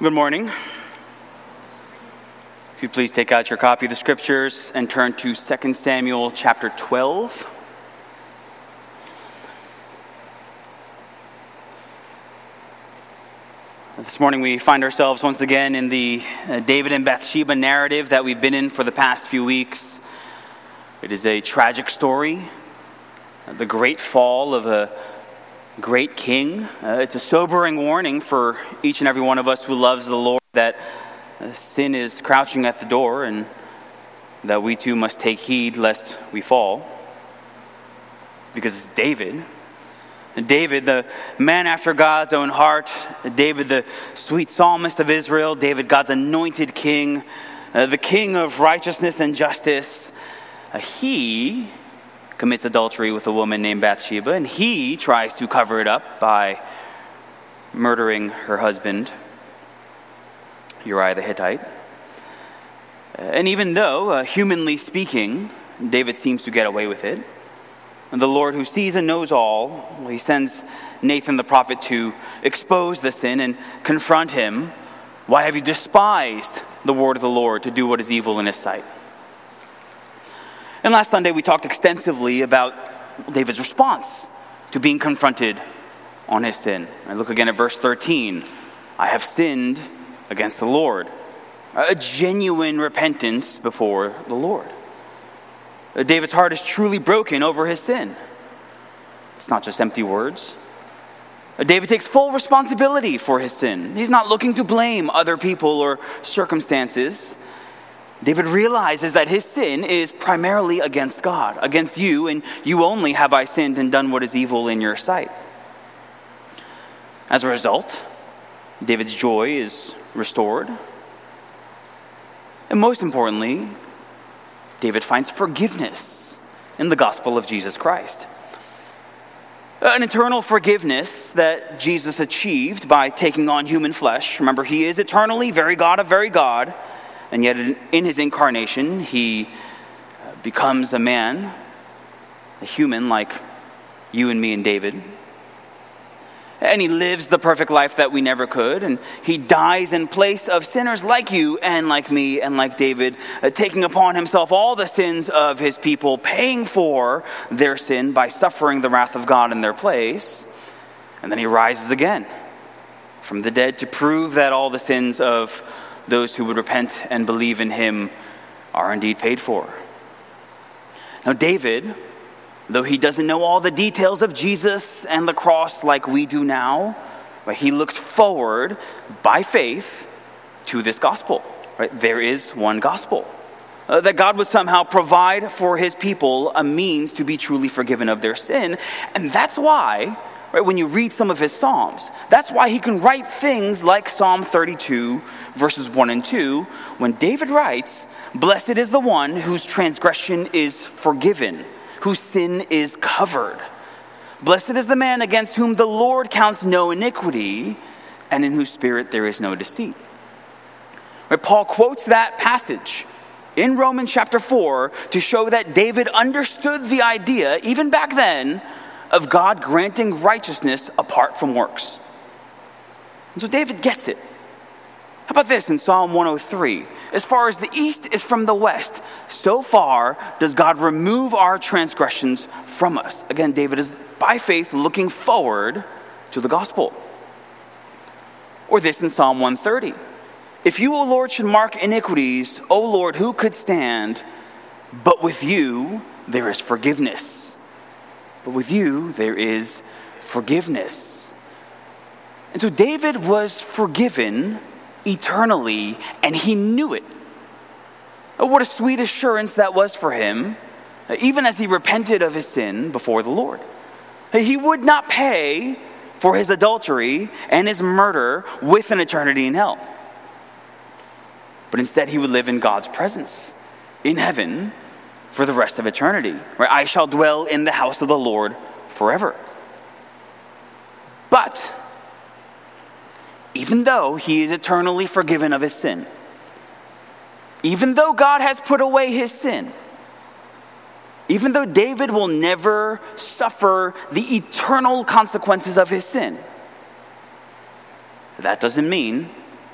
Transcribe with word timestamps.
Good 0.00 0.12
morning. 0.12 0.48
If 2.74 2.82
you 2.82 2.88
please 2.88 3.12
take 3.12 3.30
out 3.30 3.48
your 3.48 3.58
copy 3.58 3.86
of 3.86 3.90
the 3.90 3.96
scriptures 3.96 4.72
and 4.74 4.90
turn 4.90 5.12
to 5.12 5.36
2 5.36 5.72
Samuel 5.72 6.32
chapter 6.32 6.70
12. 6.70 7.48
This 13.98 14.18
morning 14.18 14.40
we 14.40 14.58
find 14.58 14.82
ourselves 14.82 15.22
once 15.22 15.40
again 15.40 15.76
in 15.76 15.90
the 15.90 16.24
uh, 16.48 16.58
David 16.58 16.90
and 16.90 17.04
Bathsheba 17.04 17.54
narrative 17.54 18.08
that 18.08 18.24
we've 18.24 18.40
been 18.40 18.54
in 18.54 18.70
for 18.70 18.82
the 18.82 18.90
past 18.90 19.28
few 19.28 19.44
weeks. 19.44 20.00
It 21.02 21.12
is 21.12 21.24
a 21.24 21.40
tragic 21.40 21.88
story, 21.88 22.48
the 23.46 23.64
great 23.64 24.00
fall 24.00 24.54
of 24.54 24.66
a 24.66 24.90
great 25.80 26.16
king. 26.16 26.64
Uh, 26.82 26.98
it's 27.00 27.14
a 27.14 27.20
sobering 27.20 27.76
warning 27.76 28.20
for 28.20 28.56
each 28.82 29.00
and 29.00 29.08
every 29.08 29.22
one 29.22 29.38
of 29.38 29.48
us 29.48 29.64
who 29.64 29.74
loves 29.74 30.06
the 30.06 30.16
Lord 30.16 30.42
that 30.52 30.76
uh, 31.40 31.52
sin 31.52 31.94
is 31.94 32.20
crouching 32.20 32.64
at 32.66 32.80
the 32.80 32.86
door 32.86 33.24
and 33.24 33.46
that 34.44 34.62
we 34.62 34.76
too 34.76 34.96
must 34.96 35.20
take 35.20 35.38
heed 35.38 35.76
lest 35.76 36.18
we 36.32 36.40
fall. 36.40 36.86
Because 38.54 38.78
it's 38.78 38.94
David 38.94 39.44
David, 40.42 40.84
the 40.84 41.04
man 41.38 41.68
after 41.68 41.94
God's 41.94 42.32
own 42.32 42.48
heart, 42.48 42.90
David, 43.36 43.68
the 43.68 43.84
sweet 44.14 44.50
psalmist 44.50 44.98
of 44.98 45.08
Israel, 45.08 45.54
David, 45.54 45.88
God's 45.88 46.10
anointed 46.10 46.74
king, 46.74 47.22
uh, 47.72 47.86
the 47.86 47.98
king 47.98 48.34
of 48.34 48.58
righteousness 48.58 49.20
and 49.20 49.36
justice, 49.36 50.10
uh, 50.72 50.78
he 50.78 51.68
commits 52.38 52.64
adultery 52.64 53.12
with 53.12 53.26
a 53.26 53.32
woman 53.32 53.62
named 53.62 53.80
Bathsheba, 53.80 54.32
and 54.32 54.46
he 54.46 54.96
tries 54.96 55.34
to 55.34 55.46
cover 55.46 55.80
it 55.80 55.86
up 55.86 56.20
by 56.20 56.60
murdering 57.72 58.30
her 58.30 58.58
husband, 58.58 59.10
Uriah 60.84 61.14
the 61.14 61.22
Hittite. 61.22 61.60
Uh, 61.60 63.22
and 63.22 63.48
even 63.48 63.74
though, 63.74 64.10
uh, 64.10 64.24
humanly 64.24 64.76
speaking, 64.76 65.50
David 65.90 66.16
seems 66.16 66.44
to 66.44 66.50
get 66.50 66.66
away 66.66 66.86
with 66.86 67.04
it, 67.04 67.20
and 68.12 68.22
the 68.22 68.28
Lord, 68.28 68.54
who 68.54 68.64
sees 68.64 68.94
and 68.94 69.06
knows 69.06 69.32
all, 69.32 70.06
he 70.08 70.18
sends 70.18 70.62
Nathan 71.02 71.36
the 71.36 71.42
prophet 71.42 71.80
to 71.82 72.14
expose 72.44 73.00
the 73.00 73.10
sin 73.10 73.40
and 73.40 73.56
confront 73.82 74.30
him. 74.30 74.72
Why 75.26 75.42
have 75.42 75.56
you 75.56 75.62
despised 75.62 76.62
the 76.84 76.92
word 76.92 77.16
of 77.16 77.22
the 77.22 77.28
Lord 77.28 77.64
to 77.64 77.72
do 77.72 77.86
what 77.86 78.00
is 78.00 78.10
evil 78.10 78.38
in 78.38 78.46
his 78.46 78.54
sight? 78.54 78.84
And 80.84 80.92
last 80.92 81.10
Sunday, 81.10 81.32
we 81.32 81.40
talked 81.40 81.64
extensively 81.64 82.42
about 82.42 82.74
David's 83.32 83.58
response 83.58 84.26
to 84.72 84.78
being 84.78 84.98
confronted 84.98 85.58
on 86.28 86.44
his 86.44 86.56
sin. 86.56 86.86
I 87.08 87.14
look 87.14 87.30
again 87.30 87.48
at 87.48 87.56
verse 87.56 87.78
13. 87.78 88.44
I 88.98 89.06
have 89.06 89.24
sinned 89.24 89.80
against 90.28 90.58
the 90.58 90.66
Lord. 90.66 91.08
A 91.74 91.94
genuine 91.94 92.78
repentance 92.78 93.56
before 93.56 94.14
the 94.28 94.34
Lord. 94.34 94.68
David's 95.94 96.32
heart 96.32 96.52
is 96.52 96.60
truly 96.60 96.98
broken 96.98 97.42
over 97.42 97.66
his 97.66 97.80
sin. 97.80 98.14
It's 99.36 99.48
not 99.48 99.62
just 99.62 99.80
empty 99.80 100.02
words. 100.02 100.54
David 101.64 101.88
takes 101.88 102.06
full 102.06 102.30
responsibility 102.30 103.16
for 103.16 103.40
his 103.40 103.54
sin. 103.54 103.96
He's 103.96 104.10
not 104.10 104.28
looking 104.28 104.52
to 104.54 104.64
blame 104.64 105.08
other 105.08 105.38
people 105.38 105.80
or 105.80 105.98
circumstances. 106.20 107.36
David 108.24 108.46
realizes 108.46 109.12
that 109.12 109.28
his 109.28 109.44
sin 109.44 109.84
is 109.84 110.10
primarily 110.10 110.80
against 110.80 111.22
God, 111.22 111.58
against 111.60 111.98
you, 111.98 112.26
and 112.26 112.42
you 112.64 112.82
only 112.82 113.12
have 113.12 113.32
I 113.34 113.44
sinned 113.44 113.78
and 113.78 113.92
done 113.92 114.10
what 114.10 114.22
is 114.22 114.34
evil 114.34 114.68
in 114.68 114.80
your 114.80 114.96
sight. 114.96 115.30
As 117.28 117.44
a 117.44 117.48
result, 117.48 118.02
David's 118.82 119.14
joy 119.14 119.50
is 119.50 119.94
restored. 120.14 120.68
And 122.70 122.80
most 122.80 123.02
importantly, 123.02 123.68
David 124.80 125.04
finds 125.04 125.28
forgiveness 125.28 126.38
in 126.78 126.88
the 126.88 126.96
gospel 126.96 127.36
of 127.36 127.46
Jesus 127.46 127.76
Christ. 127.76 128.26
An 129.80 130.02
eternal 130.02 130.40
forgiveness 130.40 131.28
that 131.30 131.78
Jesus 131.78 132.18
achieved 132.20 132.88
by 132.88 133.10
taking 133.10 133.50
on 133.50 133.66
human 133.66 133.92
flesh. 133.92 134.40
Remember, 134.40 134.64
he 134.64 134.84
is 134.84 134.98
eternally 134.98 135.50
very 135.50 135.76
God 135.76 136.00
of 136.00 136.06
very 136.06 136.30
God, 136.30 136.74
and 137.34 137.44
yet 137.44 137.58
in 137.92 138.06
his 138.06 138.18
incarnation, 138.18 139.00
he 139.00 139.48
becomes 140.42 140.94
a 140.94 140.98
man, 140.98 141.52
a 142.62 142.64
human 142.64 143.10
like 143.10 143.34
you 144.10 144.30
and 144.30 144.40
me 144.40 144.54
and 144.54 144.64
David 144.64 145.02
and 146.64 146.80
he 146.80 146.88
lives 146.88 147.26
the 147.26 147.38
perfect 147.38 147.70
life 147.70 147.96
that 147.96 148.10
we 148.10 148.20
never 148.20 148.46
could. 148.46 148.82
And 148.82 148.98
he 149.22 149.38
dies 149.38 149.92
in 149.92 150.08
place 150.08 150.48
of 150.48 150.64
sinners 150.64 151.04
like 151.04 151.30
you 151.30 151.58
and 151.58 151.88
like 151.88 152.10
me 152.10 152.40
and 152.40 152.56
like 152.56 152.76
David, 152.76 153.16
uh, 153.42 153.50
taking 153.50 153.84
upon 153.84 154.14
himself 154.14 154.50
all 154.50 154.74
the 154.74 154.86
sins 154.86 155.28
of 155.28 155.58
his 155.58 155.76
people, 155.76 156.16
paying 156.16 156.64
for 156.64 157.22
their 157.50 157.76
sin 157.76 158.12
by 158.12 158.28
suffering 158.28 158.80
the 158.80 158.90
wrath 158.90 159.14
of 159.14 159.26
God 159.26 159.52
in 159.52 159.60
their 159.60 159.74
place. 159.74 160.46
And 161.22 161.30
then 161.30 161.38
he 161.38 161.46
rises 161.46 161.90
again 161.90 162.26
from 163.20 163.40
the 163.40 163.50
dead 163.50 163.78
to 163.78 163.86
prove 163.86 164.34
that 164.34 164.52
all 164.52 164.70
the 164.70 164.78
sins 164.78 165.20
of 165.20 165.62
those 166.08 166.36
who 166.36 166.44
would 166.44 166.56
repent 166.56 166.96
and 167.10 167.26
believe 167.26 167.60
in 167.60 167.70
him 167.70 168.10
are 168.72 168.92
indeed 168.92 169.18
paid 169.18 169.40
for. 169.40 169.72
Now, 171.24 171.32
David 171.32 171.94
Though 172.68 172.82
he 172.82 172.96
doesn't 172.96 173.26
know 173.26 173.42
all 173.42 173.60
the 173.60 173.70
details 173.70 174.22
of 174.22 174.32
Jesus 174.32 175.04
and 175.04 175.28
the 175.28 175.34
cross 175.34 175.84
like 175.84 176.06
we 176.06 176.24
do 176.24 176.44
now, 176.44 176.96
but 177.44 177.56
he 177.56 177.70
looked 177.70 177.96
forward 177.96 178.78
by 179.22 179.42
faith 179.42 180.08
to 180.66 180.80
this 180.80 180.98
gospel. 180.98 181.44
Right? 181.78 182.00
There 182.00 182.20
is 182.20 182.52
one 182.52 182.80
gospel. 182.80 183.30
Uh, 183.86 184.00
that 184.00 184.16
God 184.16 184.38
would 184.38 184.48
somehow 184.48 184.82
provide 184.82 185.52
for 185.52 185.76
his 185.76 185.94
people 185.94 186.52
a 186.54 186.64
means 186.64 187.12
to 187.12 187.24
be 187.24 187.36
truly 187.36 187.68
forgiven 187.68 188.08
of 188.08 188.22
their 188.22 188.34
sin. 188.34 188.78
And 189.14 189.30
that's 189.30 189.58
why, 189.58 190.16
right, 190.54 190.64
when 190.64 190.78
you 190.78 190.86
read 190.86 191.12
some 191.12 191.30
of 191.30 191.38
his 191.38 191.52
Psalms, 191.52 192.10
that's 192.30 192.50
why 192.50 192.68
he 192.68 192.78
can 192.78 193.00
write 193.00 193.26
things 193.26 193.82
like 193.82 194.08
Psalm 194.08 194.42
32, 194.42 195.20
verses 195.54 195.88
1 195.88 196.10
and 196.10 196.24
2, 196.24 196.62
when 196.98 197.12
David 197.12 197.50
writes, 197.50 198.06
Blessed 198.34 198.70
is 198.70 198.90
the 198.90 199.00
one 199.00 199.36
whose 199.36 199.64
transgression 199.64 200.48
is 200.52 200.86
forgiven 200.86 201.64
whose 202.04 202.20
sin 202.20 202.66
is 202.68 202.98
covered. 203.00 203.58
Blessed 204.42 204.72
is 204.72 204.84
the 204.84 204.94
man 204.94 205.22
against 205.22 205.54
whom 205.54 205.74
the 205.74 205.86
Lord 205.86 206.30
counts 206.30 206.62
no 206.62 206.90
iniquity, 206.90 207.78
and 208.30 208.44
in 208.44 208.52
whose 208.52 208.68
spirit 208.68 209.10
there 209.10 209.24
is 209.24 209.40
no 209.40 209.54
deceit. 209.54 209.94
Right, 211.30 211.42
Paul 211.42 211.64
quotes 211.64 212.04
that 212.04 212.36
passage 212.36 213.06
in 213.56 213.78
Romans 213.78 214.12
chapter 214.12 214.38
4 214.38 214.92
to 215.12 215.20
show 215.20 215.48
that 215.48 215.74
David 215.74 216.08
understood 216.08 216.90
the 216.90 217.00
idea, 217.00 217.56
even 217.62 217.88
back 217.88 218.14
then, 218.14 218.60
of 219.14 219.28
God 219.28 219.62
granting 219.62 220.20
righteousness 220.20 220.90
apart 220.98 221.38
from 221.38 221.54
works. 221.54 222.00
And 223.34 223.40
so 223.40 223.48
David 223.48 223.80
gets 223.80 224.08
it. 224.08 224.18
How 225.26 225.30
about 225.30 225.48
this 225.48 225.70
in 225.70 225.78
Psalm 225.78 226.12
103? 226.12 226.84
As 227.12 227.24
far 227.24 227.48
as 227.48 227.56
the 227.56 227.70
east 227.72 228.06
is 228.12 228.22
from 228.22 228.44
the 228.44 228.54
west, 228.54 229.00
so 229.28 229.62
far 229.62 230.18
does 230.40 230.54
God 230.54 230.78
remove 230.78 231.32
our 231.32 231.58
transgressions 231.58 232.48
from 232.66 232.98
us. 232.98 233.24
Again, 233.30 233.52
David 233.52 233.78
is 233.78 233.92
by 234.18 234.36
faith 234.36 234.74
looking 234.74 235.08
forward 235.08 235.84
to 236.32 236.40
the 236.40 236.48
gospel. 236.48 236.92
Or 238.68 238.80
this 238.80 239.00
in 239.00 239.10
Psalm 239.10 239.38
130. 239.38 239.94
If 240.64 240.80
you, 240.80 240.94
O 240.94 241.04
Lord, 241.04 241.30
should 241.30 241.46
mark 241.46 241.76
iniquities, 241.76 242.60
O 242.68 242.90
Lord, 242.90 243.14
who 243.16 243.32
could 243.32 243.54
stand? 243.54 244.24
But 245.04 245.22
with 245.22 245.44
you 245.44 246.02
there 246.26 246.50
is 246.50 246.58
forgiveness. 246.58 247.33
But 248.44 248.50
with 248.50 248.70
you 248.70 249.12
there 249.12 249.34
is 249.34 249.82
forgiveness. 250.20 251.32
And 252.52 252.60
so 252.60 252.70
David 252.70 253.16
was 253.16 253.60
forgiven 253.60 254.60
eternally, 255.06 255.98
and 256.22 256.36
he 256.36 256.54
knew 256.54 256.94
it. 256.94 257.04
Oh, 258.38 258.46
what 258.46 258.62
a 258.62 258.64
sweet 258.64 259.00
assurance 259.00 259.54
that 259.54 259.74
was 259.74 259.96
for 259.96 260.12
him, 260.12 260.56
even 261.20 261.46
as 261.46 261.58
he 261.58 261.66
repented 261.66 262.22
of 262.22 262.34
his 262.34 262.46
sin 262.46 262.90
before 262.90 263.22
the 263.22 263.30
Lord. 263.30 263.60
He 264.32 264.56
would 264.56 264.84
not 264.84 265.08
pay 265.08 265.78
for 266.18 266.36
his 266.36 266.50
adultery 266.50 267.28
and 267.50 267.68
his 267.68 267.82
murder 267.82 268.44
with 268.62 268.90
an 268.90 269.00
eternity 269.00 269.46
in 269.46 269.54
hell. 269.54 269.78
But 271.70 271.80
instead, 271.80 272.08
he 272.08 272.18
would 272.18 272.30
live 272.30 272.48
in 272.48 272.60
God's 272.60 272.88
presence 272.88 273.52
in 274.04 274.16
heaven 274.16 274.72
for 275.34 275.44
the 275.44 275.52
rest 275.52 275.80
of 275.80 275.86
eternity. 275.86 276.34
Where 276.56 276.70
I 276.70 276.84
shall 276.84 277.08
dwell 277.08 277.44
in 277.44 277.64
the 277.64 277.72
house 277.72 278.00
of 278.00 278.06
the 278.06 278.16
Lord 278.16 278.54
forever. 278.86 279.34
But 281.28 281.74
even 283.52 283.82
though 283.82 284.14
he 284.14 284.44
is 284.44 284.52
eternally 284.52 285.06
forgiven 285.06 285.52
of 285.52 285.60
his 285.60 285.74
sin, 285.74 286.06
even 287.64 287.94
though 287.94 288.12
God 288.12 288.42
has 288.42 288.60
put 288.60 288.80
away 288.80 289.10
his 289.10 289.32
sin, 289.32 289.72
even 291.28 291.50
though 291.50 291.64
David 291.64 292.12
will 292.12 292.28
never 292.28 293.00
suffer 293.16 293.92
the 294.12 294.36
eternal 294.36 295.02
consequences 295.02 295.76
of 295.76 295.90
his 295.90 296.04
sin, 296.04 296.38
that 298.38 298.60
doesn't 298.60 298.88
mean 298.88 299.30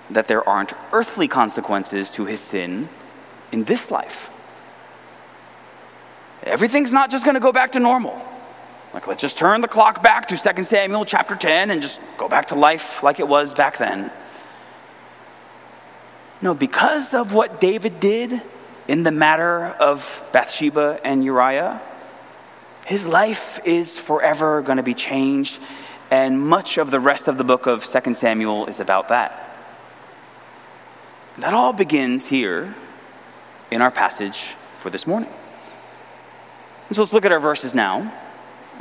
that 0.09 0.27
there 0.27 0.49
aren't 0.49 0.73
earthly 0.91 1.29
consequences 1.29 2.11
to 2.13 2.25
his 2.25 2.41
sin 2.41 2.89
in 3.53 3.65
this 3.65 3.91
life. 3.91 4.31
Everything's 6.43 6.93
not 6.93 7.11
just 7.11 7.25
going 7.25 7.35
to 7.35 7.41
go 7.41 7.53
back 7.53 7.73
to 7.73 7.81
normal. 7.81 8.21
Like, 8.93 9.07
let's 9.07 9.21
just 9.21 9.39
turn 9.39 9.61
the 9.61 9.69
clock 9.69 10.03
back 10.03 10.27
to 10.29 10.37
2 10.37 10.65
Samuel 10.65 11.05
chapter 11.05 11.37
10 11.37 11.71
and 11.71 11.81
just 11.81 12.01
go 12.17 12.29
back 12.29 12.49
to 12.49 12.55
life 12.55 13.03
like 13.03 13.21
it 13.21 13.29
was 13.29 13.55
back 13.55 13.77
then. 13.77 14.11
No, 16.43 16.55
because 16.55 17.15
of 17.15 17.35
what 17.35 17.61
David 17.61 18.01
did 18.01 18.41
in 18.89 19.03
the 19.03 19.13
matter 19.13 19.67
of 19.67 20.23
Bathsheba 20.33 20.99
and 21.05 21.23
Uriah, 21.23 21.81
his 22.87 23.07
life 23.07 23.61
is 23.65 23.99
forever 23.99 24.63
going 24.63 24.79
to 24.79 24.83
be 24.83 24.95
changed, 24.95 25.61
and 26.11 26.41
much 26.41 26.79
of 26.79 26.91
the 26.91 26.99
rest 26.99 27.29
of 27.29 27.39
the 27.39 27.45
book 27.45 27.67
of 27.67 27.85
2 27.85 28.15
Samuel 28.15 28.67
is 28.67 28.81
about 28.81 29.09
that. 29.09 29.47
That 31.39 31.55
all 31.55 31.73
begins 31.73 32.27
here 32.27 32.75
in 33.71 33.83
our 33.83 33.91
passage 33.91 34.55
for 34.79 34.91
this 34.91 35.07
morning. 35.07 35.31
And 36.91 36.97
so 36.97 37.03
let's 37.03 37.13
look 37.13 37.25
at 37.25 37.31
our 37.31 37.39
verses 37.39 37.73
now. 37.73 38.13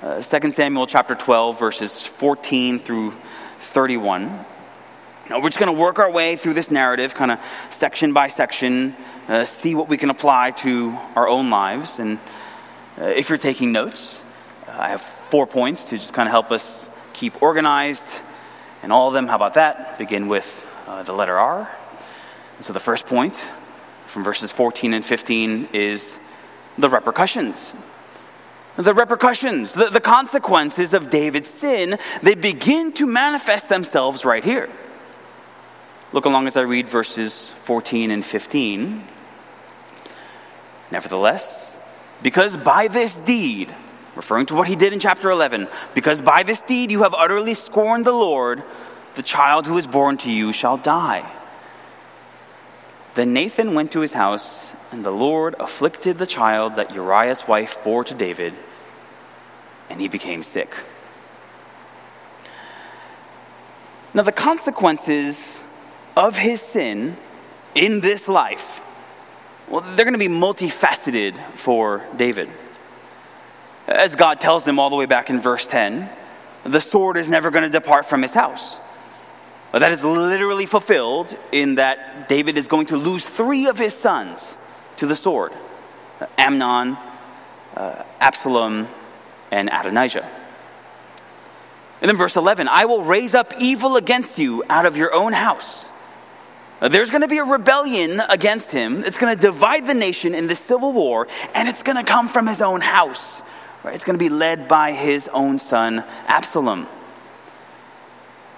Uh, 0.02 0.20
2 0.20 0.52
Samuel 0.52 0.88
chapter 0.88 1.14
12, 1.14 1.60
verses 1.60 2.02
14 2.02 2.80
through 2.80 3.14
31. 3.60 4.46
Now, 5.30 5.40
we're 5.40 5.50
just 5.50 5.60
going 5.60 5.72
to 5.72 5.80
work 5.80 6.00
our 6.00 6.10
way 6.10 6.36
through 6.36 6.56
this 6.56 6.72
narrative, 6.72 7.14
kind 7.14 7.30
of 7.30 7.40
section 7.70 8.12
by 8.12 8.30
section, 8.30 8.96
uh, 9.28 9.46
see 9.46 9.76
what 9.76 9.90
we 9.90 9.96
can 9.96 10.10
apply 10.10 10.50
to 10.58 10.98
our 11.16 11.30
own 11.30 11.52
lives. 11.52 12.00
And 12.00 12.18
uh, 12.98 13.04
if 13.04 13.30
you're 13.30 13.38
taking 13.38 13.72
notes, 13.72 14.24
uh, 14.68 14.72
I 14.76 14.90
have 14.90 15.02
four 15.02 15.46
points 15.46 15.86
to 15.90 15.98
just 16.00 16.12
kind 16.12 16.28
of 16.28 16.32
help 16.32 16.52
us 16.52 16.90
keep 17.14 17.44
organized. 17.44 18.08
And 18.82 18.92
all 18.92 19.10
of 19.10 19.14
them, 19.14 19.28
how 19.28 19.36
about 19.36 19.54
that? 19.54 20.00
Begin 20.00 20.28
with 20.28 20.68
uh, 20.88 21.04
the 21.04 21.14
letter 21.14 21.38
R. 21.38 21.70
And 22.56 22.66
so 22.66 22.74
the 22.74 22.80
first 22.80 23.06
point 23.06 23.40
from 24.08 24.24
verses 24.24 24.52
14 24.52 24.96
and 24.96 25.06
15 25.06 25.70
is 25.74 26.18
the 26.76 26.90
repercussions 26.90 27.76
the 28.86 28.94
repercussions, 28.94 29.74
the, 29.74 29.90
the 29.90 30.00
consequences 30.00 30.94
of 30.94 31.10
David's 31.10 31.50
sin, 31.50 31.98
they 32.24 32.36
begin 32.36 32.94
to 32.94 33.06
manifest 33.06 33.68
themselves 33.68 34.24
right 34.24 34.44
here. 34.44 34.70
Look 36.14 36.26
along 36.26 36.48
as 36.48 36.56
I 36.56 36.62
read 36.62 36.88
verses 36.88 37.54
14 37.64 38.10
and 38.10 38.24
15. 38.24 39.04
Nevertheless, 40.92 41.78
because 42.24 42.56
by 42.56 42.88
this 42.88 43.14
deed, 43.14 43.74
referring 44.16 44.46
to 44.48 44.56
what 44.56 44.68
he 44.68 44.76
did 44.76 44.94
in 44.94 45.00
chapter 45.00 45.30
11, 45.30 45.68
because 45.94 46.22
by 46.22 46.44
this 46.44 46.62
deed 46.62 46.90
you 46.90 47.04
have 47.04 47.14
utterly 47.14 47.54
scorned 47.56 48.06
the 48.06 48.12
Lord, 48.12 48.64
the 49.16 49.24
child 49.24 49.68
who 49.68 49.78
is 49.78 49.88
born 49.88 50.18
to 50.20 50.32
you 50.32 50.54
shall 50.54 50.78
die. 50.78 51.30
Then 53.16 53.34
Nathan 53.34 53.76
went 53.76 53.92
to 53.92 54.00
his 54.00 54.14
house, 54.14 54.74
and 54.90 55.04
the 55.04 55.12
Lord 55.12 55.54
afflicted 55.60 56.18
the 56.18 56.26
child 56.26 56.76
that 56.76 56.96
Uriah's 56.96 57.46
wife 57.46 57.78
bore 57.84 58.06
to 58.06 58.14
David 58.14 58.54
and 59.90 60.00
he 60.00 60.08
became 60.08 60.44
sick. 60.44 60.76
Now, 64.14 64.24
the 64.24 64.32
consequences 64.32 65.64
of 66.18 66.38
his 66.38 66.62
sin 66.62 67.18
in 67.76 68.02
this 68.02 68.28
life, 68.28 68.82
well, 69.68 69.82
they're 69.82 70.06
going 70.06 70.14
to 70.14 70.20
be 70.20 70.28
multifaceted 70.28 71.40
for 71.56 72.06
David. 72.18 72.50
As 73.88 74.16
God 74.16 74.42
tells 74.42 74.68
him 74.68 74.80
all 74.80 74.90
the 74.90 74.96
way 74.96 75.06
back 75.06 75.30
in 75.30 75.40
verse 75.40 75.66
10, 75.68 76.10
the 76.64 76.82
sword 76.82 77.18
is 77.18 77.30
never 77.30 77.52
going 77.52 77.64
to 77.64 77.70
depart 77.70 78.06
from 78.06 78.22
his 78.22 78.34
house. 78.34 78.78
But 79.72 79.80
that 79.80 79.92
is 79.92 80.04
literally 80.04 80.66
fulfilled 80.66 81.38
in 81.52 81.76
that 81.76 82.28
David 82.28 82.58
is 82.58 82.68
going 82.68 82.88
to 82.88 82.98
lose 82.98 83.24
three 83.24 83.68
of 83.68 83.78
his 83.78 83.94
sons 83.94 84.58
to 84.98 85.06
the 85.06 85.16
sword 85.16 85.54
Amnon, 86.38 86.98
uh, 87.76 88.04
Absalom, 88.20 88.88
and 89.52 89.70
Adonijah. 89.72 90.30
And 92.02 92.10
then 92.10 92.18
verse 92.18 92.36
11 92.36 92.68
I 92.68 92.86
will 92.86 93.04
raise 93.04 93.34
up 93.34 93.54
evil 93.60 93.96
against 93.96 94.38
you 94.38 94.64
out 94.70 94.86
of 94.86 94.98
your 94.98 95.14
own 95.14 95.34
house. 95.34 95.86
There's 96.82 97.10
going 97.10 97.24
to 97.24 97.28
be 97.28 97.40
a 97.40 97.44
rebellion 97.44 98.22
against 98.30 98.72
him. 98.72 99.04
It's 99.04 99.18
going 99.18 99.36
to 99.36 99.42
divide 99.42 99.86
the 99.86 99.94
nation 99.94 100.34
in 100.34 100.48
this 100.48 100.60
civil 100.60 100.94
war, 100.94 101.28
and 101.54 101.68
it's 101.68 101.84
going 101.84 101.98
to 101.98 102.10
come 102.10 102.30
from 102.30 102.48
his 102.48 102.62
own 102.62 102.80
house. 102.80 103.42
Right? 103.84 103.94
It's 103.96 104.06
going 104.06 104.18
to 104.18 104.24
be 104.24 104.30
led 104.30 104.70
by 104.70 104.94
his 104.94 105.28
own 105.28 105.60
son, 105.60 106.06
Absalom. 106.28 106.88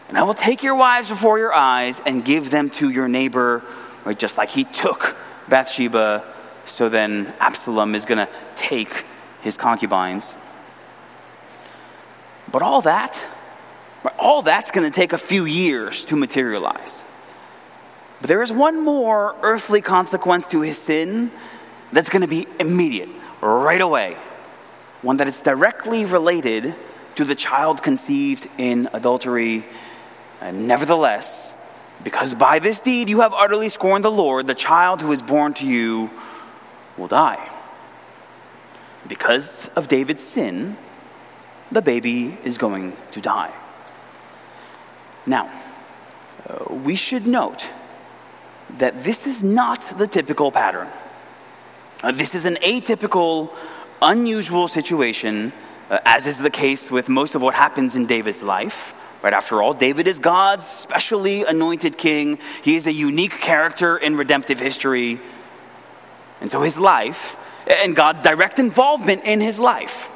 And 0.09 0.17
I 0.17 0.23
will 0.23 0.35
take 0.35 0.61
your 0.61 0.75
wives 0.75 1.09
before 1.09 1.39
your 1.39 1.53
eyes 1.53 1.99
and 2.05 2.23
give 2.23 2.51
them 2.51 2.69
to 2.71 2.89
your 2.89 3.07
neighbor, 3.07 3.63
right? 4.03 4.17
just 4.17 4.37
like 4.37 4.49
he 4.49 4.65
took 4.65 5.15
Bathsheba. 5.47 6.23
So 6.65 6.89
then 6.89 7.33
Absalom 7.39 7.95
is 7.95 8.05
going 8.05 8.19
to 8.19 8.29
take 8.55 9.05
his 9.41 9.57
concubines. 9.57 10.35
But 12.51 12.61
all 12.61 12.81
that, 12.81 13.23
all 14.19 14.41
that's 14.41 14.71
going 14.71 14.89
to 14.89 14.93
take 14.93 15.13
a 15.13 15.17
few 15.17 15.45
years 15.45 16.03
to 16.05 16.15
materialize. 16.15 17.01
But 18.19 18.27
there 18.27 18.41
is 18.41 18.51
one 18.51 18.83
more 18.83 19.35
earthly 19.41 19.81
consequence 19.81 20.45
to 20.47 20.61
his 20.61 20.77
sin 20.77 21.31
that's 21.91 22.09
going 22.09 22.21
to 22.21 22.27
be 22.27 22.47
immediate, 22.59 23.09
right 23.41 23.81
away. 23.81 24.15
One 25.01 25.17
that 25.17 25.27
is 25.27 25.37
directly 25.37 26.05
related 26.05 26.75
to 27.15 27.25
the 27.25 27.35
child 27.35 27.81
conceived 27.81 28.47
in 28.57 28.89
adultery. 28.93 29.65
And 30.39 30.67
nevertheless, 30.67 31.55
because 32.03 32.33
by 32.33 32.59
this 32.59 32.79
deed 32.79 33.09
you 33.09 33.21
have 33.21 33.33
utterly 33.33 33.69
scorned 33.69 34.05
the 34.05 34.11
Lord, 34.11 34.47
the 34.47 34.55
child 34.55 35.01
who 35.01 35.11
is 35.11 35.21
born 35.21 35.53
to 35.55 35.65
you 35.65 36.09
will 36.97 37.07
die. 37.07 37.49
Because 39.07 39.69
of 39.75 39.87
David's 39.87 40.23
sin, 40.23 40.77
the 41.71 41.81
baby 41.81 42.37
is 42.43 42.57
going 42.57 42.95
to 43.11 43.21
die. 43.21 43.53
Now, 45.25 45.49
uh, 46.47 46.73
we 46.73 46.95
should 46.95 47.25
note 47.25 47.69
that 48.77 49.03
this 49.03 49.25
is 49.27 49.43
not 49.43 49.97
the 49.97 50.07
typical 50.07 50.51
pattern. 50.51 50.87
Uh, 52.03 52.11
this 52.11 52.33
is 52.35 52.45
an 52.45 52.55
atypical, 52.55 53.53
unusual 54.01 54.67
situation, 54.67 55.53
uh, 55.89 55.99
as 56.05 56.25
is 56.25 56.37
the 56.37 56.49
case 56.49 56.89
with 56.89 57.07
most 57.07 57.35
of 57.35 57.41
what 57.41 57.55
happens 57.55 57.95
in 57.95 58.05
David's 58.05 58.41
life. 58.41 58.93
Right 59.21 59.33
after 59.33 59.61
all, 59.61 59.73
David 59.73 60.07
is 60.07 60.17
God's 60.17 60.65
specially 60.65 61.43
anointed 61.43 61.97
king. 61.97 62.39
He 62.63 62.75
is 62.75 62.87
a 62.87 62.93
unique 62.93 63.39
character 63.39 63.95
in 63.95 64.17
redemptive 64.17 64.59
history. 64.59 65.19
And 66.41 66.49
so 66.49 66.61
his 66.61 66.75
life 66.75 67.37
and 67.67 67.95
God's 67.95 68.23
direct 68.23 68.57
involvement 68.57 69.23
in 69.25 69.39
his 69.39 69.59
life 69.59 70.09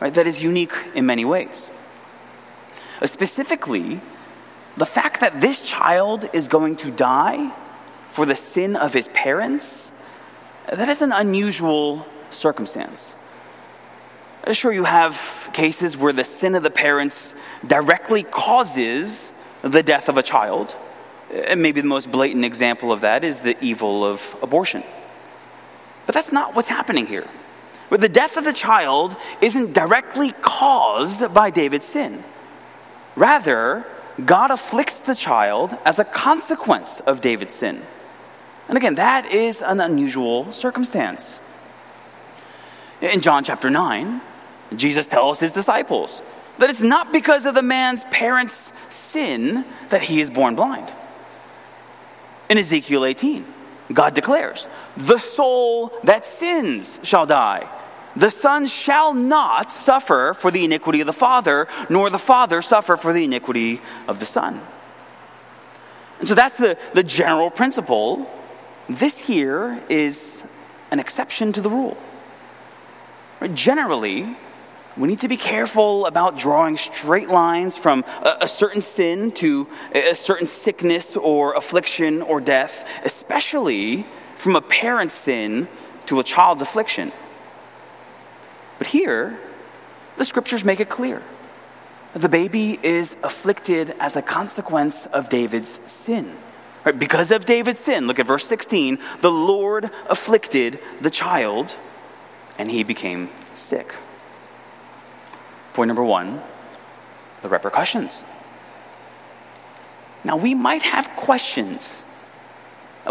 right, 0.00 0.14
that 0.14 0.26
is 0.26 0.42
unique 0.42 0.74
in 0.94 1.06
many 1.06 1.24
ways. 1.24 1.70
Uh, 3.00 3.06
specifically, 3.06 4.00
the 4.76 4.86
fact 4.86 5.20
that 5.20 5.40
this 5.40 5.60
child 5.60 6.28
is 6.32 6.48
going 6.48 6.76
to 6.76 6.90
die 6.90 7.52
for 8.10 8.24
the 8.26 8.36
sin 8.36 8.76
of 8.76 8.94
his 8.94 9.08
parents, 9.08 9.92
that 10.70 10.88
is 10.88 11.02
an 11.02 11.12
unusual 11.12 12.06
circumstance. 12.30 13.14
Sure, 14.52 14.72
you 14.72 14.84
have 14.84 15.50
cases 15.52 15.96
where 15.96 16.12
the 16.12 16.24
sin 16.24 16.54
of 16.54 16.62
the 16.62 16.70
parents 16.70 17.34
directly 17.66 18.22
causes 18.22 19.32
the 19.62 19.82
death 19.82 20.08
of 20.08 20.16
a 20.16 20.22
child. 20.22 20.74
And 21.30 21.60
maybe 21.60 21.80
the 21.80 21.88
most 21.88 22.10
blatant 22.10 22.44
example 22.44 22.90
of 22.90 23.02
that 23.02 23.24
is 23.24 23.40
the 23.40 23.56
evil 23.62 24.04
of 24.04 24.36
abortion. 24.42 24.82
But 26.06 26.14
that's 26.14 26.32
not 26.32 26.54
what's 26.54 26.68
happening 26.68 27.06
here. 27.06 27.26
But 27.90 28.00
the 28.00 28.08
death 28.08 28.36
of 28.36 28.44
the 28.44 28.52
child 28.52 29.16
isn't 29.40 29.72
directly 29.72 30.32
caused 30.42 31.32
by 31.32 31.50
David's 31.50 31.86
sin. 31.86 32.22
Rather, 33.16 33.86
God 34.24 34.50
afflicts 34.50 35.00
the 35.00 35.14
child 35.14 35.76
as 35.84 35.98
a 35.98 36.04
consequence 36.04 37.00
of 37.00 37.20
David's 37.20 37.54
sin. 37.54 37.82
And 38.68 38.76
again, 38.76 38.96
that 38.96 39.32
is 39.32 39.62
an 39.62 39.80
unusual 39.80 40.52
circumstance. 40.52 41.40
In 43.00 43.20
John 43.20 43.44
chapter 43.44 43.70
9, 43.70 44.20
Jesus 44.76 45.06
tells 45.06 45.38
his 45.38 45.52
disciples 45.52 46.20
that 46.58 46.68
it's 46.68 46.82
not 46.82 47.12
because 47.12 47.46
of 47.46 47.54
the 47.54 47.62
man's 47.62 48.04
parents' 48.04 48.72
sin 48.88 49.64
that 49.88 50.02
he 50.02 50.20
is 50.20 50.28
born 50.28 50.54
blind. 50.54 50.92
In 52.50 52.58
Ezekiel 52.58 53.04
18, 53.04 53.46
God 53.92 54.14
declares, 54.14 54.66
The 54.96 55.18
soul 55.18 55.92
that 56.04 56.26
sins 56.26 56.98
shall 57.02 57.24
die. 57.24 57.68
The 58.18 58.30
Son 58.30 58.66
shall 58.66 59.14
not 59.14 59.70
suffer 59.70 60.34
for 60.34 60.50
the 60.50 60.64
iniquity 60.64 61.00
of 61.00 61.06
the 61.06 61.12
Father, 61.12 61.68
nor 61.88 62.10
the 62.10 62.18
Father 62.18 62.62
suffer 62.62 62.96
for 62.96 63.12
the 63.12 63.22
iniquity 63.22 63.80
of 64.08 64.18
the 64.18 64.26
Son. 64.26 64.60
And 66.18 66.26
so 66.26 66.34
that's 66.34 66.56
the, 66.56 66.76
the 66.94 67.04
general 67.04 67.48
principle. 67.48 68.28
This 68.88 69.16
here 69.16 69.80
is 69.88 70.42
an 70.90 70.98
exception 70.98 71.52
to 71.52 71.60
the 71.60 71.70
rule. 71.70 71.96
Generally, 73.54 74.36
we 74.96 75.06
need 75.06 75.20
to 75.20 75.28
be 75.28 75.36
careful 75.36 76.04
about 76.04 76.36
drawing 76.36 76.76
straight 76.76 77.28
lines 77.28 77.76
from 77.76 78.04
a, 78.24 78.38
a, 78.40 78.48
certain 78.48 78.80
sin 78.80 79.30
to 79.32 79.68
a 79.94 80.16
certain 80.16 80.48
sickness 80.48 81.16
or 81.16 81.54
affliction 81.54 82.22
or 82.22 82.40
death, 82.40 82.84
especially 83.04 84.04
from 84.34 84.56
a 84.56 84.60
parent's 84.60 85.14
sin 85.14 85.68
to 86.06 86.18
a 86.18 86.24
child's 86.24 86.62
affliction. 86.62 87.12
But 88.78 88.86
here, 88.86 89.38
the 90.16 90.24
scriptures 90.24 90.64
make 90.64 90.80
it 90.80 90.88
clear. 90.88 91.22
The 92.14 92.28
baby 92.28 92.78
is 92.82 93.16
afflicted 93.22 93.94
as 94.00 94.16
a 94.16 94.22
consequence 94.22 95.06
of 95.06 95.28
David's 95.28 95.78
sin. 95.84 96.34
Right? 96.84 96.98
Because 96.98 97.30
of 97.30 97.44
David's 97.44 97.80
sin, 97.80 98.06
look 98.06 98.18
at 98.18 98.26
verse 98.26 98.46
16, 98.46 98.98
the 99.20 99.30
Lord 99.30 99.90
afflicted 100.08 100.78
the 101.00 101.10
child 101.10 101.76
and 102.56 102.70
he 102.70 102.82
became 102.82 103.30
sick. 103.54 103.94
Point 105.74 105.88
number 105.88 106.04
one 106.04 106.42
the 107.42 107.48
repercussions. 107.48 108.24
Now, 110.24 110.36
we 110.36 110.54
might 110.54 110.82
have 110.82 111.08
questions. 111.14 112.02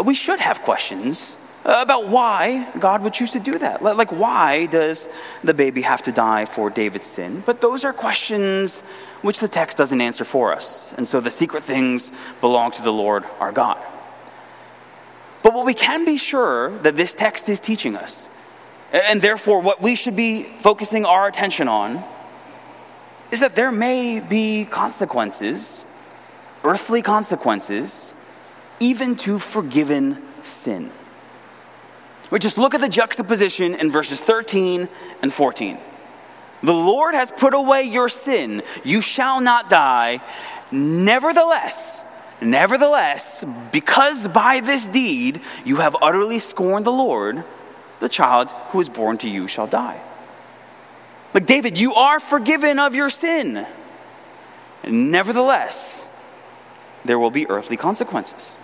We 0.04 0.14
should 0.14 0.40
have 0.40 0.60
questions 0.60 1.36
Uh, 1.68 1.82
about 1.82 2.08
why 2.08 2.66
God 2.78 3.02
would 3.02 3.12
choose 3.12 3.32
to 3.32 3.38
do 3.38 3.58
that. 3.58 3.82
Like, 3.82 4.10
why 4.10 4.64
does 4.64 5.06
the 5.44 5.52
baby 5.52 5.82
have 5.82 6.00
to 6.04 6.12
die 6.12 6.46
for 6.46 6.70
David's 6.70 7.06
sin? 7.06 7.42
But 7.44 7.60
those 7.60 7.84
are 7.84 7.92
questions 7.92 8.80
which 9.20 9.38
the 9.38 9.48
text 9.48 9.76
doesn't 9.76 10.00
answer 10.00 10.24
for 10.24 10.54
us. 10.54 10.94
And 10.96 11.06
so 11.06 11.20
the 11.20 11.30
secret 11.30 11.62
things 11.62 12.10
belong 12.40 12.70
to 12.70 12.82
the 12.82 12.90
Lord 12.90 13.26
our 13.38 13.52
God. 13.52 13.76
But 15.42 15.52
what 15.52 15.66
we 15.66 15.74
can 15.74 16.06
be 16.06 16.16
sure 16.16 16.70
that 16.78 16.96
this 16.96 17.12
text 17.12 17.50
is 17.50 17.60
teaching 17.60 17.96
us, 17.96 18.30
and 18.90 19.20
therefore 19.20 19.60
what 19.60 19.82
we 19.82 19.94
should 19.94 20.16
be 20.16 20.44
focusing 20.44 21.04
our 21.04 21.28
attention 21.28 21.68
on, 21.68 22.02
is 23.30 23.40
that 23.40 23.56
there 23.56 23.72
may 23.72 24.20
be 24.20 24.64
consequences, 24.64 25.84
earthly 26.64 27.02
consequences, 27.02 28.14
even 28.80 29.16
to 29.16 29.38
forgiven 29.38 30.22
sin. 30.44 30.90
We 32.30 32.38
just 32.38 32.58
look 32.58 32.74
at 32.74 32.80
the 32.80 32.88
juxtaposition 32.88 33.74
in 33.74 33.90
verses 33.90 34.20
13 34.20 34.88
and 35.22 35.32
14. 35.32 35.78
The 36.62 36.74
Lord 36.74 37.14
has 37.14 37.30
put 37.30 37.54
away 37.54 37.84
your 37.84 38.08
sin. 38.08 38.62
You 38.84 39.00
shall 39.00 39.40
not 39.40 39.70
die. 39.70 40.20
Nevertheless, 40.70 42.02
nevertheless, 42.42 43.44
because 43.72 44.28
by 44.28 44.60
this 44.60 44.84
deed 44.84 45.40
you 45.64 45.76
have 45.76 45.96
utterly 46.02 46.38
scorned 46.38 46.84
the 46.84 46.92
Lord, 46.92 47.44
the 48.00 48.08
child 48.08 48.48
who 48.70 48.80
is 48.80 48.88
born 48.88 49.18
to 49.18 49.28
you 49.28 49.48
shall 49.48 49.66
die. 49.66 50.00
Like 51.32 51.46
David, 51.46 51.78
you 51.78 51.94
are 51.94 52.20
forgiven 52.20 52.78
of 52.78 52.94
your 52.94 53.10
sin. 53.10 53.66
Nevertheless, 54.86 56.06
there 57.04 57.18
will 57.18 57.30
be 57.30 57.48
earthly 57.48 57.76
consequences. 57.76 58.56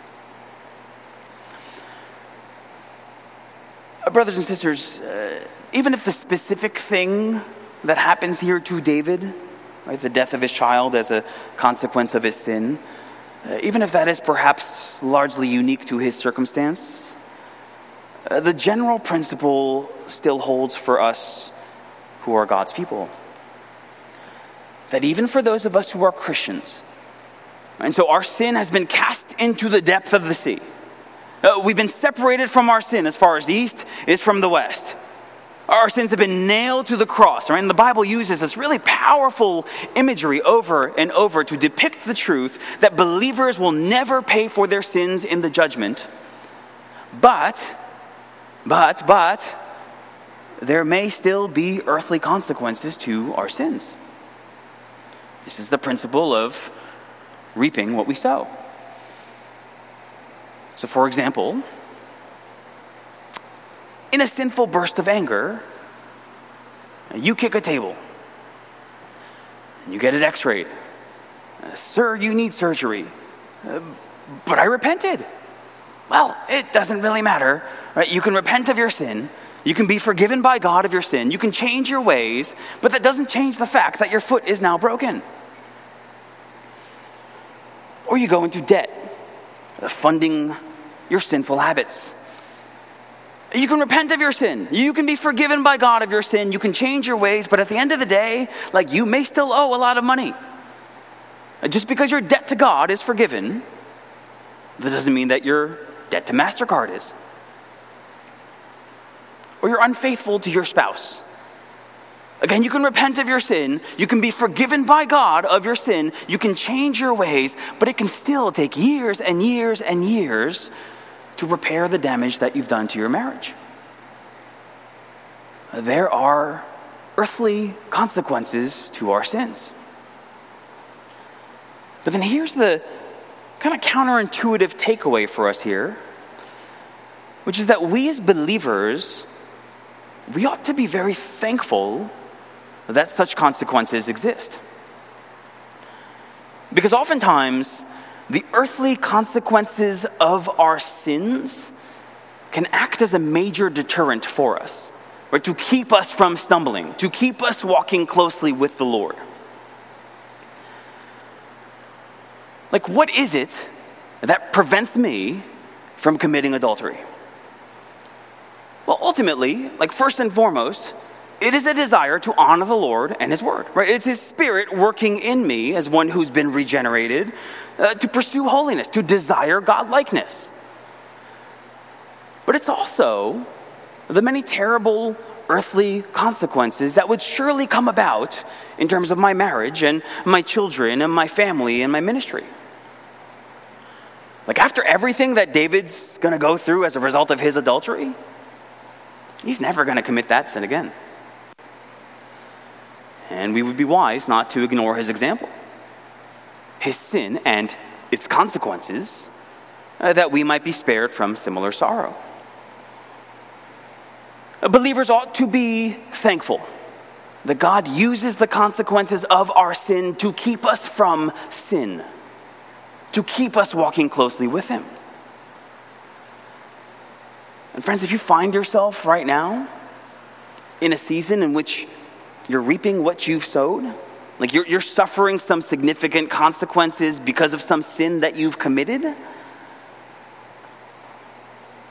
Brothers 4.12 4.36
and 4.36 4.44
sisters, 4.44 5.00
uh, 5.00 5.40
even 5.72 5.94
if 5.94 6.04
the 6.04 6.12
specific 6.12 6.78
thing 6.78 7.40
that 7.84 7.98
happens 7.98 8.40
here 8.40 8.60
to 8.60 8.80
David, 8.80 9.32
right, 9.86 10.00
the 10.00 10.08
death 10.08 10.34
of 10.34 10.42
his 10.42 10.50
child 10.50 10.94
as 10.94 11.10
a 11.10 11.24
consequence 11.56 12.14
of 12.14 12.22
his 12.22 12.36
sin, 12.36 12.78
uh, 13.48 13.58
even 13.62 13.82
if 13.82 13.92
that 13.92 14.08
is 14.08 14.20
perhaps 14.20 15.02
largely 15.02 15.48
unique 15.48 15.84
to 15.86 15.98
his 15.98 16.16
circumstance, 16.16 17.12
uh, 18.30 18.40
the 18.40 18.54
general 18.54 18.98
principle 18.98 19.90
still 20.06 20.38
holds 20.38 20.74
for 20.74 21.00
us 21.00 21.52
who 22.22 22.34
are 22.34 22.46
God's 22.46 22.72
people. 22.72 23.10
That 24.90 25.04
even 25.04 25.26
for 25.26 25.42
those 25.42 25.66
of 25.66 25.76
us 25.76 25.90
who 25.90 26.04
are 26.04 26.12
Christians, 26.12 26.82
and 27.78 27.94
so 27.94 28.08
our 28.08 28.22
sin 28.22 28.54
has 28.54 28.70
been 28.70 28.86
cast 28.86 29.32
into 29.38 29.68
the 29.68 29.82
depth 29.82 30.12
of 30.12 30.24
the 30.24 30.34
sea. 30.34 30.60
Uh, 31.44 31.60
we've 31.62 31.76
been 31.76 31.88
separated 31.88 32.48
from 32.48 32.70
our 32.70 32.80
sin 32.80 33.06
as 33.06 33.16
far 33.16 33.36
as 33.36 33.44
the 33.44 33.52
east 33.52 33.84
is 34.06 34.22
from 34.22 34.40
the 34.40 34.48
west. 34.48 34.96
Our 35.68 35.90
sins 35.90 36.10
have 36.10 36.18
been 36.18 36.46
nailed 36.46 36.86
to 36.86 36.96
the 36.96 37.04
cross. 37.04 37.50
Right? 37.50 37.58
And 37.58 37.68
the 37.68 37.74
Bible 37.74 38.02
uses 38.02 38.40
this 38.40 38.56
really 38.56 38.78
powerful 38.78 39.66
imagery 39.94 40.40
over 40.40 40.86
and 40.98 41.12
over 41.12 41.44
to 41.44 41.56
depict 41.58 42.06
the 42.06 42.14
truth 42.14 42.80
that 42.80 42.96
believers 42.96 43.58
will 43.58 43.72
never 43.72 44.22
pay 44.22 44.48
for 44.48 44.66
their 44.66 44.80
sins 44.80 45.22
in 45.22 45.42
the 45.42 45.50
judgment. 45.50 46.06
But, 47.20 47.62
but, 48.64 49.06
but, 49.06 49.46
there 50.62 50.84
may 50.84 51.10
still 51.10 51.46
be 51.46 51.82
earthly 51.82 52.18
consequences 52.18 52.96
to 52.98 53.34
our 53.34 53.50
sins. 53.50 53.92
This 55.44 55.60
is 55.60 55.68
the 55.68 55.78
principle 55.78 56.34
of 56.34 56.70
reaping 57.54 57.94
what 57.94 58.06
we 58.06 58.14
sow. 58.14 58.48
So, 60.76 60.86
for 60.88 61.06
example, 61.06 61.62
in 64.12 64.20
a 64.20 64.26
sinful 64.26 64.66
burst 64.68 64.98
of 64.98 65.08
anger, 65.08 65.62
you 67.14 67.34
kick 67.34 67.54
a 67.54 67.60
table 67.60 67.96
and 69.84 69.92
you 69.92 70.00
get 70.00 70.14
it 70.14 70.22
x 70.22 70.44
rayed. 70.44 70.66
Uh, 71.62 71.74
Sir, 71.74 72.16
you 72.16 72.34
need 72.34 72.54
surgery. 72.54 73.06
Uh, 73.66 73.80
but 74.46 74.58
I 74.58 74.64
repented. 74.64 75.24
Well, 76.10 76.36
it 76.48 76.72
doesn't 76.72 77.02
really 77.02 77.22
matter. 77.22 77.62
Right? 77.94 78.10
You 78.10 78.20
can 78.20 78.34
repent 78.34 78.68
of 78.68 78.78
your 78.78 78.90
sin 78.90 79.28
you 79.64 79.74
can 79.74 79.86
be 79.86 79.98
forgiven 79.98 80.42
by 80.42 80.58
God 80.58 80.84
of 80.84 80.92
your 80.92 81.02
sin. 81.02 81.30
You 81.30 81.38
can 81.38 81.50
change 81.50 81.88
your 81.88 82.02
ways, 82.02 82.54
but 82.82 82.92
that 82.92 83.02
doesn't 83.02 83.30
change 83.30 83.56
the 83.56 83.66
fact 83.66 83.98
that 83.98 84.10
your 84.10 84.20
foot 84.20 84.46
is 84.46 84.60
now 84.60 84.76
broken. 84.76 85.22
Or 88.06 88.18
you 88.18 88.28
go 88.28 88.44
into 88.44 88.60
debt, 88.60 88.90
funding 89.80 90.54
your 91.08 91.20
sinful 91.20 91.58
habits. 91.58 92.14
You 93.54 93.68
can 93.68 93.78
repent 93.78 94.10
of 94.10 94.20
your 94.20 94.32
sin. 94.32 94.68
You 94.72 94.92
can 94.92 95.06
be 95.06 95.16
forgiven 95.16 95.62
by 95.62 95.76
God 95.76 96.02
of 96.02 96.10
your 96.10 96.22
sin. 96.22 96.50
You 96.50 96.58
can 96.58 96.72
change 96.72 97.06
your 97.06 97.16
ways, 97.16 97.46
but 97.46 97.60
at 97.60 97.68
the 97.68 97.76
end 97.76 97.92
of 97.92 98.00
the 98.00 98.06
day, 98.06 98.48
like 98.72 98.92
you 98.92 99.06
may 99.06 99.22
still 99.22 99.52
owe 99.52 99.76
a 99.76 99.78
lot 99.78 99.96
of 99.96 100.04
money. 100.04 100.34
Just 101.68 101.86
because 101.86 102.10
your 102.10 102.20
debt 102.20 102.48
to 102.48 102.56
God 102.56 102.90
is 102.90 103.00
forgiven, 103.00 103.62
that 104.80 104.90
doesn't 104.90 105.14
mean 105.14 105.28
that 105.28 105.44
your 105.44 105.78
debt 106.10 106.26
to 106.26 106.32
MasterCard 106.32 106.94
is 106.96 107.14
or 109.64 109.70
you're 109.70 109.82
unfaithful 109.82 110.38
to 110.40 110.50
your 110.50 110.66
spouse. 110.66 111.22
Again, 112.44 112.62
you 112.62 112.68
can 112.68 112.82
repent 112.82 113.16
of 113.16 113.26
your 113.26 113.40
sin. 113.40 113.80
You 113.96 114.06
can 114.06 114.20
be 114.20 114.30
forgiven 114.30 114.84
by 114.84 115.06
God 115.06 115.46
of 115.46 115.64
your 115.64 115.74
sin. 115.74 116.12
You 116.28 116.36
can 116.36 116.54
change 116.54 117.00
your 117.00 117.14
ways, 117.14 117.56
but 117.78 117.88
it 117.88 117.96
can 117.96 118.06
still 118.06 118.52
take 118.52 118.76
years 118.76 119.22
and 119.22 119.42
years 119.42 119.80
and 119.80 120.04
years 120.04 120.70
to 121.36 121.46
repair 121.46 121.88
the 121.88 121.96
damage 121.96 122.40
that 122.40 122.54
you've 122.54 122.68
done 122.68 122.86
to 122.88 122.98
your 122.98 123.08
marriage. 123.08 123.54
There 125.72 126.12
are 126.12 126.62
earthly 127.16 127.72
consequences 127.88 128.90
to 128.90 129.12
our 129.12 129.24
sins. 129.24 129.72
But 132.04 132.12
then 132.12 132.20
here's 132.20 132.52
the 132.52 132.82
kind 133.58 133.74
of 133.74 133.80
counterintuitive 133.80 134.76
takeaway 134.76 135.26
for 135.26 135.48
us 135.48 135.62
here, 135.62 135.96
which 137.44 137.58
is 137.58 137.68
that 137.68 137.80
we 137.80 138.10
as 138.10 138.20
believers 138.20 139.24
we 140.32 140.46
ought 140.46 140.64
to 140.66 140.74
be 140.74 140.86
very 140.86 141.14
thankful 141.14 142.10
that 142.88 143.10
such 143.10 143.36
consequences 143.36 144.08
exist. 144.08 144.58
Because 146.72 146.92
oftentimes, 146.92 147.84
the 148.28 148.44
earthly 148.52 148.96
consequences 148.96 150.06
of 150.20 150.48
our 150.58 150.78
sins 150.78 151.72
can 152.50 152.66
act 152.66 153.02
as 153.02 153.14
a 153.14 153.18
major 153.18 153.68
deterrent 153.68 154.24
for 154.24 154.60
us, 154.60 154.90
or 155.32 155.38
to 155.38 155.54
keep 155.54 155.92
us 155.92 156.12
from 156.12 156.36
stumbling, 156.36 156.94
to 156.94 157.10
keep 157.10 157.42
us 157.42 157.64
walking 157.64 158.06
closely 158.06 158.52
with 158.52 158.78
the 158.78 158.84
Lord. 158.84 159.16
Like, 162.70 162.88
what 162.88 163.10
is 163.10 163.34
it 163.34 163.68
that 164.20 164.52
prevents 164.52 164.96
me 164.96 165.42
from 165.96 166.18
committing 166.18 166.54
adultery? 166.54 166.98
Well, 168.86 168.98
ultimately, 169.00 169.70
like 169.78 169.92
first 169.92 170.20
and 170.20 170.32
foremost, 170.32 170.94
it 171.40 171.54
is 171.54 171.66
a 171.66 171.74
desire 171.74 172.18
to 172.20 172.34
honor 172.36 172.64
the 172.64 172.74
Lord 172.74 173.16
and 173.20 173.30
His 173.30 173.42
Word, 173.42 173.66
right? 173.74 173.88
It's 173.88 174.04
His 174.04 174.20
Spirit 174.20 174.76
working 174.76 175.18
in 175.18 175.46
me 175.46 175.74
as 175.74 175.88
one 175.88 176.08
who's 176.08 176.30
been 176.30 176.52
regenerated 176.52 177.32
uh, 177.78 177.94
to 177.94 178.08
pursue 178.08 178.48
holiness, 178.48 178.88
to 178.90 179.02
desire 179.02 179.60
godlikeness. 179.60 180.50
But 182.46 182.56
it's 182.56 182.68
also 182.68 183.46
the 184.08 184.22
many 184.22 184.42
terrible 184.42 185.16
earthly 185.48 186.02
consequences 186.12 186.94
that 186.94 187.08
would 187.08 187.20
surely 187.20 187.66
come 187.66 187.88
about 187.88 188.42
in 188.78 188.88
terms 188.88 189.10
of 189.10 189.18
my 189.18 189.34
marriage 189.34 189.82
and 189.82 190.02
my 190.24 190.40
children 190.42 191.02
and 191.02 191.12
my 191.12 191.28
family 191.28 191.82
and 191.82 191.92
my 191.92 192.00
ministry. 192.00 192.44
Like, 194.46 194.58
after 194.58 194.82
everything 194.82 195.34
that 195.34 195.54
David's 195.54 196.18
going 196.18 196.32
to 196.32 196.38
go 196.38 196.58
through 196.58 196.84
as 196.84 196.96
a 196.96 197.00
result 197.00 197.30
of 197.30 197.40
his 197.40 197.56
adultery, 197.56 198.14
He's 199.44 199.60
never 199.60 199.84
going 199.84 199.96
to 199.96 200.02
commit 200.02 200.28
that 200.28 200.50
sin 200.50 200.64
again. 200.64 200.90
And 203.30 203.54
we 203.54 203.62
would 203.62 203.76
be 203.76 203.84
wise 203.84 204.28
not 204.28 204.50
to 204.50 204.62
ignore 204.62 204.96
his 204.96 205.08
example. 205.08 205.48
His 206.78 206.96
sin 206.96 207.40
and 207.44 207.74
its 208.10 208.26
consequences, 208.26 209.28
uh, 210.00 210.12
that 210.12 210.30
we 210.30 210.44
might 210.44 210.64
be 210.64 210.72
spared 210.72 211.12
from 211.12 211.36
similar 211.36 211.72
sorrow. 211.72 212.14
Believers 214.60 215.10
ought 215.10 215.34
to 215.36 215.46
be 215.46 215.92
thankful 216.12 216.60
that 217.44 217.58
God 217.58 217.88
uses 217.88 218.36
the 218.36 218.46
consequences 218.46 219.24
of 219.24 219.50
our 219.50 219.74
sin 219.74 220.14
to 220.16 220.32
keep 220.32 220.64
us 220.64 220.88
from 220.88 221.32
sin, 221.50 222.02
to 223.12 223.22
keep 223.22 223.56
us 223.56 223.74
walking 223.74 224.08
closely 224.08 224.46
with 224.46 224.68
Him. 224.68 224.84
And, 227.74 227.84
friends, 227.84 228.02
if 228.02 228.12
you 228.12 228.18
find 228.18 228.54
yourself 228.54 229.04
right 229.04 229.26
now 229.26 229.68
in 230.80 230.92
a 230.92 230.96
season 230.96 231.42
in 231.42 231.52
which 231.52 231.86
you're 232.48 232.60
reaping 232.60 233.02
what 233.02 233.26
you've 233.26 233.44
sowed, 233.44 233.84
like 234.38 234.52
you're, 234.52 234.66
you're 234.66 234.80
suffering 234.80 235.38
some 235.38 235.62
significant 235.62 236.30
consequences 236.30 237.20
because 237.20 237.54
of 237.54 237.60
some 237.60 237.82
sin 237.82 238.20
that 238.20 238.36
you've 238.36 238.58
committed, 238.58 239.16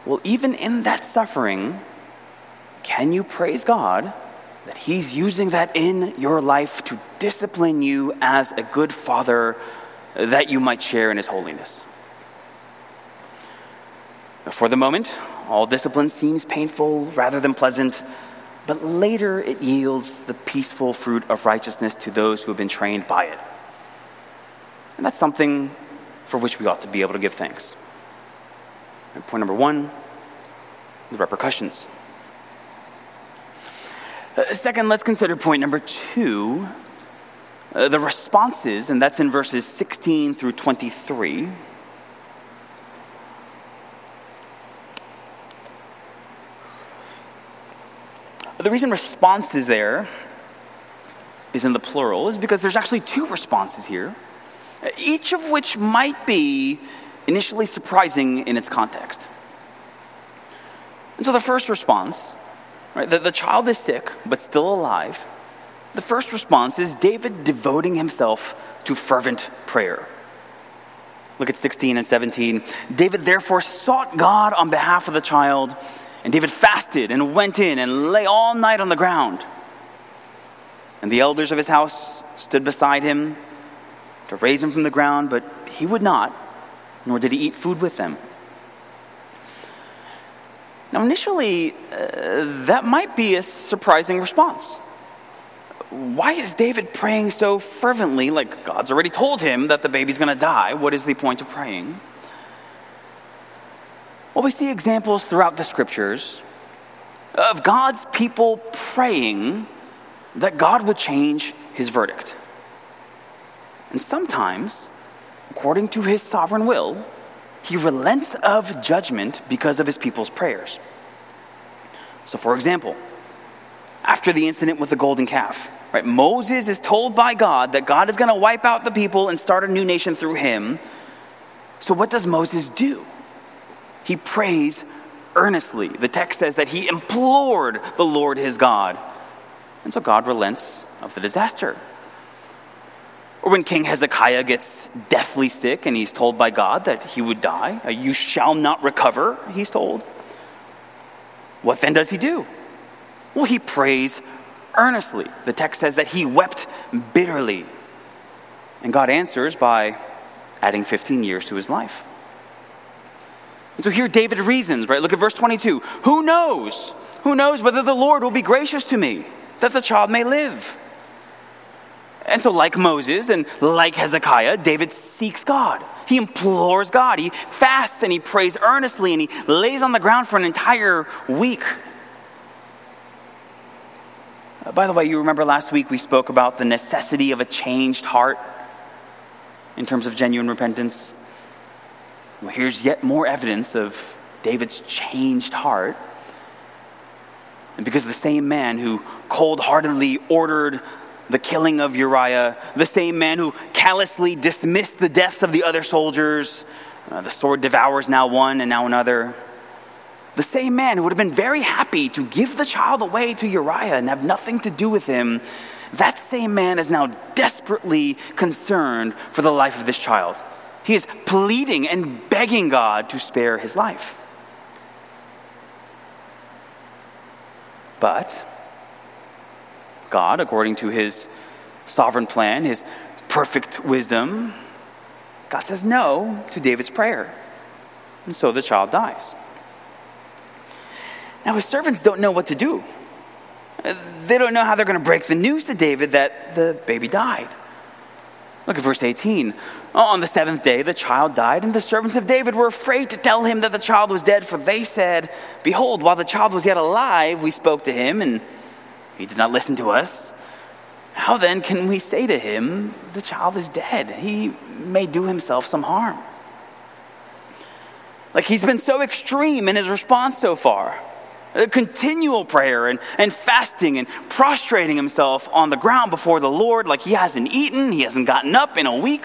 well, 0.05 0.19
even 0.24 0.53
in 0.53 0.83
that 0.83 1.05
suffering, 1.05 1.79
can 2.83 3.13
you 3.13 3.24
praise 3.24 3.63
God 3.63 4.12
that 4.65 4.77
He's 4.77 5.13
using 5.13 5.51
that 5.51 5.75
in 5.75 6.13
your 6.17 6.41
life 6.41 6.83
to 6.86 7.00
discipline 7.19 7.81
you 7.81 8.13
as 8.22 8.51
a 8.51 8.63
good 8.63 8.93
father 8.93 9.55
that 10.15 10.50
you 10.50 10.60
might 10.60 10.81
share 10.81 11.10
in 11.10 11.17
His 11.17 11.27
holiness? 11.27 11.86
For 14.51 14.67
the 14.67 14.75
moment, 14.75 15.17
all 15.48 15.65
discipline 15.65 16.10
seems 16.10 16.43
painful 16.43 17.05
rather 17.05 17.39
than 17.39 17.53
pleasant, 17.53 18.03
but 18.65 18.84
later 18.84 19.39
it 19.39 19.62
yields 19.62 20.13
the 20.27 20.34
peaceful 20.34 20.93
fruit 20.93 21.29
of 21.29 21.46
righteousness 21.46 21.96
to 21.96 22.12
those 22.12 22.43
who 22.43 22.51
have 22.51 22.58
been 22.58 22.70
trained 22.70 23.08
by 23.08 23.25
it. 23.25 23.39
And 24.98 25.05
that's 25.05 25.20
something 25.20 25.72
for 26.27 26.38
which 26.38 26.60
we 26.60 26.65
ought 26.65 26.82
to 26.82 26.88
be 26.88 27.01
able 27.01 27.13
to 27.13 27.20
give 27.20 27.34
thanks. 27.34 27.75
And 29.15 29.25
point 29.27 29.41
number 29.41 29.53
one 29.53 29.91
the 31.12 31.17
repercussions. 31.17 31.88
Uh, 34.36 34.51
second, 34.53 34.89
let's 34.89 35.03
consider 35.03 35.36
point 35.36 35.62
number 35.62 35.79
two 35.79 36.67
uh, 37.75 37.88
the 37.88 38.00
responses, 38.00 38.89
and 38.89 39.01
that's 39.01 39.20
in 39.20 39.32
verses 39.32 39.65
16 39.65 40.36
through 40.36 40.53
23. 40.53 41.50
The 48.63 48.72
reason 48.72 48.89
response 48.89 49.53
is 49.53 49.67
there 49.67 50.08
is 51.53 51.65
in 51.65 51.74
the 51.74 51.79
plural 51.79 52.29
is 52.29 52.38
because 52.38 52.62
there's 52.62 52.75
actually 52.75 53.01
two 53.01 53.27
responses 53.27 53.86
here, 53.86 54.15
each 54.98 55.34
of 55.34 55.50
which 55.51 55.77
might 55.77 56.25
be 56.25 56.79
initially 57.27 57.65
surprising 57.65 58.48
in 58.48 58.58
its 58.58 58.70
context. 58.70 59.27
And 61.17 61.25
so 61.25 61.32
the 61.32 61.39
first 61.39 61.70
response 61.70 62.34
Right? 62.96 63.10
The, 63.10 63.20
the 63.20 63.32
child 63.32 63.67
is 63.67 63.77
sick, 63.77 64.12
but 64.25 64.39
still 64.39 64.72
alive. 64.72 65.25
The 65.96 66.01
first 66.01 66.32
response 66.32 66.79
is 66.79 66.96
David 66.96 67.43
devoting 67.43 67.96
himself 67.96 68.55
to 68.86 68.96
fervent 68.96 69.50
prayer. 69.65 70.08
Look 71.39 71.50
at 71.50 71.55
16 71.55 71.98
and 71.98 72.05
17. 72.05 72.63
David 72.96 73.22
therefore 73.22 73.62
sought 73.62 74.17
God 74.17 74.53
on 74.53 74.70
behalf 74.70 75.08
of 75.08 75.13
the 75.13 75.22
child, 75.22 75.75
and 76.24 76.32
David 76.32 76.51
fasted 76.51 77.12
and 77.12 77.36
went 77.36 77.60
in 77.60 77.80
and 77.80 78.12
lay 78.12 78.25
all 78.25 78.56
night 78.56 78.80
on 78.80 78.89
the 78.89 78.96
ground. 78.96 79.46
And 81.01 81.12
the 81.12 81.20
elders 81.20 81.51
of 81.51 81.58
his 81.58 81.68
house 81.68 82.24
stood 82.38 82.63
beside 82.63 83.03
him 83.03 83.36
to 84.30 84.38
raise 84.38 84.63
him 84.63 84.72
from 84.72 84.84
the 84.84 84.89
ground, 84.89 85.30
but 85.30 85.44
he 85.70 85.86
would 85.86 86.01
not, 86.01 86.34
nor 87.06 87.20
did 87.20 87.34
he 87.34 87.39
eat 87.39 87.56
food 87.56 87.82
with 87.82 87.98
them. 87.98 88.18
Now, 90.94 91.03
initially, 91.03 91.75
uh, 91.92 92.66
that 92.66 92.86
might 92.86 93.16
be 93.16 93.36
a 93.36 93.44
surprising 93.44 94.20
response. 94.20 94.77
Why 95.90 96.33
is 96.33 96.53
David 96.53 96.94
praying 96.94 97.31
so 97.31 97.59
fervently? 97.59 98.29
Like, 98.29 98.64
God's 98.64 98.92
already 98.92 99.09
told 99.09 99.42
him 99.42 99.68
that 99.68 99.81
the 99.81 99.90
baby's 99.90 100.18
going 100.18 100.29
to 100.29 100.40
die. 100.40 100.75
What 100.75 100.94
is 100.94 101.03
the 101.03 101.16
point 101.16 101.42
of 101.42 101.50
praying? 101.50 102.00
Well, 104.33 104.43
we 104.43 104.51
see 104.51 104.69
examples 104.69 105.24
throughout 105.24 105.57
the 105.57 105.63
scriptures 105.63 106.41
of 107.35 107.63
God's 107.63 108.05
people 108.11 108.57
praying 108.72 109.67
that 110.35 110.57
God 110.57 110.87
would 110.87 110.98
change 110.98 111.53
his 111.74 111.89
verdict. 111.89 112.35
And 113.91 114.01
sometimes, 114.01 114.89
according 115.51 115.89
to 115.89 116.01
his 116.01 116.24
sovereign 116.24 116.65
will, 116.65 117.05
he 117.61 117.77
relents 117.77 118.35
of 118.35 118.81
judgment 118.81 119.41
because 119.48 119.79
of 119.79 119.85
his 119.85 119.98
people's 119.98 120.31
prayers. 120.31 120.79
So, 122.25 122.39
for 122.39 122.55
example, 122.55 122.96
after 124.03 124.33
the 124.33 124.48
incident 124.48 124.79
with 124.79 124.89
the 124.89 124.96
golden 124.96 125.27
calf, 125.27 125.69
right, 125.93 126.05
Moses 126.05 126.67
is 126.67 126.79
told 126.79 127.15
by 127.15 127.35
God 127.35 127.74
that 127.74 127.85
God 127.85 128.09
is 128.09 128.17
going 128.17 128.29
to 128.29 128.35
wipe 128.35 128.65
out 128.65 128.83
the 128.83 128.91
people 128.91 129.29
and 129.29 129.39
start 129.39 129.63
a 129.63 129.67
new 129.67 129.85
nation 129.85 130.15
through 130.15 130.35
him. 130.35 130.79
So, 131.79 131.93
what 131.93 132.09
does 132.09 132.25
Moses 132.25 132.69
do? 132.69 133.05
He 134.03 134.18
prays 134.18 134.83
earnestly. 135.35 135.87
The 135.87 136.07
text 136.07 136.39
says 136.39 136.55
that 136.55 136.70
he 136.70 136.87
implored 136.87 137.81
the 137.98 138.05
Lord 138.05 138.37
his 138.37 138.57
God. 138.57 138.98
And 139.83 139.94
so 139.94 140.00
God 140.00 140.27
relents 140.27 140.85
of 141.01 141.13
the 141.16 141.22
disaster. 141.22 141.75
Or 143.42 143.51
when 143.51 143.63
King 143.63 143.83
Hezekiah 143.83 144.44
gets 144.44 144.89
deathly 145.09 145.50
sick 145.50 145.85
and 145.85 145.96
he's 145.96 146.13
told 146.13 146.37
by 146.37 146.50
God 146.50 146.85
that 146.85 147.03
he 147.03 147.22
would 147.22 147.42
die, 147.42 147.89
you 147.89 148.13
shall 148.13 148.55
not 148.55 148.83
recover, 148.83 149.37
he's 149.53 149.70
told. 149.70 150.01
What 151.61 151.81
then 151.81 151.94
does 151.94 152.09
he 152.09 152.18
do? 152.18 152.46
Well, 153.33 153.46
he 153.46 153.59
prays 153.59 154.22
earnestly. 154.75 155.27
The 155.46 155.53
text 155.53 155.81
says 155.81 155.96
that 155.96 156.09
he 156.09 156.25
wept 156.25 156.68
bitterly. 157.13 157.66
And 158.81 158.94
God 158.94 159.09
answers 159.09 159.55
by 159.55 159.98
adding 160.61 160.83
15 160.83 161.24
years 161.24 161.46
to 161.46 161.55
his 161.55 161.70
life. 161.70 162.03
And 163.75 163.83
so 163.83 163.90
here 163.90 164.07
David 164.07 164.40
reasons, 164.40 164.88
right? 164.88 165.01
Look 165.01 165.14
at 165.14 165.20
verse 165.20 165.33
22. 165.33 165.79
Who 165.79 166.24
knows? 166.24 166.94
Who 167.24 167.36
knows 167.36 167.62
whether 167.62 167.81
the 167.81 167.94
Lord 167.94 168.24
will 168.24 168.31
be 168.31 168.42
gracious 168.42 168.83
to 168.86 168.98
me 168.98 169.25
that 169.62 169.74
the 169.74 169.81
child 169.81 170.12
may 170.12 170.24
live? 170.24 170.77
And 172.25 172.42
so, 172.42 172.51
like 172.51 172.77
Moses 172.77 173.29
and 173.29 173.46
like 173.59 173.96
Hezekiah, 173.96 174.57
David 174.57 174.92
seeks 174.92 175.44
God. 175.44 175.83
He 176.07 176.18
implores 176.18 176.90
God. 176.90 177.20
He 177.20 177.29
fasts 177.29 178.03
and 178.03 178.12
he 178.12 178.20
prays 178.20 178.57
earnestly 178.62 179.14
and 179.14 179.22
he 179.22 179.29
lays 179.48 179.81
on 179.81 179.92
the 179.92 180.00
ground 180.00 180.27
for 180.27 180.38
an 180.38 180.46
entire 180.46 181.05
week. 181.27 181.64
Uh, 184.66 184.72
by 184.72 184.88
the 184.88 184.94
way, 184.94 185.05
you 185.05 185.18
remember 185.18 185.44
last 185.44 185.72
week 185.72 185.90
we 185.90 185.98
spoke 185.98 186.29
about 186.29 186.57
the 186.57 186.66
necessity 186.66 187.31
of 187.31 187.42
a 187.42 187.46
changed 187.46 188.05
heart 188.05 188.38
in 189.75 189.86
terms 189.86 190.05
of 190.05 190.16
genuine 190.16 190.48
repentance. 190.48 191.14
Well, 192.44 192.51
here's 192.51 192.84
yet 192.84 193.03
more 193.03 193.25
evidence 193.25 193.74
of 193.74 194.18
David's 194.42 194.82
changed 194.82 195.53
heart. 195.53 195.96
And 197.77 197.86
because 197.86 198.03
the 198.03 198.12
same 198.12 198.50
man 198.50 198.79
who 198.79 199.01
cold 199.29 199.62
heartedly 199.62 200.20
ordered 200.27 200.82
the 201.29 201.40
killing 201.40 201.79
of 201.79 201.96
Uriah, 201.96 202.58
the 202.75 202.86
same 202.86 203.18
man 203.18 203.38
who 203.38 203.53
callously 203.72 204.36
dismissed 204.36 204.98
the 204.98 205.08
deaths 205.08 205.42
of 205.42 205.53
the 205.53 205.64
other 205.64 205.84
soldiers. 205.84 206.66
Uh, 207.10 207.22
the 207.22 207.29
sword 207.29 207.62
devours 207.62 208.10
now 208.10 208.27
one 208.27 208.60
and 208.60 208.70
now 208.70 208.86
another. 208.88 209.34
The 210.36 210.44
same 210.44 210.75
man 210.75 210.98
who 210.98 211.03
would 211.03 211.14
have 211.14 211.18
been 211.18 211.32
very 211.32 211.62
happy 211.62 212.10
to 212.10 212.25
give 212.25 212.58
the 212.58 212.66
child 212.66 213.01
away 213.01 213.36
to 213.36 213.48
Uriah 213.48 213.96
and 213.96 214.10
have 214.10 214.25
nothing 214.25 214.60
to 214.62 214.70
do 214.70 214.90
with 214.90 215.06
him, 215.06 215.40
that 215.94 216.20
same 216.27 216.53
man 216.53 216.77
is 216.77 216.90
now 216.90 217.08
desperately 217.36 218.16
concerned 218.36 219.14
for 219.32 219.42
the 219.42 219.51
life 219.51 219.79
of 219.79 219.86
this 219.86 219.98
child. 219.98 220.36
He 220.83 220.96
is 220.96 221.05
pleading 221.25 221.87
and 221.87 222.29
begging 222.29 222.69
God 222.69 223.09
to 223.11 223.19
spare 223.19 223.57
his 223.57 223.75
life. 223.75 224.19
But 228.00 228.46
God, 230.09 230.39
according 230.41 230.75
to 230.77 230.89
his 230.89 231.27
sovereign 231.85 232.27
plan, 232.27 232.65
his 232.65 232.83
perfect 233.29 233.83
wisdom, 233.85 234.53
God 235.50 235.61
says 235.61 235.83
no 235.83 236.43
to 236.51 236.59
David's 236.59 236.89
prayer. 236.89 237.33
And 238.25 238.35
so 238.35 238.51
the 238.51 238.61
child 238.61 238.91
dies. 238.91 239.33
Now, 241.46 241.55
his 241.55 241.65
servants 241.65 242.01
don't 242.01 242.19
know 242.19 242.31
what 242.31 242.48
to 242.48 242.55
do. 242.55 242.83
They 243.83 244.37
don't 244.37 244.53
know 244.53 244.63
how 244.63 244.75
they're 244.75 244.85
going 244.85 245.00
to 245.00 245.03
break 245.03 245.25
the 245.25 245.35
news 245.35 245.65
to 245.65 245.74
David 245.74 246.13
that 246.13 246.55
the 246.55 246.79
baby 246.85 247.07
died. 247.07 247.50
Look 248.65 248.77
at 248.77 248.83
verse 248.83 249.03
18. 249.03 249.53
Oh, 249.96 250.14
on 250.14 250.22
the 250.22 250.27
seventh 250.27 250.64
day, 250.64 250.82
the 250.82 250.94
child 250.94 251.36
died, 251.36 251.64
and 251.64 251.74
the 251.74 251.82
servants 251.82 252.16
of 252.16 252.25
David 252.25 252.56
were 252.56 252.66
afraid 252.66 253.12
to 253.12 253.18
tell 253.18 253.44
him 253.44 253.62
that 253.62 253.72
the 253.72 253.77
child 253.77 254.10
was 254.10 254.24
dead, 254.24 254.46
for 254.46 254.58
they 254.58 254.84
said, 254.84 255.29
Behold, 255.62 256.01
while 256.01 256.16
the 256.16 256.24
child 256.24 256.53
was 256.53 256.66
yet 256.66 256.77
alive, 256.77 257.44
we 257.44 257.51
spoke 257.51 257.84
to 257.84 257.94
him, 257.94 258.22
and 258.22 258.42
he 259.18 259.27
did 259.27 259.38
not 259.38 259.51
listen 259.51 259.75
to 259.75 259.92
us. 259.92 260.32
how 261.14 261.38
then 261.38 261.62
can 261.62 261.88
we 261.88 262.00
say 262.00 262.25
to 262.25 262.40
him, 262.40 262.96
The 263.14 263.22
child 263.22 263.56
is 263.56 263.70
dead? 263.70 264.10
He 264.10 264.53
may 264.79 265.06
do 265.06 265.24
himself 265.25 265.68
some 265.68 265.84
harm. 265.84 266.18
Like 268.34 268.46
he's 268.46 268.64
been 268.64 268.79
so 268.79 269.03
extreme 269.03 269.70
in 269.70 269.75
his 269.75 269.88
response 269.88 270.40
so 270.40 270.56
far. 270.56 271.00
A 271.53 271.68
continual 271.68 272.46
prayer 272.46 272.88
and, 272.88 272.98
and 273.20 273.32
fasting 273.32 274.00
and 274.00 274.08
prostrating 274.27 274.96
himself 274.96 275.48
on 275.53 275.70
the 275.70 275.77
ground 275.77 276.10
before 276.10 276.40
the 276.40 276.50
Lord, 276.50 276.88
like 276.88 277.01
he 277.01 277.14
hasn't 277.14 277.51
eaten, 277.51 277.92
he 277.92 278.01
hasn't 278.01 278.25
gotten 278.25 278.56
up 278.56 278.75
in 278.75 278.88
a 278.88 278.96
week. 278.96 279.24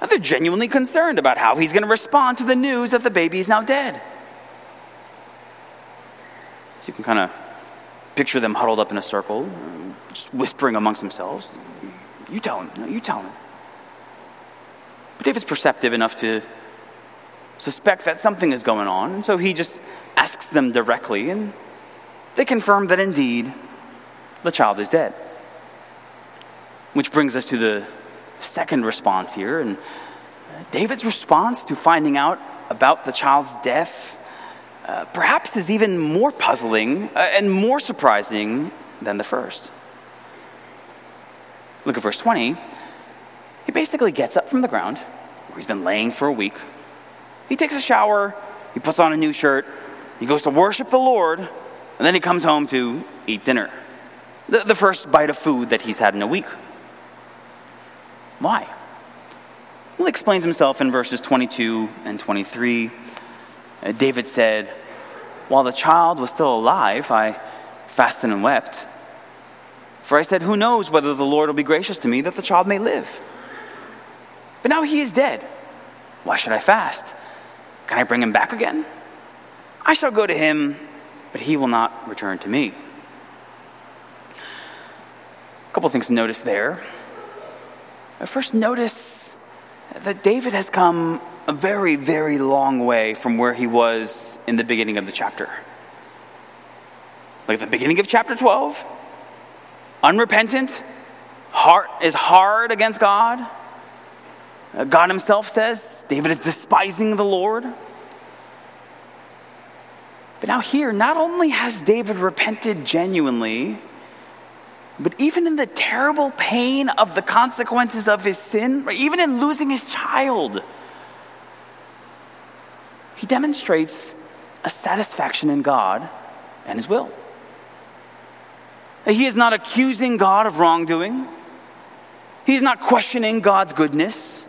They're 0.00 0.18
genuinely 0.18 0.68
concerned 0.68 1.18
about 1.18 1.38
how 1.38 1.54
he's 1.56 1.72
going 1.72 1.82
to 1.82 1.88
respond 1.88 2.38
to 2.38 2.44
the 2.44 2.56
news 2.56 2.90
that 2.90 3.02
the 3.02 3.10
baby 3.10 3.38
is 3.38 3.46
now 3.46 3.62
dead. 3.62 4.00
So 6.80 6.88
you 6.88 6.94
can 6.94 7.04
kind 7.04 7.18
of 7.18 7.30
picture 8.14 8.40
them 8.40 8.54
huddled 8.54 8.80
up 8.80 8.90
in 8.90 8.98
a 8.98 9.02
circle, 9.02 9.48
just 10.12 10.34
whispering 10.34 10.74
amongst 10.76 11.00
themselves. 11.00 11.54
You 12.30 12.40
tell 12.40 12.62
him, 12.62 12.70
no, 12.76 12.86
you 12.86 13.00
tell 13.00 13.22
him. 13.22 13.30
But 15.18 15.26
David's 15.26 15.44
perceptive 15.44 15.92
enough 15.92 16.16
to 16.16 16.42
suspect 17.58 18.04
that 18.04 18.18
something 18.18 18.52
is 18.52 18.62
going 18.62 18.88
on, 18.88 19.12
and 19.12 19.24
so 19.24 19.36
he 19.36 19.52
just 19.52 19.80
asks 20.16 20.46
them 20.46 20.72
directly, 20.72 21.30
and 21.30 21.52
they 22.34 22.44
confirm 22.44 22.88
that 22.88 22.98
indeed 22.98 23.52
the 24.42 24.50
child 24.50 24.80
is 24.80 24.88
dead. 24.88 25.12
Which 26.92 27.12
brings 27.12 27.36
us 27.36 27.44
to 27.46 27.58
the 27.58 27.86
second 28.40 28.84
response 28.84 29.32
here, 29.32 29.60
and 29.60 29.76
David's 30.70 31.04
response 31.04 31.64
to 31.64 31.76
finding 31.76 32.16
out 32.16 32.38
about 32.70 33.04
the 33.04 33.12
child's 33.12 33.54
death 33.62 34.18
uh, 34.88 35.04
perhaps 35.06 35.54
is 35.54 35.68
even 35.68 35.98
more 35.98 36.32
puzzling 36.32 37.10
uh, 37.14 37.18
and 37.18 37.52
more 37.52 37.78
surprising 37.78 38.72
than 39.02 39.18
the 39.18 39.24
first. 39.24 39.70
Look 41.84 41.98
at 41.98 42.02
verse 42.02 42.18
20. 42.18 42.56
He 43.66 43.72
basically 43.72 44.12
gets 44.12 44.34
up 44.34 44.48
from 44.48 44.62
the 44.62 44.68
ground, 44.68 44.96
where 44.96 45.56
he's 45.56 45.66
been 45.66 45.84
laying 45.84 46.10
for 46.10 46.26
a 46.26 46.32
week, 46.32 46.54
he 47.50 47.56
takes 47.56 47.74
a 47.74 47.80
shower, 47.80 48.34
he 48.74 48.80
puts 48.80 48.98
on 48.98 49.12
a 49.12 49.16
new 49.16 49.32
shirt, 49.32 49.66
he 50.20 50.26
goes 50.26 50.42
to 50.42 50.50
worship 50.50 50.90
the 50.90 50.98
Lord, 50.98 51.38
and 51.40 51.48
then 51.98 52.14
he 52.14 52.20
comes 52.20 52.42
home 52.42 52.66
to 52.68 53.04
eat 53.26 53.44
dinner. 53.44 53.70
The, 54.48 54.60
the 54.60 54.74
first 54.74 55.10
bite 55.10 55.28
of 55.28 55.36
food 55.36 55.70
that 55.70 55.82
he's 55.82 55.98
had 55.98 56.14
in 56.14 56.22
a 56.22 56.26
week. 56.26 56.46
Why? 58.38 58.66
Well, 59.96 60.06
he 60.06 60.10
explains 60.10 60.44
himself 60.44 60.80
in 60.80 60.92
verses 60.92 61.20
22 61.20 61.88
and 62.04 62.20
23. 62.20 62.90
Uh, 63.82 63.92
David 63.92 64.26
said, 64.28 64.68
While 65.48 65.64
the 65.64 65.72
child 65.72 66.20
was 66.20 66.30
still 66.30 66.56
alive, 66.56 67.10
I 67.10 67.40
fasted 67.88 68.30
and 68.30 68.42
wept. 68.42 68.84
For 70.04 70.18
I 70.18 70.22
said, 70.22 70.42
Who 70.42 70.56
knows 70.56 70.90
whether 70.90 71.14
the 71.14 71.24
Lord 71.24 71.48
will 71.48 71.54
be 71.54 71.64
gracious 71.64 71.98
to 71.98 72.08
me 72.08 72.20
that 72.22 72.36
the 72.36 72.42
child 72.42 72.66
may 72.68 72.78
live? 72.78 73.20
But 74.62 74.68
now 74.70 74.82
he 74.82 75.00
is 75.00 75.12
dead. 75.12 75.42
Why 76.24 76.36
should 76.36 76.52
I 76.52 76.60
fast? 76.60 77.14
Can 77.88 77.98
I 77.98 78.04
bring 78.04 78.22
him 78.22 78.32
back 78.32 78.52
again? 78.52 78.84
I 79.84 79.94
shall 79.94 80.10
go 80.10 80.26
to 80.26 80.34
him, 80.34 80.76
but 81.32 81.40
he 81.40 81.56
will 81.56 81.68
not 81.68 82.08
return 82.08 82.38
to 82.40 82.48
me. 82.48 82.74
A 85.70 85.72
couple 85.72 85.88
things 85.90 86.06
to 86.06 86.12
notice 86.12 86.40
there. 86.40 86.82
First, 88.24 88.52
notice 88.52 89.36
that 89.94 90.22
David 90.22 90.52
has 90.52 90.68
come 90.68 91.20
a 91.46 91.52
very, 91.52 91.96
very 91.96 92.38
long 92.38 92.84
way 92.84 93.14
from 93.14 93.38
where 93.38 93.54
he 93.54 93.66
was 93.66 94.38
in 94.46 94.56
the 94.56 94.64
beginning 94.64 94.98
of 94.98 95.06
the 95.06 95.12
chapter. 95.12 95.48
Like 97.46 97.60
at 97.60 97.60
the 97.60 97.70
beginning 97.70 97.98
of 98.00 98.06
chapter 98.06 98.34
12, 98.34 98.84
unrepentant, 100.02 100.82
heart 101.50 101.88
is 102.02 102.12
hard 102.12 102.72
against 102.72 103.00
God, 103.00 103.46
uh, 104.74 104.84
God 104.84 105.08
Himself 105.08 105.48
says 105.48 106.04
David 106.08 106.30
is 106.30 106.38
despising 106.38 107.16
the 107.16 107.24
Lord. 107.24 107.64
But 110.40 110.48
now, 110.48 110.60
here, 110.60 110.92
not 110.92 111.16
only 111.16 111.48
has 111.48 111.82
David 111.82 112.16
repented 112.16 112.84
genuinely, 112.84 113.78
but 115.00 115.14
even 115.18 115.46
in 115.46 115.56
the 115.56 115.66
terrible 115.66 116.32
pain 116.32 116.88
of 116.88 117.14
the 117.14 117.22
consequences 117.22 118.08
of 118.08 118.24
his 118.24 118.38
sin, 118.38 118.86
even 118.92 119.20
in 119.20 119.40
losing 119.40 119.70
his 119.70 119.84
child, 119.84 120.62
he 123.16 123.26
demonstrates 123.26 124.14
a 124.64 124.70
satisfaction 124.70 125.50
in 125.50 125.62
God 125.62 126.08
and 126.66 126.76
his 126.78 126.88
will. 126.88 127.10
He 129.06 129.26
is 129.26 129.36
not 129.36 129.52
accusing 129.52 130.16
God 130.16 130.46
of 130.46 130.58
wrongdoing. 130.58 131.26
He's 132.44 132.62
not 132.62 132.80
questioning 132.80 133.40
God's 133.40 133.72
goodness. 133.72 134.46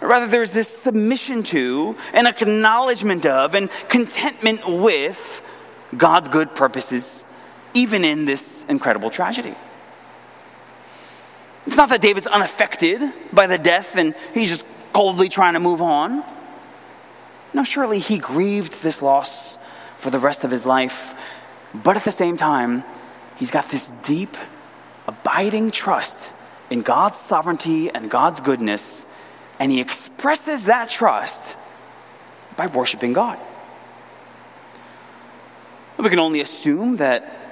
Rather, 0.00 0.26
there's 0.26 0.52
this 0.52 0.68
submission 0.68 1.42
to, 1.44 1.96
and 2.12 2.26
acknowledgement 2.26 3.24
of, 3.24 3.54
and 3.54 3.70
contentment 3.88 4.68
with 4.68 5.42
God's 5.96 6.28
good 6.28 6.54
purposes, 6.54 7.24
even 7.74 8.04
in 8.04 8.24
this 8.24 8.64
incredible 8.68 9.10
tragedy. 9.10 9.54
It's 11.66 11.76
not 11.76 11.88
that 11.88 12.00
David's 12.00 12.26
unaffected 12.26 13.02
by 13.32 13.46
the 13.46 13.58
death 13.58 13.96
and 13.96 14.14
he's 14.32 14.48
just 14.48 14.64
coldly 14.92 15.28
trying 15.28 15.54
to 15.54 15.60
move 15.60 15.82
on. 15.82 16.24
No, 17.52 17.64
surely 17.64 17.98
he 17.98 18.18
grieved 18.18 18.82
this 18.82 19.02
loss 19.02 19.58
for 19.98 20.10
the 20.10 20.18
rest 20.18 20.44
of 20.44 20.50
his 20.50 20.64
life. 20.64 21.14
But 21.72 21.96
at 21.96 22.04
the 22.04 22.12
same 22.12 22.36
time, 22.36 22.84
he's 23.36 23.50
got 23.50 23.68
this 23.70 23.90
deep, 24.04 24.36
abiding 25.06 25.70
trust 25.70 26.30
in 26.70 26.82
God's 26.82 27.18
sovereignty 27.18 27.90
and 27.90 28.10
God's 28.10 28.40
goodness 28.40 29.04
and 29.58 29.70
he 29.70 29.80
expresses 29.80 30.64
that 30.64 30.90
trust 30.90 31.56
by 32.56 32.66
worshiping 32.66 33.12
God. 33.12 33.38
We 35.98 36.10
can 36.10 36.18
only 36.18 36.40
assume 36.40 36.96
that 36.96 37.43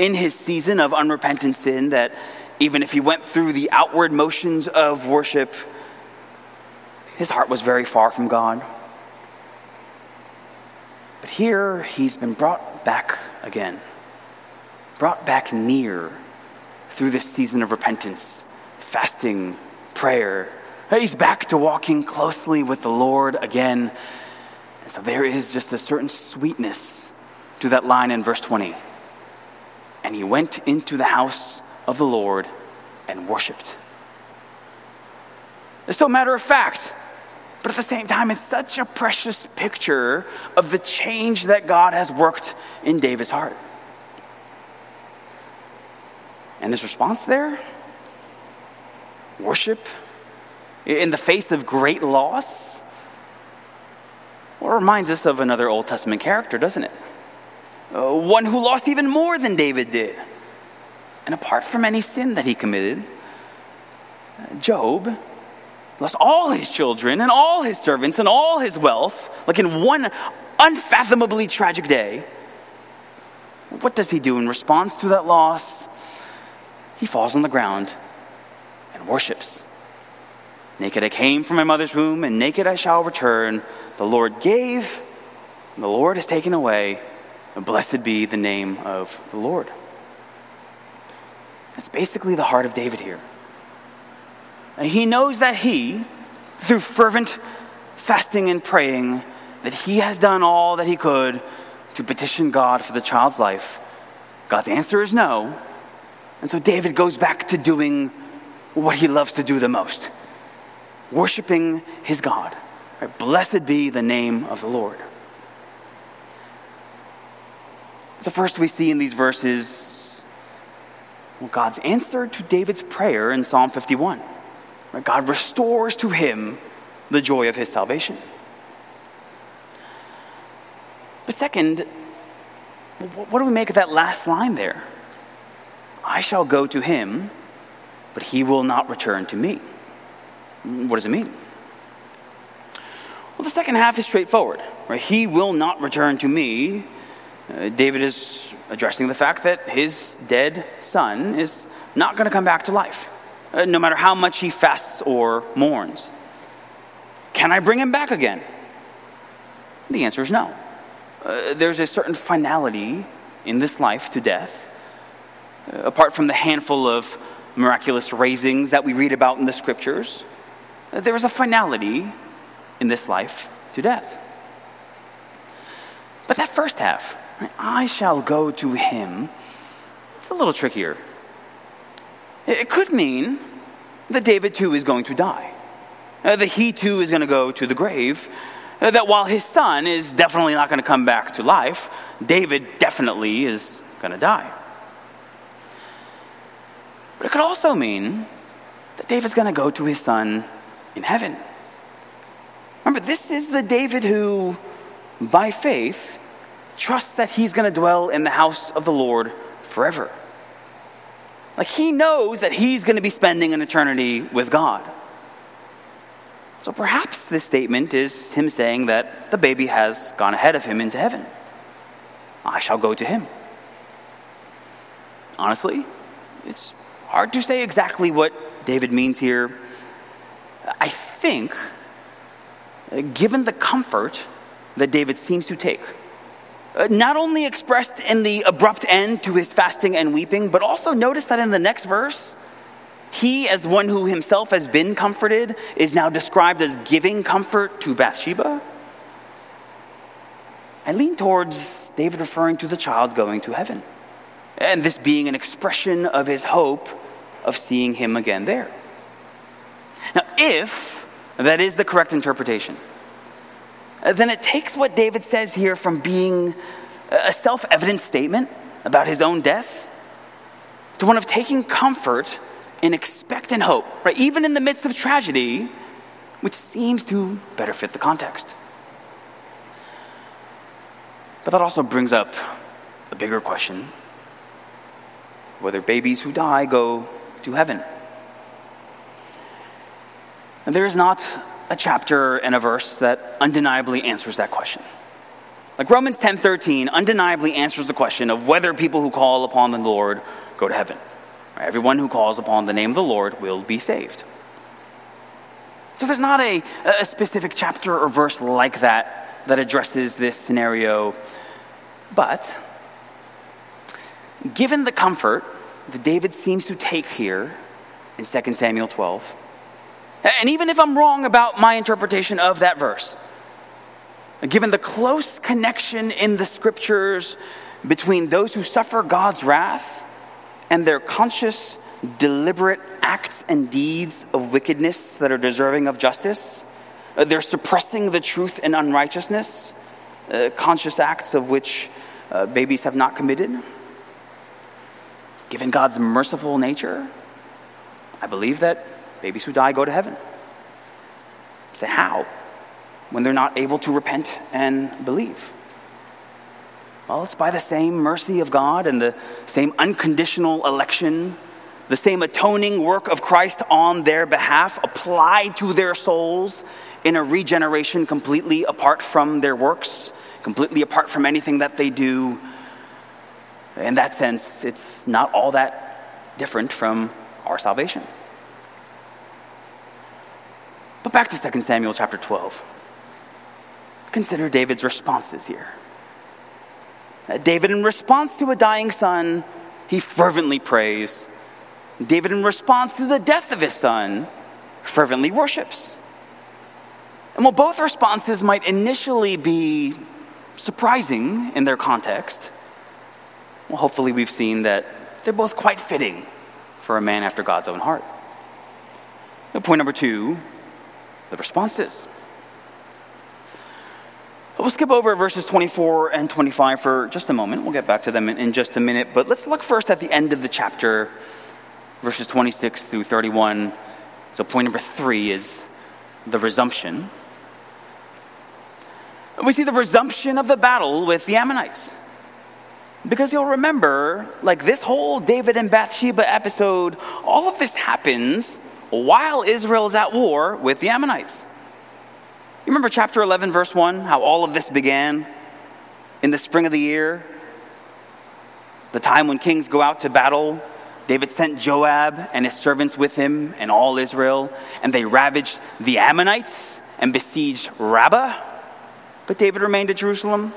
in 0.00 0.14
his 0.14 0.34
season 0.34 0.80
of 0.80 0.94
unrepentant 0.94 1.56
sin, 1.56 1.90
that 1.90 2.14
even 2.58 2.82
if 2.82 2.92
he 2.92 3.00
went 3.00 3.24
through 3.24 3.52
the 3.52 3.70
outward 3.70 4.12
motions 4.12 4.66
of 4.68 5.06
worship, 5.06 5.54
his 7.16 7.28
heart 7.28 7.48
was 7.48 7.60
very 7.60 7.84
far 7.84 8.10
from 8.10 8.28
God. 8.28 8.64
But 11.20 11.30
here 11.30 11.82
he's 11.82 12.16
been 12.16 12.34
brought 12.34 12.84
back 12.84 13.18
again, 13.42 13.80
brought 14.98 15.26
back 15.26 15.52
near 15.52 16.10
through 16.88 17.10
this 17.10 17.24
season 17.24 17.62
of 17.62 17.70
repentance, 17.70 18.42
fasting, 18.78 19.56
prayer, 19.94 20.48
He's 20.98 21.14
back 21.14 21.46
to 21.50 21.56
walking 21.56 22.02
closely 22.02 22.64
with 22.64 22.82
the 22.82 22.90
Lord 22.90 23.36
again. 23.40 23.92
And 24.82 24.90
so 24.90 25.00
there 25.00 25.24
is 25.24 25.52
just 25.52 25.72
a 25.72 25.78
certain 25.78 26.08
sweetness 26.08 27.12
to 27.60 27.68
that 27.68 27.86
line 27.86 28.10
in 28.10 28.24
verse 28.24 28.40
20. 28.40 28.74
And 30.10 30.16
he 30.16 30.24
went 30.24 30.58
into 30.66 30.96
the 30.96 31.04
house 31.04 31.62
of 31.86 31.96
the 31.96 32.04
Lord 32.04 32.48
and 33.06 33.28
worshiped. 33.28 33.76
It's 35.86 35.98
so 35.98 36.08
matter 36.08 36.34
of 36.34 36.42
fact, 36.42 36.92
but 37.62 37.70
at 37.70 37.76
the 37.76 37.84
same 37.84 38.08
time, 38.08 38.32
it's 38.32 38.40
such 38.40 38.78
a 38.78 38.84
precious 38.84 39.46
picture 39.54 40.26
of 40.56 40.72
the 40.72 40.80
change 40.80 41.44
that 41.44 41.68
God 41.68 41.94
has 41.94 42.10
worked 42.10 42.56
in 42.82 42.98
David's 42.98 43.30
heart. 43.30 43.56
And 46.60 46.72
his 46.72 46.82
response 46.82 47.20
there 47.20 47.60
worship 49.38 49.78
in 50.86 51.10
the 51.10 51.18
face 51.18 51.52
of 51.52 51.64
great 51.64 52.02
loss? 52.02 52.82
Well, 54.58 54.72
reminds 54.72 55.08
us 55.08 55.24
of 55.24 55.38
another 55.38 55.68
Old 55.68 55.86
Testament 55.86 56.20
character, 56.20 56.58
doesn't 56.58 56.82
it? 56.82 56.90
Uh, 57.94 58.14
one 58.14 58.44
who 58.44 58.62
lost 58.62 58.86
even 58.88 59.08
more 59.08 59.38
than 59.38 59.56
David 59.56 59.90
did. 59.90 60.16
And 61.26 61.34
apart 61.34 61.64
from 61.64 61.84
any 61.84 62.00
sin 62.00 62.34
that 62.34 62.44
he 62.44 62.54
committed, 62.54 63.02
uh, 64.38 64.54
Job 64.56 65.18
lost 65.98 66.14
all 66.18 66.50
his 66.50 66.70
children 66.70 67.20
and 67.20 67.30
all 67.30 67.62
his 67.62 67.78
servants 67.78 68.18
and 68.18 68.28
all 68.28 68.58
his 68.58 68.78
wealth, 68.78 69.28
like 69.46 69.58
in 69.58 69.82
one 69.82 70.08
unfathomably 70.58 71.46
tragic 71.46 71.86
day. 71.86 72.24
What 73.70 73.94
does 73.94 74.10
he 74.10 74.18
do 74.18 74.38
in 74.38 74.48
response 74.48 74.96
to 74.96 75.08
that 75.08 75.26
loss? 75.26 75.86
He 76.98 77.06
falls 77.06 77.34
on 77.34 77.42
the 77.42 77.48
ground 77.48 77.92
and 78.94 79.06
worships. 79.06 79.64
Naked 80.78 81.04
I 81.04 81.08
came 81.08 81.44
from 81.44 81.56
my 81.56 81.64
mother's 81.64 81.94
womb, 81.94 82.24
and 82.24 82.38
naked 82.38 82.66
I 82.66 82.74
shall 82.74 83.04
return. 83.04 83.62
The 83.98 84.06
Lord 84.06 84.40
gave, 84.40 85.00
and 85.74 85.84
the 85.84 85.88
Lord 85.88 86.16
has 86.16 86.26
taken 86.26 86.54
away. 86.54 87.00
Blessed 87.56 88.02
be 88.02 88.26
the 88.26 88.36
name 88.36 88.78
of 88.78 89.20
the 89.30 89.36
Lord. 89.36 89.70
That's 91.74 91.88
basically 91.88 92.34
the 92.34 92.44
heart 92.44 92.66
of 92.66 92.74
David 92.74 93.00
here. 93.00 93.20
And 94.76 94.86
he 94.86 95.06
knows 95.06 95.40
that 95.40 95.56
he, 95.56 96.04
through 96.58 96.80
fervent 96.80 97.38
fasting 97.96 98.48
and 98.50 98.62
praying, 98.62 99.22
that 99.62 99.74
he 99.74 99.98
has 99.98 100.18
done 100.18 100.42
all 100.42 100.76
that 100.76 100.86
he 100.86 100.96
could 100.96 101.42
to 101.94 102.04
petition 102.04 102.50
God 102.50 102.84
for 102.84 102.92
the 102.92 103.00
child's 103.00 103.38
life. 103.38 103.78
God's 104.48 104.68
answer 104.68 105.02
is 105.02 105.12
no, 105.12 105.56
And 106.40 106.50
so 106.50 106.58
David 106.58 106.94
goes 106.94 107.18
back 107.18 107.48
to 107.48 107.58
doing 107.58 108.08
what 108.74 108.96
he 108.96 109.08
loves 109.08 109.34
to 109.34 109.42
do 109.42 109.58
the 109.58 109.68
most 109.68 110.10
worshiping 111.12 111.82
his 112.04 112.20
God. 112.20 112.56
Right? 113.00 113.18
Blessed 113.18 113.66
be 113.66 113.90
the 113.90 114.02
name 114.02 114.44
of 114.44 114.60
the 114.60 114.68
Lord. 114.68 114.96
So, 118.20 118.30
first, 118.30 118.58
we 118.58 118.68
see 118.68 118.90
in 118.90 118.98
these 118.98 119.14
verses 119.14 120.22
well, 121.40 121.48
God's 121.48 121.78
answer 121.78 122.26
to 122.26 122.42
David's 122.42 122.82
prayer 122.82 123.30
in 123.32 123.44
Psalm 123.44 123.70
51. 123.70 124.20
Right? 124.92 125.04
God 125.04 125.28
restores 125.28 125.96
to 125.96 126.10
him 126.10 126.58
the 127.10 127.22
joy 127.22 127.48
of 127.48 127.56
his 127.56 127.70
salvation. 127.70 128.18
But 131.24 131.34
second, 131.34 131.80
what 132.98 133.38
do 133.38 133.46
we 133.46 133.52
make 133.52 133.70
of 133.70 133.76
that 133.76 133.90
last 133.90 134.26
line 134.26 134.54
there? 134.54 134.82
I 136.04 136.20
shall 136.20 136.44
go 136.44 136.66
to 136.66 136.80
him, 136.80 137.30
but 138.12 138.22
he 138.24 138.44
will 138.44 138.64
not 138.64 138.90
return 138.90 139.26
to 139.26 139.36
me. 139.36 139.60
What 140.62 140.96
does 140.96 141.06
it 141.06 141.10
mean? 141.10 141.32
Well, 143.38 143.44
the 143.44 143.50
second 143.50 143.76
half 143.76 143.96
is 143.98 144.04
straightforward. 144.04 144.60
Right? 144.88 145.00
He 145.00 145.26
will 145.26 145.54
not 145.54 145.80
return 145.80 146.18
to 146.18 146.28
me. 146.28 146.84
Uh, 147.50 147.68
David 147.68 148.02
is 148.02 148.42
addressing 148.68 149.08
the 149.08 149.14
fact 149.14 149.42
that 149.42 149.68
his 149.68 150.18
dead 150.28 150.64
son 150.80 151.38
is 151.38 151.66
not 151.96 152.16
going 152.16 152.26
to 152.26 152.30
come 152.30 152.44
back 152.44 152.64
to 152.64 152.72
life, 152.72 153.10
uh, 153.52 153.64
no 153.64 153.78
matter 153.78 153.96
how 153.96 154.14
much 154.14 154.38
he 154.38 154.50
fasts 154.50 155.02
or 155.02 155.42
mourns. 155.56 156.10
Can 157.32 157.50
I 157.50 157.58
bring 157.58 157.78
him 157.78 157.90
back 157.90 158.10
again? 158.10 158.40
The 159.90 160.04
answer 160.04 160.22
is 160.22 160.30
no. 160.30 160.54
Uh, 161.24 161.54
there's 161.54 161.80
a 161.80 161.86
certain 161.86 162.14
finality 162.14 163.04
in 163.44 163.58
this 163.58 163.80
life 163.80 164.10
to 164.10 164.20
death. 164.20 164.68
Uh, 165.72 165.78
apart 165.78 166.14
from 166.14 166.28
the 166.28 166.34
handful 166.34 166.86
of 166.86 167.18
miraculous 167.56 168.12
raisings 168.12 168.70
that 168.70 168.84
we 168.84 168.92
read 168.92 169.12
about 169.12 169.38
in 169.38 169.46
the 169.46 169.52
scriptures, 169.52 170.22
uh, 170.92 171.00
there 171.00 171.14
is 171.16 171.24
a 171.24 171.28
finality 171.28 172.12
in 172.78 172.88
this 172.88 173.08
life 173.08 173.48
to 173.74 173.82
death. 173.82 174.18
But 176.28 176.36
that 176.36 176.48
first 176.48 176.78
half, 176.78 177.16
I 177.58 177.86
shall 177.86 178.20
go 178.20 178.50
to 178.50 178.72
him, 178.72 179.28
it's 180.18 180.30
a 180.30 180.34
little 180.34 180.52
trickier. 180.52 180.96
It 182.46 182.68
could 182.68 182.92
mean 182.92 183.38
that 184.10 184.24
David 184.24 184.54
too 184.54 184.74
is 184.74 184.84
going 184.84 185.04
to 185.04 185.14
die, 185.14 185.52
uh, 186.24 186.36
that 186.36 186.46
he 186.46 186.72
too 186.72 187.00
is 187.00 187.10
going 187.10 187.20
to 187.20 187.26
go 187.26 187.52
to 187.52 187.66
the 187.66 187.74
grave, 187.74 188.28
uh, 188.80 188.90
that 188.90 189.06
while 189.06 189.24
his 189.24 189.44
son 189.44 189.86
is 189.86 190.14
definitely 190.14 190.54
not 190.54 190.68
going 190.68 190.80
to 190.80 190.86
come 190.86 191.04
back 191.04 191.34
to 191.34 191.42
life, 191.42 191.90
David 192.24 192.66
definitely 192.78 193.44
is 193.44 193.82
going 194.00 194.12
to 194.12 194.18
die. 194.18 194.50
But 197.18 197.26
it 197.26 197.32
could 197.32 197.42
also 197.42 197.74
mean 197.74 198.26
that 198.96 199.08
David's 199.08 199.34
going 199.34 199.46
to 199.46 199.52
go 199.52 199.70
to 199.70 199.84
his 199.84 200.00
son 200.00 200.44
in 200.96 201.02
heaven. 201.02 201.36
Remember, 202.84 203.00
this 203.00 203.30
is 203.30 203.48
the 203.48 203.62
David 203.62 204.04
who, 204.04 204.56
by 205.20 205.50
faith, 205.50 206.18
trusts 206.80 207.12
that 207.12 207.30
he's 207.30 207.52
going 207.52 207.70
to 207.70 207.80
dwell 207.80 208.08
in 208.08 208.24
the 208.24 208.30
house 208.30 208.70
of 208.70 208.86
the 208.86 208.92
Lord 208.92 209.30
forever. 209.62 210.10
Like 211.58 211.66
he 211.66 211.92
knows 211.92 212.40
that 212.40 212.52
he's 212.52 212.84
going 212.84 212.96
to 212.96 213.02
be 213.02 213.10
spending 213.10 213.52
an 213.52 213.60
eternity 213.60 214.22
with 214.22 214.50
God. 214.50 214.82
So 216.62 216.72
perhaps 216.72 217.26
this 217.26 217.44
statement 217.44 217.92
is 217.92 218.32
him 218.32 218.48
saying 218.48 218.86
that 218.86 219.30
the 219.30 219.36
baby 219.36 219.66
has 219.66 220.12
gone 220.12 220.32
ahead 220.32 220.56
of 220.56 220.64
him 220.64 220.80
into 220.80 220.96
heaven. 220.96 221.24
I 222.44 222.60
shall 222.60 222.78
go 222.78 222.94
to 222.94 223.04
him. 223.04 223.26
Honestly, 225.38 225.84
it's 226.46 226.72
hard 227.08 227.32
to 227.34 227.42
say 227.42 227.62
exactly 227.62 228.10
what 228.10 228.32
David 228.64 228.90
means 228.90 229.18
here. 229.18 229.54
I 230.80 230.88
think, 230.88 231.54
given 233.12 233.44
the 233.44 233.52
comfort 233.52 234.26
that 234.78 234.90
David 234.90 235.18
seems 235.18 235.44
to 235.46 235.56
take, 235.56 235.80
Uh, 236.74 236.86
not 236.88 237.16
only 237.16 237.46
expressed 237.46 237.98
in 238.00 238.22
the 238.22 238.42
abrupt 238.42 238.86
end 238.88 239.22
to 239.24 239.34
his 239.34 239.48
fasting 239.48 239.96
and 239.96 240.14
weeping, 240.14 240.50
but 240.50 240.62
also 240.62 240.92
notice 240.92 241.24
that 241.26 241.38
in 241.38 241.50
the 241.50 241.58
next 241.58 241.84
verse, 241.84 242.36
he, 243.10 243.48
as 243.48 243.66
one 243.66 243.88
who 243.88 244.06
himself 244.06 244.50
has 244.50 244.68
been 244.68 244.94
comforted, 244.94 245.56
is 245.76 245.94
now 245.94 246.08
described 246.08 246.62
as 246.62 246.76
giving 246.84 247.24
comfort 247.24 247.80
to 247.80 247.94
Bathsheba. 247.94 248.60
I 250.86 250.92
lean 250.92 251.16
towards 251.16 251.90
David 251.96 252.20
referring 252.20 252.56
to 252.58 252.68
the 252.68 252.76
child 252.76 253.16
going 253.16 253.40
to 253.42 253.52
heaven, 253.52 253.82
and 254.56 254.84
this 254.84 254.96
being 254.96 255.28
an 255.28 255.34
expression 255.34 256.06
of 256.06 256.28
his 256.28 256.44
hope 256.44 256.88
of 257.44 257.56
seeing 257.56 257.94
him 257.94 258.16
again 258.16 258.44
there. 258.44 258.70
Now, 260.14 260.22
if 260.38 261.06
that 261.36 261.60
is 261.60 261.74
the 261.74 261.84
correct 261.84 262.12
interpretation, 262.12 262.76
Uh, 264.02 264.12
then 264.12 264.30
it 264.30 264.42
takes 264.42 264.76
what 264.76 264.96
David 264.96 265.24
says 265.24 265.52
here 265.52 265.76
from 265.76 265.98
being 265.98 266.54
uh, 267.10 267.18
a 267.26 267.32
self 267.32 267.64
evident 267.70 268.00
statement 268.00 268.48
about 268.84 269.06
his 269.06 269.20
own 269.20 269.40
death 269.40 269.88
to 270.98 271.06
one 271.06 271.16
of 271.16 271.26
taking 271.26 271.64
comfort 271.64 272.38
in 272.82 272.94
expectant 272.94 273.62
hope, 273.62 273.86
right? 274.04 274.16
Even 274.18 274.44
in 274.44 274.54
the 274.54 274.60
midst 274.60 274.84
of 274.84 274.94
tragedy, 274.94 275.68
which 276.40 276.54
seems 276.54 277.04
to 277.04 277.38
better 277.56 277.72
fit 277.72 277.92
the 277.92 277.98
context. 277.98 278.54
But 281.44 281.52
that 281.52 281.60
also 281.60 281.82
brings 281.82 282.12
up 282.12 282.34
a 283.10 283.16
bigger 283.16 283.40
question 283.40 283.88
whether 285.60 285.82
babies 285.82 286.22
who 286.22 286.32
die 286.32 286.64
go 286.64 287.06
to 287.42 287.52
heaven. 287.52 287.82
And 290.64 290.74
there 290.74 290.86
is 290.86 290.96
not 290.96 291.22
a 291.70 291.76
chapter 291.76 292.36
and 292.36 292.54
a 292.54 292.60
verse 292.60 292.96
that 292.96 293.36
undeniably 293.40 294.02
answers 294.02 294.36
that 294.36 294.50
question. 294.50 294.82
Like 295.78 295.88
Romans 295.88 296.18
10:13 296.18 296.90
undeniably 296.90 297.54
answers 297.54 297.86
the 297.86 297.94
question 297.94 298.28
of 298.28 298.46
whether 298.46 298.74
people 298.74 299.00
who 299.00 299.10
call 299.10 299.44
upon 299.44 299.70
the 299.70 299.78
Lord 299.78 300.20
go 300.58 300.68
to 300.68 300.74
heaven. 300.74 300.98
Everyone 301.56 301.98
who 301.98 302.08
calls 302.08 302.38
upon 302.38 302.66
the 302.66 302.72
name 302.72 302.90
of 302.90 302.96
the 302.96 303.02
Lord 303.02 303.40
will 303.40 303.62
be 303.62 303.78
saved. 303.78 304.24
So 305.96 306.06
there's 306.06 306.18
not 306.18 306.40
a, 306.40 306.62
a 306.84 307.04
specific 307.04 307.52
chapter 307.54 307.96
or 307.96 308.08
verse 308.08 308.40
like 308.40 308.80
that 308.80 309.44
that 309.46 309.58
addresses 309.58 310.16
this 310.16 310.36
scenario. 310.36 311.14
But 312.14 312.54
given 314.54 314.84
the 314.84 314.92
comfort 314.92 315.44
that 315.90 316.02
David 316.02 316.34
seems 316.34 316.64
to 316.66 316.74
take 316.74 317.06
here 317.06 317.54
in 318.16 318.24
2 318.24 318.54
Samuel 318.54 318.88
12, 318.88 319.34
and 320.24 320.48
even 320.48 320.68
if 320.68 320.78
I'm 320.78 320.96
wrong 320.96 321.24
about 321.24 321.58
my 321.58 321.74
interpretation 321.74 322.38
of 322.38 322.60
that 322.60 322.78
verse, 322.78 323.16
given 324.48 324.70
the 324.70 324.78
close 324.78 325.38
connection 325.38 326.10
in 326.10 326.36
the 326.36 326.46
scriptures 326.46 327.36
between 327.86 328.28
those 328.28 328.54
who 328.54 328.62
suffer 328.62 329.02
God's 329.02 329.42
wrath 329.42 330.04
and 330.68 330.86
their 330.86 331.00
conscious, 331.00 331.78
deliberate 332.18 332.80
acts 333.02 333.42
and 333.48 333.70
deeds 333.70 334.24
of 334.32 334.52
wickedness 334.52 335.14
that 335.14 335.32
are 335.32 335.38
deserving 335.38 335.88
of 335.88 335.98
justice, 335.98 336.64
uh, 337.16 337.24
they're 337.24 337.40
suppressing 337.40 338.10
the 338.10 338.20
truth 338.20 338.60
and 338.62 338.74
unrighteousness, 338.74 339.74
uh, 340.30 340.50
conscious 340.56 340.98
acts 340.98 341.34
of 341.34 341.50
which 341.50 341.88
uh, 342.30 342.46
babies 342.46 342.84
have 342.84 342.94
not 342.94 343.16
committed. 343.16 343.50
Given 345.48 345.70
God's 345.70 345.98
merciful 345.98 346.58
nature, 346.58 347.08
I 348.22 348.26
believe 348.26 348.60
that 348.60 348.86
Babies 349.22 349.44
who 349.44 349.52
die 349.52 349.72
go 349.72 349.84
to 349.84 349.92
heaven. 349.92 350.16
Say, 351.72 351.86
how? 351.86 352.26
When 353.10 353.22
they're 353.22 353.32
not 353.32 353.58
able 353.58 353.78
to 353.80 353.92
repent 353.92 354.38
and 354.52 355.04
believe. 355.04 355.52
Well, 357.08 357.24
it's 357.24 357.34
by 357.34 357.50
the 357.50 357.58
same 357.58 357.96
mercy 357.96 358.40
of 358.40 358.50
God 358.50 358.86
and 358.86 359.00
the 359.00 359.14
same 359.46 359.72
unconditional 359.78 360.64
election, 360.66 361.36
the 361.88 361.96
same 361.96 362.22
atoning 362.22 362.84
work 362.84 363.08
of 363.08 363.20
Christ 363.20 363.62
on 363.68 364.04
their 364.04 364.26
behalf 364.26 364.78
applied 364.84 365.56
to 365.56 365.72
their 365.72 365.94
souls 365.94 366.62
in 367.02 367.16
a 367.16 367.24
regeneration 367.24 368.06
completely 368.06 368.62
apart 368.62 369.02
from 369.02 369.40
their 369.40 369.56
works, 369.56 370.12
completely 370.42 370.82
apart 370.82 371.10
from 371.10 371.26
anything 371.26 371.58
that 371.58 371.76
they 371.76 371.90
do. 371.90 372.38
In 373.76 373.94
that 373.96 374.14
sense, 374.14 374.64
it's 374.64 375.04
not 375.06 375.32
all 375.32 375.50
that 375.52 376.36
different 376.38 376.72
from 376.72 377.10
our 377.44 377.58
salvation. 377.58 378.02
But 381.02 381.12
back 381.12 381.28
to 381.28 381.50
2 381.50 381.62
Samuel 381.62 381.94
chapter 381.94 382.16
12. 382.16 382.62
Consider 384.12 384.48
David's 384.48 384.84
responses 384.84 385.46
here. 385.46 385.68
Uh, 387.28 387.38
David, 387.38 387.70
in 387.70 387.82
response 387.84 388.36
to 388.36 388.50
a 388.50 388.56
dying 388.56 388.90
son, 388.90 389.44
he 389.88 390.00
fervently 390.00 390.58
prays. 390.58 391.26
David, 392.04 392.32
in 392.32 392.44
response 392.44 392.92
to 392.94 393.06
the 393.06 393.18
death 393.18 393.52
of 393.52 393.60
his 393.60 393.72
son, 393.72 394.26
fervently 394.82 395.30
worships. 395.30 395.96
And 397.36 397.44
while 397.44 397.52
both 397.52 397.78
responses 397.78 398.42
might 398.42 398.66
initially 398.66 399.36
be 399.36 399.94
surprising 400.56 401.52
in 401.54 401.64
their 401.64 401.76
context, 401.76 402.50
well, 403.68 403.78
hopefully 403.78 404.12
we've 404.12 404.30
seen 404.30 404.62
that 404.62 404.84
they're 405.24 405.32
both 405.32 405.56
quite 405.56 405.78
fitting 405.78 406.26
for 406.80 406.96
a 406.96 407.00
man 407.00 407.22
after 407.22 407.42
God's 407.42 407.68
own 407.68 407.78
heart. 407.78 408.02
point 409.52 409.78
number 409.78 409.92
two 409.92 410.36
the 411.30 411.36
responses. 411.36 412.06
We'll 414.58 414.70
skip 414.70 414.90
over 414.90 415.14
verses 415.16 415.46
24 415.46 416.12
and 416.12 416.28
25 416.28 416.80
for 416.80 417.08
just 417.08 417.30
a 417.30 417.32
moment. 417.32 417.62
We'll 417.62 417.72
get 417.72 417.86
back 417.86 418.02
to 418.02 418.12
them 418.12 418.28
in, 418.28 418.36
in, 418.36 418.52
just 418.52 418.76
a 418.76 418.80
minute. 418.80 419.08
But 419.14 419.26
let's 419.26 419.46
look 419.46 419.62
first 419.62 419.90
at 419.90 420.00
the 420.00 420.12
end 420.12 420.34
of 420.34 420.42
the 420.42 420.48
chapter, 420.48 421.08
verses 422.02 422.26
26 422.26 422.84
through 422.84 423.04
31. 423.04 423.72
So, 424.34 424.44
point 424.44 424.64
number 424.64 424.78
three 424.78 425.30
is 425.30 425.66
the 426.26 426.38
resumption. 426.38 427.08
We 429.42 429.54
see 429.54 429.64
the 429.64 429.72
resumption 429.72 430.36
of 430.36 430.46
the 430.46 430.58
battle 430.58 431.06
with 431.06 431.24
the 431.24 431.36
Ammonites. 431.36 431.94
Because 433.08 433.32
you'll 433.32 433.46
remember, 433.46 434.28
like 434.42 434.66
this 434.66 434.82
whole 434.82 435.20
David 435.20 435.56
and 435.56 435.70
Bathsheba 435.70 436.30
episode, 436.30 436.98
all 437.24 437.48
of 437.48 437.58
this 437.58 437.74
happens 437.74 438.58
while 438.90 439.42
Israel 439.42 439.86
is 439.86 439.94
at 439.94 440.12
war 440.12 440.56
with 440.56 440.80
the 440.80 440.88
Ammonites. 440.88 441.46
You 442.66 442.72
remember 442.72 442.88
chapter 442.88 443.22
11, 443.22 443.52
verse 443.52 443.74
1, 443.74 444.00
how 444.00 444.22
all 444.22 444.44
of 444.44 444.52
this 444.52 444.68
began 444.68 445.26
in 446.22 446.30
the 446.30 446.38
spring 446.38 446.66
of 446.66 446.72
the 446.72 446.78
year? 446.78 447.24
The 448.92 449.00
time 449.00 449.28
when 449.28 449.38
kings 449.38 449.68
go 449.68 449.80
out 449.80 450.00
to 450.00 450.10
battle. 450.10 450.60
David 451.06 451.30
sent 451.30 451.58
Joab 451.58 452.28
and 452.32 452.44
his 452.44 452.54
servants 452.54 452.96
with 452.98 453.16
him 453.16 453.54
and 453.58 453.70
all 453.70 453.98
Israel, 453.98 454.52
and 454.82 454.92
they 454.92 455.04
ravaged 455.04 455.58
the 455.80 455.98
Ammonites 455.98 456.80
and 456.98 457.12
besieged 457.12 457.70
Rabbah. 457.78 458.36
But 459.26 459.38
David 459.38 459.62
remained 459.62 459.90
at 459.90 459.96
Jerusalem. 459.96 460.52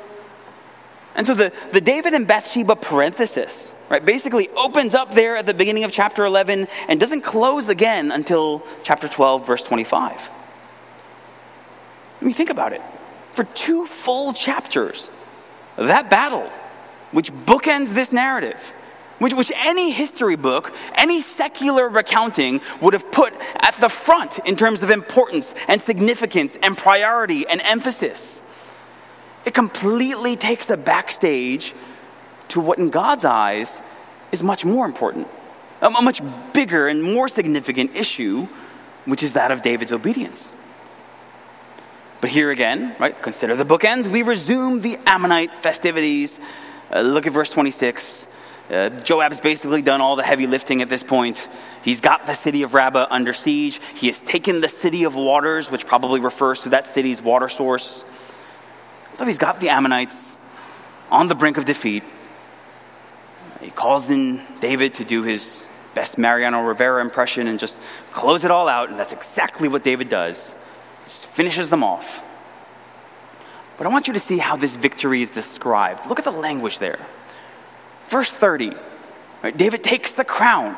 And 1.16 1.28
so 1.28 1.34
the, 1.34 1.52
the 1.72 1.82
David 1.82 2.14
and 2.14 2.26
Bathsheba 2.28 2.76
parenthesis, 2.76 3.76
right, 3.90 4.04
basically 4.04 4.50
opens 4.50 4.96
up 4.96 5.14
there 5.14 5.36
at 5.36 5.46
the 5.46 5.54
beginning 5.54 5.84
of 5.84 5.92
chapter 5.92 6.26
11 6.26 6.68
and 6.88 7.00
doesn't 7.00 7.22
close 7.22 7.70
again 7.70 8.12
until 8.12 8.66
chapter 8.84 9.08
12, 9.08 9.46
verse 9.46 9.62
25. 9.64 10.32
I 12.20 12.26
mean, 12.26 12.34
think 12.34 12.50
about 12.50 12.74
it. 12.74 12.82
For 13.34 13.44
two 13.44 13.86
full 13.86 14.34
chapters, 14.34 15.12
that 15.76 16.10
battle, 16.10 16.50
which 17.12 17.32
bookends 17.32 17.90
this 17.90 18.12
narrative, 18.12 18.74
which, 19.20 19.34
which 19.34 19.52
any 19.56 19.92
history 19.92 20.36
book, 20.36 20.74
any 20.96 21.22
secular 21.22 21.88
recounting 21.88 22.62
would 22.82 22.94
have 22.94 23.12
put 23.12 23.34
at 23.56 23.76
the 23.76 23.90
front 23.90 24.40
in 24.40 24.56
terms 24.56 24.84
of 24.84 24.90
importance 24.90 25.54
and 25.68 25.82
significance 25.82 26.58
and 26.62 26.78
priority 26.78 27.48
and 27.48 27.62
emphasis. 27.62 28.42
It 29.46 29.54
completely 29.54 30.36
takes 30.36 30.66
the 30.66 30.78
backstage 30.78 31.74
to 32.50 32.60
what, 32.60 32.80
in 32.80 32.90
God's 32.90 33.26
eyes, 33.26 33.82
is 34.32 34.42
much 34.42 34.64
more 34.64 34.86
important, 34.86 35.28
a 35.82 35.90
much 35.90 36.22
bigger 36.54 36.88
and 36.88 37.04
more 37.04 37.28
significant 37.28 37.96
issue, 37.96 38.48
which 39.06 39.22
is 39.22 39.34
that 39.34 39.52
of 39.52 39.62
David's 39.62 39.92
obedience. 39.92 40.54
But 42.22 42.30
here 42.30 42.52
again, 42.52 42.96
right, 43.00 43.22
consider 43.22 43.56
the 43.58 43.66
bookends. 43.66 44.08
We 44.08 44.22
resume 44.22 44.80
the 44.80 44.98
Ammonite 45.06 45.54
festivities. 45.56 46.40
Uh, 46.90 47.02
look 47.02 47.28
at 47.28 47.34
verse 47.34 47.50
26. 47.50 48.28
Uh, 48.70 48.90
Joab's 48.90 49.42
basically 49.42 49.82
done 49.82 50.00
all 50.00 50.16
the 50.16 50.24
heavy 50.24 50.48
lifting 50.48 50.82
at 50.82 50.88
this 50.88 51.04
point. 51.04 51.50
He's 51.84 52.00
got 52.00 52.26
the 52.26 52.34
city 52.34 52.64
of 52.64 52.74
Rabbah 52.74 53.08
under 53.10 53.34
siege. 53.34 53.82
He 53.94 54.08
has 54.08 54.22
taken 54.22 54.62
the 54.62 54.70
city 54.70 55.04
of 55.04 55.16
waters, 55.16 55.70
which 55.70 55.86
probably 55.86 56.22
refers 56.22 56.62
to 56.62 56.70
that 56.70 56.88
city's 56.88 57.22
water 57.22 57.50
source. 57.50 58.06
So 59.16 59.26
he's 59.26 59.38
got 59.38 59.60
the 59.60 59.70
Ammonites 59.70 60.38
on 61.12 61.28
the 61.28 61.36
brink 61.36 61.58
of 61.58 61.66
defeat. 61.66 62.04
He 63.62 63.72
calls 63.72 64.10
in 64.10 64.42
David 64.60 64.96
to 64.96 65.06
do 65.06 65.24
his 65.24 65.66
best 65.94 66.18
Mariano 66.18 66.64
Rivera 66.64 67.02
impression 67.02 67.48
and 67.48 67.60
just 67.60 67.80
close 68.12 68.44
it 68.44 68.52
all 68.52 68.68
out, 68.68 68.90
and 68.90 69.00
that's 69.00 69.14
exactly 69.14 69.68
what 69.68 69.84
David 69.84 70.10
does 70.10 70.56
just 71.04 71.28
finishes 71.28 71.70
them 71.70 71.84
off. 71.84 72.24
But 73.78 73.88
I 73.88 73.90
want 73.90 74.08
you 74.08 74.14
to 74.14 74.20
see 74.20 74.38
how 74.38 74.56
this 74.56 74.76
victory 74.76 75.22
is 75.22 75.30
described. 75.30 76.06
Look 76.08 76.20
at 76.20 76.26
the 76.26 76.32
language 76.32 76.80
there. 76.80 77.00
Verse 78.08 78.30
30, 78.30 78.74
right, 79.42 79.56
David 79.56 79.84
takes 79.84 80.12
the 80.12 80.24
crown, 80.24 80.78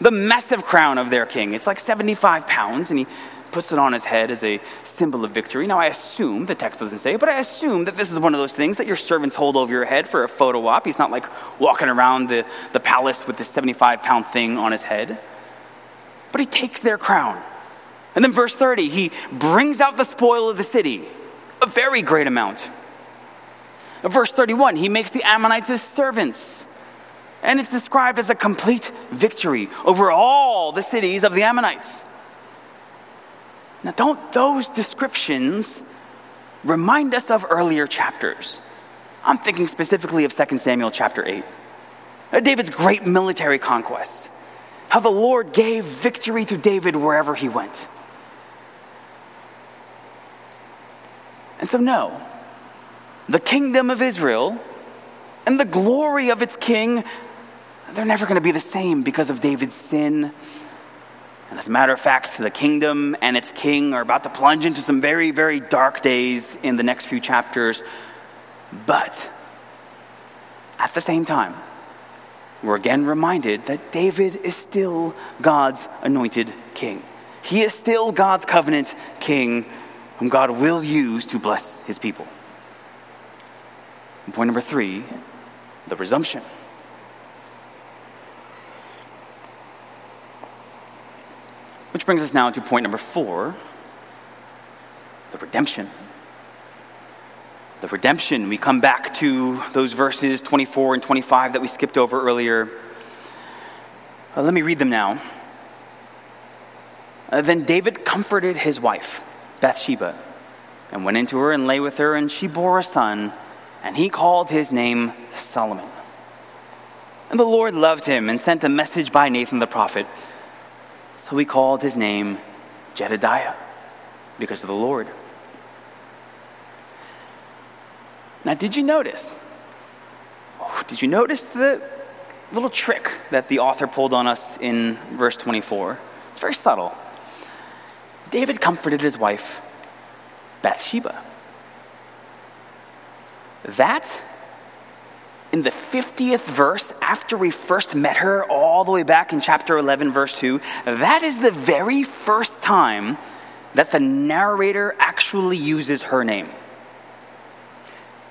the 0.00 0.10
massive 0.10 0.64
crown 0.64 0.98
of 0.98 1.10
their 1.10 1.26
king. 1.26 1.52
It's 1.52 1.66
like 1.66 1.78
75 1.78 2.46
pounds, 2.46 2.90
and 2.90 2.98
he 2.98 3.06
puts 3.52 3.70
it 3.70 3.78
on 3.78 3.92
his 3.92 4.04
head 4.04 4.30
as 4.30 4.42
a 4.42 4.60
symbol 4.82 5.24
of 5.24 5.30
victory. 5.30 5.66
Now, 5.66 5.78
I 5.78 5.86
assume, 5.86 6.46
the 6.46 6.54
text 6.54 6.80
doesn't 6.80 6.98
say, 6.98 7.16
but 7.16 7.28
I 7.28 7.38
assume 7.38 7.84
that 7.84 7.96
this 7.96 8.10
is 8.10 8.18
one 8.18 8.34
of 8.34 8.40
those 8.40 8.52
things 8.52 8.78
that 8.78 8.86
your 8.86 8.96
servants 8.96 9.36
hold 9.36 9.56
over 9.56 9.70
your 9.70 9.84
head 9.84 10.08
for 10.08 10.24
a 10.24 10.28
photo 10.28 10.66
op. 10.66 10.86
He's 10.86 10.98
not 10.98 11.10
like 11.10 11.26
walking 11.60 11.88
around 11.88 12.28
the, 12.28 12.44
the 12.72 12.80
palace 12.80 13.26
with 13.26 13.38
this 13.38 13.48
75 13.48 14.02
pound 14.02 14.26
thing 14.26 14.58
on 14.58 14.72
his 14.72 14.82
head. 14.82 15.20
But 16.32 16.40
he 16.40 16.46
takes 16.46 16.80
their 16.80 16.98
crown. 16.98 17.40
And 18.14 18.24
then 18.24 18.32
verse 18.32 18.54
30, 18.54 18.88
he 18.88 19.12
brings 19.30 19.80
out 19.80 19.96
the 19.96 20.04
spoil 20.04 20.48
of 20.48 20.56
the 20.56 20.64
city, 20.64 21.04
a 21.60 21.66
very 21.66 22.02
great 22.02 22.26
amount. 22.26 22.70
Verse 24.02 24.32
31, 24.32 24.76
he 24.76 24.88
makes 24.88 25.10
the 25.10 25.22
Ammonites 25.22 25.68
his 25.68 25.82
servants. 25.82 26.66
And 27.42 27.58
it's 27.58 27.70
described 27.70 28.18
as 28.18 28.30
a 28.30 28.34
complete 28.34 28.92
victory 29.10 29.68
over 29.84 30.10
all 30.10 30.72
the 30.72 30.82
cities 30.82 31.24
of 31.24 31.34
the 31.34 31.42
Ammonites. 31.42 32.04
Now, 33.84 33.90
don't 33.92 34.32
those 34.32 34.68
descriptions 34.68 35.82
remind 36.62 37.14
us 37.14 37.30
of 37.30 37.44
earlier 37.48 37.86
chapters? 37.86 38.60
I'm 39.24 39.38
thinking 39.38 39.66
specifically 39.66 40.24
of 40.24 40.34
2 40.34 40.58
Samuel 40.58 40.90
chapter 40.90 41.26
8. 41.26 41.44
Uh, 42.32 42.40
David's 42.40 42.70
great 42.70 43.06
military 43.06 43.58
conquests. 43.58 44.30
How 44.88 45.00
the 45.00 45.10
Lord 45.10 45.52
gave 45.52 45.84
victory 45.84 46.44
to 46.44 46.56
David 46.56 46.96
wherever 46.96 47.34
he 47.34 47.48
went. 47.48 47.88
And 51.60 51.70
so, 51.70 51.78
no, 51.78 52.20
the 53.28 53.38
kingdom 53.38 53.90
of 53.90 54.02
Israel 54.02 54.60
and 55.46 55.58
the 55.58 55.64
glory 55.64 56.30
of 56.30 56.42
its 56.42 56.56
king, 56.56 57.04
they're 57.92 58.04
never 58.04 58.26
going 58.26 58.36
to 58.36 58.40
be 58.42 58.50
the 58.50 58.60
same 58.60 59.02
because 59.02 59.30
of 59.30 59.40
David's 59.40 59.76
sin. 59.76 60.32
And 61.52 61.58
as 61.58 61.68
a 61.68 61.70
matter 61.70 61.92
of 61.92 62.00
fact, 62.00 62.38
the 62.38 62.48
kingdom 62.48 63.14
and 63.20 63.36
its 63.36 63.52
king 63.52 63.92
are 63.92 64.00
about 64.00 64.22
to 64.22 64.30
plunge 64.30 64.64
into 64.64 64.80
some 64.80 65.02
very, 65.02 65.32
very 65.32 65.60
dark 65.60 66.00
days 66.00 66.48
in 66.62 66.76
the 66.76 66.82
next 66.82 67.04
few 67.04 67.20
chapters. 67.20 67.82
But 68.86 69.30
at 70.78 70.94
the 70.94 71.02
same 71.02 71.26
time, 71.26 71.54
we're 72.62 72.76
again 72.76 73.04
reminded 73.04 73.66
that 73.66 73.92
David 73.92 74.36
is 74.36 74.56
still 74.56 75.14
God's 75.42 75.86
anointed 76.00 76.50
king. 76.72 77.02
He 77.42 77.60
is 77.60 77.74
still 77.74 78.12
God's 78.12 78.46
covenant 78.46 78.94
king 79.20 79.66
whom 80.16 80.30
God 80.30 80.52
will 80.52 80.82
use 80.82 81.26
to 81.26 81.38
bless 81.38 81.80
his 81.80 81.98
people. 81.98 82.26
And 84.24 84.32
point 84.32 84.46
number 84.46 84.62
three 84.62 85.04
the 85.86 85.96
resumption. 85.96 86.40
Which 91.92 92.06
brings 92.06 92.22
us 92.22 92.34
now 92.34 92.50
to 92.50 92.60
point 92.60 92.82
number 92.82 92.98
four 92.98 93.54
the 95.30 95.38
redemption. 95.38 95.88
The 97.80 97.88
redemption. 97.88 98.48
We 98.48 98.58
come 98.58 98.80
back 98.80 99.14
to 99.14 99.62
those 99.72 99.92
verses 99.92 100.42
24 100.42 100.94
and 100.94 101.02
25 101.02 101.54
that 101.54 101.62
we 101.62 101.68
skipped 101.68 101.96
over 101.96 102.20
earlier. 102.20 102.68
Uh, 104.36 104.42
let 104.42 104.52
me 104.52 104.62
read 104.62 104.78
them 104.78 104.90
now. 104.90 105.20
Uh, 107.30 107.40
then 107.40 107.64
David 107.64 108.04
comforted 108.04 108.56
his 108.56 108.78
wife 108.78 109.22
Bathsheba, 109.62 110.18
and 110.90 111.04
went 111.04 111.16
into 111.16 111.38
her 111.38 111.52
and 111.52 111.66
lay 111.66 111.80
with 111.80 111.96
her, 111.98 112.14
and 112.14 112.30
she 112.30 112.46
bore 112.46 112.78
a 112.78 112.82
son, 112.82 113.32
and 113.82 113.96
he 113.96 114.10
called 114.10 114.50
his 114.50 114.70
name 114.70 115.12
Solomon. 115.32 115.88
And 117.30 117.40
the 117.40 117.44
Lord 117.44 117.72
loved 117.72 118.04
him 118.04 118.28
and 118.28 118.38
sent 118.38 118.64
a 118.64 118.68
message 118.68 119.12
by 119.12 119.30
Nathan 119.30 119.60
the 119.60 119.66
prophet. 119.66 120.06
So 121.22 121.36
he 121.36 121.44
called 121.44 121.82
his 121.82 121.96
name 121.96 122.38
Jedediah, 122.94 123.54
because 124.40 124.62
of 124.62 124.66
the 124.66 124.74
Lord. 124.74 125.06
Now, 128.44 128.54
did 128.54 128.74
you 128.74 128.82
notice? 128.82 129.36
Oh, 130.60 130.82
did 130.88 131.00
you 131.00 131.06
notice 131.06 131.44
the 131.44 131.80
little 132.52 132.68
trick 132.68 133.12
that 133.30 133.46
the 133.46 133.60
author 133.60 133.86
pulled 133.86 134.12
on 134.12 134.26
us 134.26 134.58
in 134.58 134.98
verse 135.12 135.36
24? 135.36 135.96
It's 136.32 136.40
very 136.40 136.54
subtle. 136.54 136.92
David 138.30 138.60
comforted 138.60 139.00
his 139.00 139.16
wife, 139.16 139.62
Bathsheba. 140.60 141.22
That, 143.62 144.10
in 145.52 145.62
the 145.62 145.70
50th 145.70 146.50
verse, 146.50 146.94
after 147.02 147.36
we 147.36 147.50
first 147.50 147.94
met 147.94 148.16
her, 148.16 148.42
all 148.44 148.84
the 148.84 148.90
way 148.90 149.02
back 149.02 149.34
in 149.34 149.40
chapter 149.42 149.76
11, 149.76 150.10
verse 150.10 150.32
2, 150.38 150.60
that 150.86 151.22
is 151.22 151.38
the 151.38 151.50
very 151.50 152.02
first 152.02 152.60
time 152.62 153.18
that 153.74 153.90
the 153.90 154.00
narrator 154.00 154.94
actually 154.98 155.58
uses 155.58 156.04
her 156.04 156.24
name. 156.24 156.48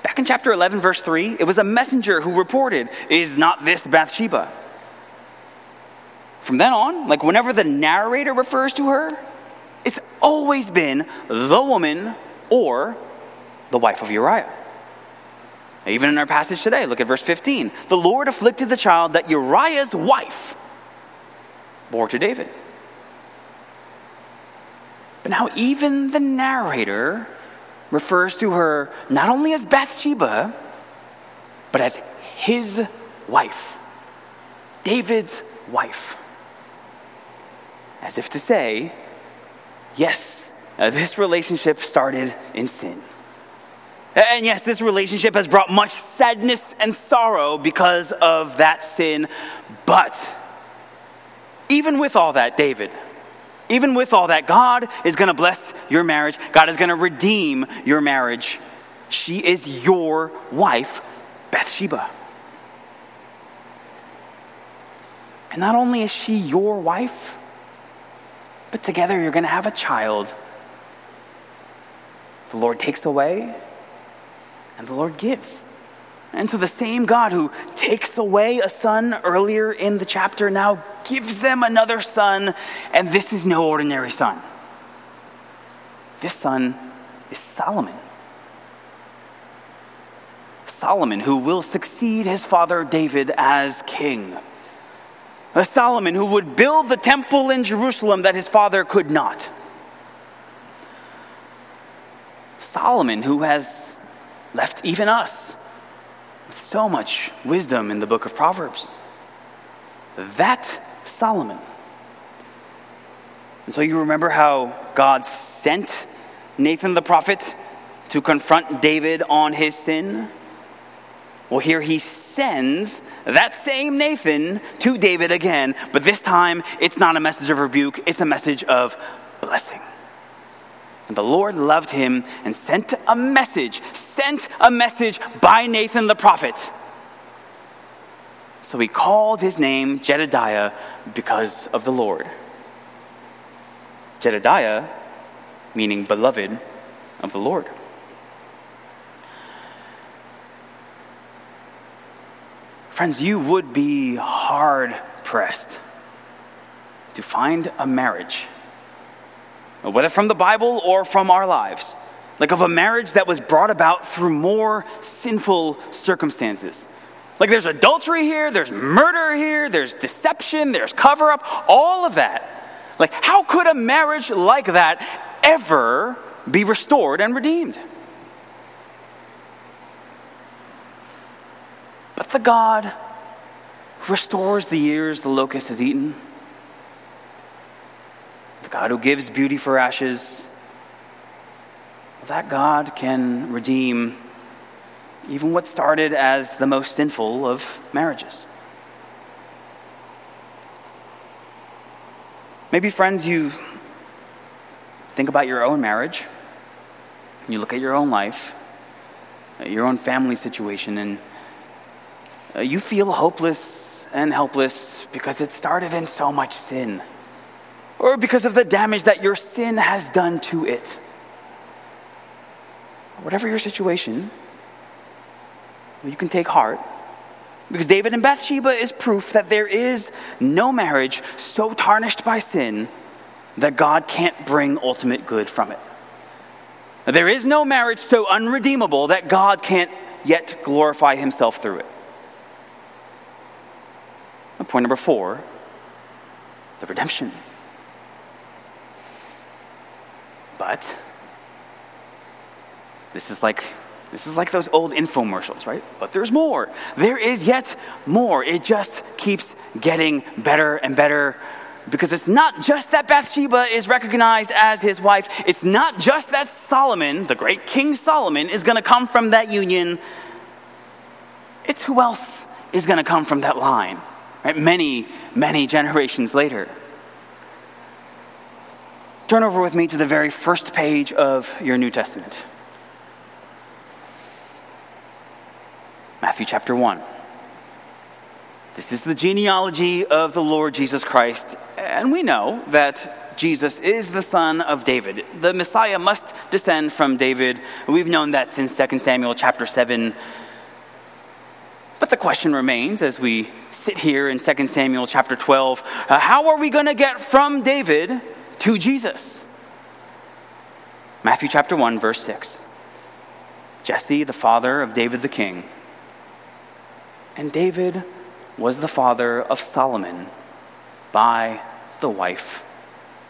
Back 0.01 0.17
in 0.17 0.25
chapter 0.25 0.51
11, 0.51 0.79
verse 0.79 0.99
3, 0.99 1.37
it 1.39 1.43
was 1.45 1.59
a 1.59 1.63
messenger 1.63 2.21
who 2.21 2.37
reported, 2.37 2.89
Is 3.09 3.37
not 3.37 3.63
this 3.63 3.85
Bathsheba? 3.85 4.51
From 6.41 6.57
then 6.57 6.73
on, 6.73 7.07
like 7.07 7.23
whenever 7.23 7.53
the 7.53 7.63
narrator 7.63 8.33
refers 8.33 8.73
to 8.73 8.89
her, 8.89 9.09
it's 9.85 9.99
always 10.21 10.71
been 10.71 11.05
the 11.27 11.61
woman 11.61 12.15
or 12.49 12.97
the 13.69 13.77
wife 13.77 14.01
of 14.01 14.09
Uriah. 14.09 14.51
Even 15.87 16.09
in 16.09 16.17
our 16.17 16.27
passage 16.27 16.61
today, 16.61 16.85
look 16.85 17.01
at 17.01 17.07
verse 17.07 17.21
15. 17.21 17.71
The 17.89 17.97
Lord 17.97 18.27
afflicted 18.27 18.69
the 18.69 18.77
child 18.77 19.13
that 19.13 19.29
Uriah's 19.29 19.95
wife 19.95 20.55
bore 21.89 22.07
to 22.07 22.19
David. 22.19 22.47
But 25.23 25.31
now, 25.31 25.49
even 25.55 26.11
the 26.11 26.19
narrator 26.19 27.27
refers 27.89 28.37
to 28.37 28.51
her 28.51 28.91
not 29.09 29.29
only 29.29 29.53
as 29.53 29.65
Bathsheba, 29.65 30.53
but 31.71 31.81
as 31.81 31.99
his 32.35 32.81
wife, 33.27 33.75
David's 34.83 35.41
wife. 35.69 36.17
As 38.01 38.17
if 38.17 38.29
to 38.29 38.39
say, 38.39 38.93
yes, 39.95 40.51
uh, 40.79 40.89
this 40.89 41.17
relationship 41.17 41.79
started 41.79 42.33
in 42.53 42.67
sin. 42.67 43.01
And 44.15 44.45
yes, 44.45 44.63
this 44.63 44.81
relationship 44.81 45.35
has 45.35 45.47
brought 45.47 45.69
much 45.69 45.91
sadness 45.91 46.75
and 46.79 46.93
sorrow 46.93 47.57
because 47.57 48.11
of 48.11 48.57
that 48.57 48.83
sin. 48.83 49.27
But 49.85 50.19
even 51.69 51.97
with 51.99 52.17
all 52.17 52.33
that, 52.33 52.57
David, 52.57 52.91
even 53.69 53.93
with 53.93 54.11
all 54.11 54.27
that, 54.27 54.47
God 54.47 54.89
is 55.05 55.15
going 55.15 55.27
to 55.27 55.33
bless 55.33 55.73
your 55.89 56.03
marriage. 56.03 56.37
God 56.51 56.67
is 56.67 56.75
going 56.75 56.89
to 56.89 56.95
redeem 56.95 57.65
your 57.85 58.01
marriage. 58.01 58.59
She 59.07 59.39
is 59.39 59.85
your 59.85 60.31
wife, 60.51 61.01
Bathsheba. 61.51 62.09
And 65.51 65.59
not 65.59 65.75
only 65.75 66.01
is 66.01 66.11
she 66.11 66.35
your 66.35 66.79
wife, 66.81 67.37
but 68.71 68.83
together 68.83 69.21
you're 69.21 69.31
going 69.31 69.43
to 69.43 69.49
have 69.49 69.65
a 69.65 69.71
child. 69.71 70.33
The 72.51 72.57
Lord 72.57 72.79
takes 72.79 73.05
away, 73.05 73.55
and 74.81 74.87
the 74.87 74.95
Lord 74.95 75.17
gives. 75.17 75.63
And 76.33 76.49
so 76.49 76.57
the 76.57 76.67
same 76.67 77.05
God 77.05 77.33
who 77.33 77.51
takes 77.75 78.17
away 78.17 78.57
a 78.57 78.67
son 78.67 79.13
earlier 79.13 79.71
in 79.71 79.99
the 79.99 80.05
chapter 80.05 80.49
now 80.49 80.83
gives 81.07 81.37
them 81.37 81.61
another 81.61 82.01
son, 82.01 82.55
and 82.91 83.09
this 83.09 83.31
is 83.31 83.45
no 83.45 83.69
ordinary 83.69 84.09
son. 84.09 84.41
This 86.21 86.33
son 86.33 86.75
is 87.29 87.37
Solomon. 87.37 87.93
Solomon, 90.65 91.19
who 91.19 91.37
will 91.37 91.61
succeed 91.61 92.25
his 92.25 92.43
father 92.43 92.83
David 92.83 93.31
as 93.37 93.83
king. 93.85 94.35
A 95.53 95.63
Solomon 95.63 96.15
who 96.15 96.25
would 96.25 96.55
build 96.55 96.89
the 96.89 96.97
temple 96.97 97.51
in 97.51 97.63
Jerusalem 97.63 98.23
that 98.23 98.33
his 98.33 98.47
father 98.47 98.83
could 98.83 99.11
not. 99.11 99.47
Solomon, 102.57 103.21
who 103.21 103.43
has 103.43 103.90
left 104.53 104.83
even 104.83 105.09
us 105.09 105.55
with 106.47 106.57
so 106.57 106.89
much 106.89 107.31
wisdom 107.45 107.91
in 107.91 107.99
the 107.99 108.07
book 108.07 108.25
of 108.25 108.35
Proverbs. 108.35 108.95
That 110.37 110.81
Solomon. 111.05 111.59
And 113.65 113.73
so 113.73 113.81
you 113.81 113.99
remember 113.99 114.29
how 114.29 114.77
God 114.95 115.25
sent 115.25 116.07
Nathan 116.57 116.93
the 116.93 117.01
prophet 117.01 117.55
to 118.09 118.21
confront 118.21 118.81
David 118.81 119.23
on 119.29 119.53
his 119.53 119.75
sin? 119.75 120.27
Well, 121.49 121.59
here 121.59 121.81
he 121.81 121.99
sends 121.99 123.01
that 123.25 123.63
same 123.63 123.97
Nathan 123.97 124.61
to 124.79 124.97
David 124.97 125.31
again, 125.31 125.75
but 125.91 126.03
this 126.03 126.21
time 126.21 126.63
it's 126.79 126.97
not 126.97 127.15
a 127.15 127.19
message 127.19 127.49
of 127.49 127.59
rebuke, 127.59 127.99
it's 128.05 128.21
a 128.21 128.25
message 128.25 128.63
of 128.63 128.97
blessing. 129.41 129.79
And 131.07 131.17
the 131.17 131.23
Lord 131.23 131.55
loved 131.55 131.89
him 131.89 132.23
and 132.45 132.55
sent 132.55 132.93
a 133.07 133.15
message, 133.15 133.81
sent 134.21 134.47
a 134.59 134.69
message 134.69 135.19
by 135.39 135.65
Nathan 135.65 136.07
the 136.07 136.15
prophet. 136.15 136.71
So 138.61 138.77
he 138.77 138.87
called 138.87 139.41
his 139.41 139.57
name 139.57 139.99
Jedediah 139.99 140.71
because 141.13 141.67
of 141.67 141.85
the 141.85 141.91
Lord. 141.91 142.29
Jedediah, 144.19 144.87
meaning 145.73 146.05
beloved 146.05 146.59
of 147.23 147.31
the 147.31 147.39
Lord. 147.39 147.65
Friends, 152.91 153.19
you 153.21 153.39
would 153.39 153.73
be 153.73 154.15
hard 154.15 154.95
pressed 155.23 155.79
to 157.15 157.23
find 157.23 157.71
a 157.79 157.87
marriage 157.87 158.45
whether 159.81 160.09
from 160.09 160.27
the 160.27 160.35
Bible 160.35 160.79
or 160.85 161.03
from 161.03 161.31
our 161.31 161.47
lives, 161.47 161.95
like 162.41 162.51
of 162.51 162.61
a 162.61 162.67
marriage 162.67 163.13
that 163.13 163.27
was 163.27 163.39
brought 163.39 163.69
about 163.69 164.07
through 164.07 164.31
more 164.31 164.83
sinful 164.99 165.77
circumstances. 165.91 166.87
Like 167.39 167.51
there's 167.51 167.67
adultery 167.67 168.23
here, 168.23 168.49
there's 168.49 168.71
murder 168.71 169.35
here, 169.35 169.69
there's 169.69 169.93
deception, 169.93 170.71
there's 170.71 170.91
cover 170.91 171.29
up, 171.29 171.45
all 171.67 172.03
of 172.03 172.15
that. 172.15 172.49
Like, 172.97 173.13
how 173.13 173.43
could 173.43 173.67
a 173.67 173.75
marriage 173.75 174.31
like 174.31 174.65
that 174.65 175.07
ever 175.43 176.17
be 176.49 176.63
restored 176.63 177.21
and 177.21 177.35
redeemed? 177.35 177.77
But 182.15 182.29
the 182.29 182.39
God 182.39 182.91
who 183.99 184.11
restores 184.11 184.65
the 184.65 184.77
years 184.77 185.21
the 185.21 185.29
locust 185.29 185.67
has 185.67 185.79
eaten, 185.79 186.15
the 188.63 188.69
God 188.69 188.89
who 188.89 188.97
gives 188.97 189.29
beauty 189.29 189.57
for 189.57 189.77
ashes, 189.77 190.47
that 192.27 192.49
God 192.49 192.95
can 192.95 193.51
redeem 193.51 194.17
even 195.29 195.53
what 195.53 195.67
started 195.67 196.13
as 196.13 196.51
the 196.57 196.67
most 196.67 196.93
sinful 196.93 197.45
of 197.45 197.79
marriages. 197.93 198.45
Maybe, 202.71 202.89
friends, 202.89 203.25
you 203.25 203.51
think 205.09 205.29
about 205.29 205.45
your 205.45 205.63
own 205.63 205.81
marriage, 205.81 206.23
you 207.49 207.59
look 207.59 207.73
at 207.73 207.81
your 207.81 207.93
own 207.93 208.09
life, 208.09 208.55
your 209.65 209.85
own 209.85 209.97
family 209.97 210.35
situation, 210.35 210.97
and 210.97 211.17
uh, 212.55 212.61
you 212.61 212.79
feel 212.79 213.11
hopeless 213.11 214.07
and 214.13 214.33
helpless 214.33 215.05
because 215.11 215.41
it 215.41 215.51
started 215.51 215.93
in 215.93 216.07
so 216.07 216.31
much 216.31 216.55
sin 216.55 217.01
or 217.99 218.17
because 218.17 218.45
of 218.45 218.55
the 218.55 218.65
damage 218.65 219.03
that 219.03 219.21
your 219.21 219.35
sin 219.35 219.77
has 219.77 220.09
done 220.09 220.39
to 220.39 220.65
it. 220.65 220.97
Whatever 223.21 223.47
your 223.47 223.59
situation, 223.59 224.31
you 226.03 226.15
can 226.15 226.29
take 226.29 226.47
heart. 226.47 226.79
Because 227.71 227.87
David 227.87 228.13
and 228.13 228.21
Bathsheba 228.21 228.69
is 228.69 228.91
proof 228.91 229.33
that 229.33 229.49
there 229.49 229.67
is 229.67 230.11
no 230.39 230.71
marriage 230.71 231.21
so 231.37 231.73
tarnished 231.73 232.25
by 232.25 232.39
sin 232.39 232.87
that 233.57 233.75
God 233.75 234.07
can't 234.07 234.45
bring 234.45 234.77
ultimate 234.79 235.25
good 235.25 235.49
from 235.49 235.71
it. 235.71 235.79
There 237.05 237.27
is 237.27 237.45
no 237.45 237.65
marriage 237.65 237.99
so 237.99 238.27
unredeemable 238.27 239.07
that 239.07 239.27
God 239.27 239.63
can't 239.63 239.91
yet 240.23 240.57
glorify 240.63 241.15
himself 241.15 241.61
through 241.61 241.79
it. 241.79 241.85
Point 244.67 244.83
number 244.83 244.95
four 244.95 245.41
the 246.79 246.85
redemption. 246.85 247.31
But 250.57 250.97
this 253.13 253.31
is 253.31 253.41
like 253.43 253.63
this 254.11 254.27
is 254.27 254.35
like 254.35 254.51
those 254.51 254.67
old 254.73 254.91
infomercials, 254.91 255.65
right? 255.65 255.83
But 255.99 256.11
there's 256.11 256.31
more. 256.31 256.69
There 256.97 257.17
is 257.17 257.43
yet 257.43 257.77
more. 258.05 258.43
It 258.43 258.61
just 258.61 259.03
keeps 259.15 259.55
getting 259.79 260.23
better 260.37 260.75
and 260.75 260.97
better 260.97 261.37
because 261.89 262.11
it's 262.11 262.27
not 262.27 262.61
just 262.61 262.91
that 262.91 263.07
Bathsheba 263.07 263.67
is 263.71 263.87
recognized 263.87 264.51
as 264.53 264.81
his 264.81 264.99
wife. 264.99 265.27
It's 265.47 265.63
not 265.63 265.97
just 265.97 266.31
that 266.31 266.49
Solomon, 266.67 267.25
the 267.25 267.35
great 267.35 267.65
King 267.65 267.95
Solomon, 267.95 268.49
is 268.49 268.63
going 268.63 268.75
to 268.75 268.81
come 268.81 269.07
from 269.07 269.31
that 269.31 269.49
union. 269.49 269.97
It's 271.65 271.81
who 271.81 272.01
else 272.01 272.45
is 272.73 272.85
going 272.85 272.97
to 272.97 273.03
come 273.03 273.25
from 273.25 273.41
that 273.41 273.57
line, 273.57 273.99
right? 274.43 274.57
Many, 274.57 275.07
many 275.33 275.67
generations 275.67 276.33
later. 276.33 276.67
Turn 279.27 279.43
over 279.43 279.61
with 279.61 279.73
me 279.73 279.87
to 279.87 279.97
the 279.97 280.05
very 280.05 280.29
first 280.29 280.73
page 280.73 281.13
of 281.13 281.49
your 281.61 281.77
New 281.77 281.89
Testament. 281.89 282.43
Matthew 286.21 286.45
chapter 286.45 286.75
1. 286.75 287.01
This 288.75 288.91
is 288.91 289.01
the 289.01 289.15
genealogy 289.15 290.05
of 290.05 290.33
the 290.33 290.43
Lord 290.43 290.75
Jesus 290.75 291.03
Christ, 291.03 291.55
and 291.77 292.11
we 292.11 292.21
know 292.21 292.63
that 292.67 293.37
Jesus 293.37 293.79
is 293.79 294.09
the 294.09 294.21
son 294.21 294.61
of 294.61 294.83
David. 294.83 295.25
The 295.39 295.51
Messiah 295.51 295.97
must 295.97 296.31
descend 296.51 296.93
from 296.93 297.17
David. 297.17 297.59
We've 297.87 298.07
known 298.07 298.31
that 298.31 298.51
since 298.51 298.77
2 298.77 298.99
Samuel 298.99 299.33
chapter 299.33 299.65
7. 299.65 300.13
But 301.99 302.11
the 302.11 302.17
question 302.17 302.53
remains 302.53 303.01
as 303.01 303.19
we 303.19 303.49
sit 303.71 303.97
here 303.97 304.29
in 304.29 304.37
2 304.37 304.67
Samuel 304.67 305.07
chapter 305.07 305.35
12, 305.35 305.83
uh, 306.07 306.19
how 306.19 306.49
are 306.49 306.59
we 306.59 306.69
going 306.69 306.85
to 306.85 306.93
get 306.93 307.19
from 307.19 307.63
David 307.63 308.21
to 308.59 308.77
Jesus? 308.77 309.43
Matthew 311.23 311.49
chapter 311.49 311.75
1, 311.75 311.99
verse 311.99 312.21
6. 312.21 312.63
Jesse, 313.83 314.23
the 314.23 314.33
father 314.33 314.83
of 314.83 314.93
David 314.93 315.23
the 315.23 315.29
king. 315.29 315.63
And 317.35 317.51
David 317.51 318.03
was 318.57 318.79
the 318.79 318.87
father 318.87 319.41
of 319.41 319.59
Solomon 319.59 320.27
by 321.11 321.61
the 321.99 322.09
wife 322.09 322.63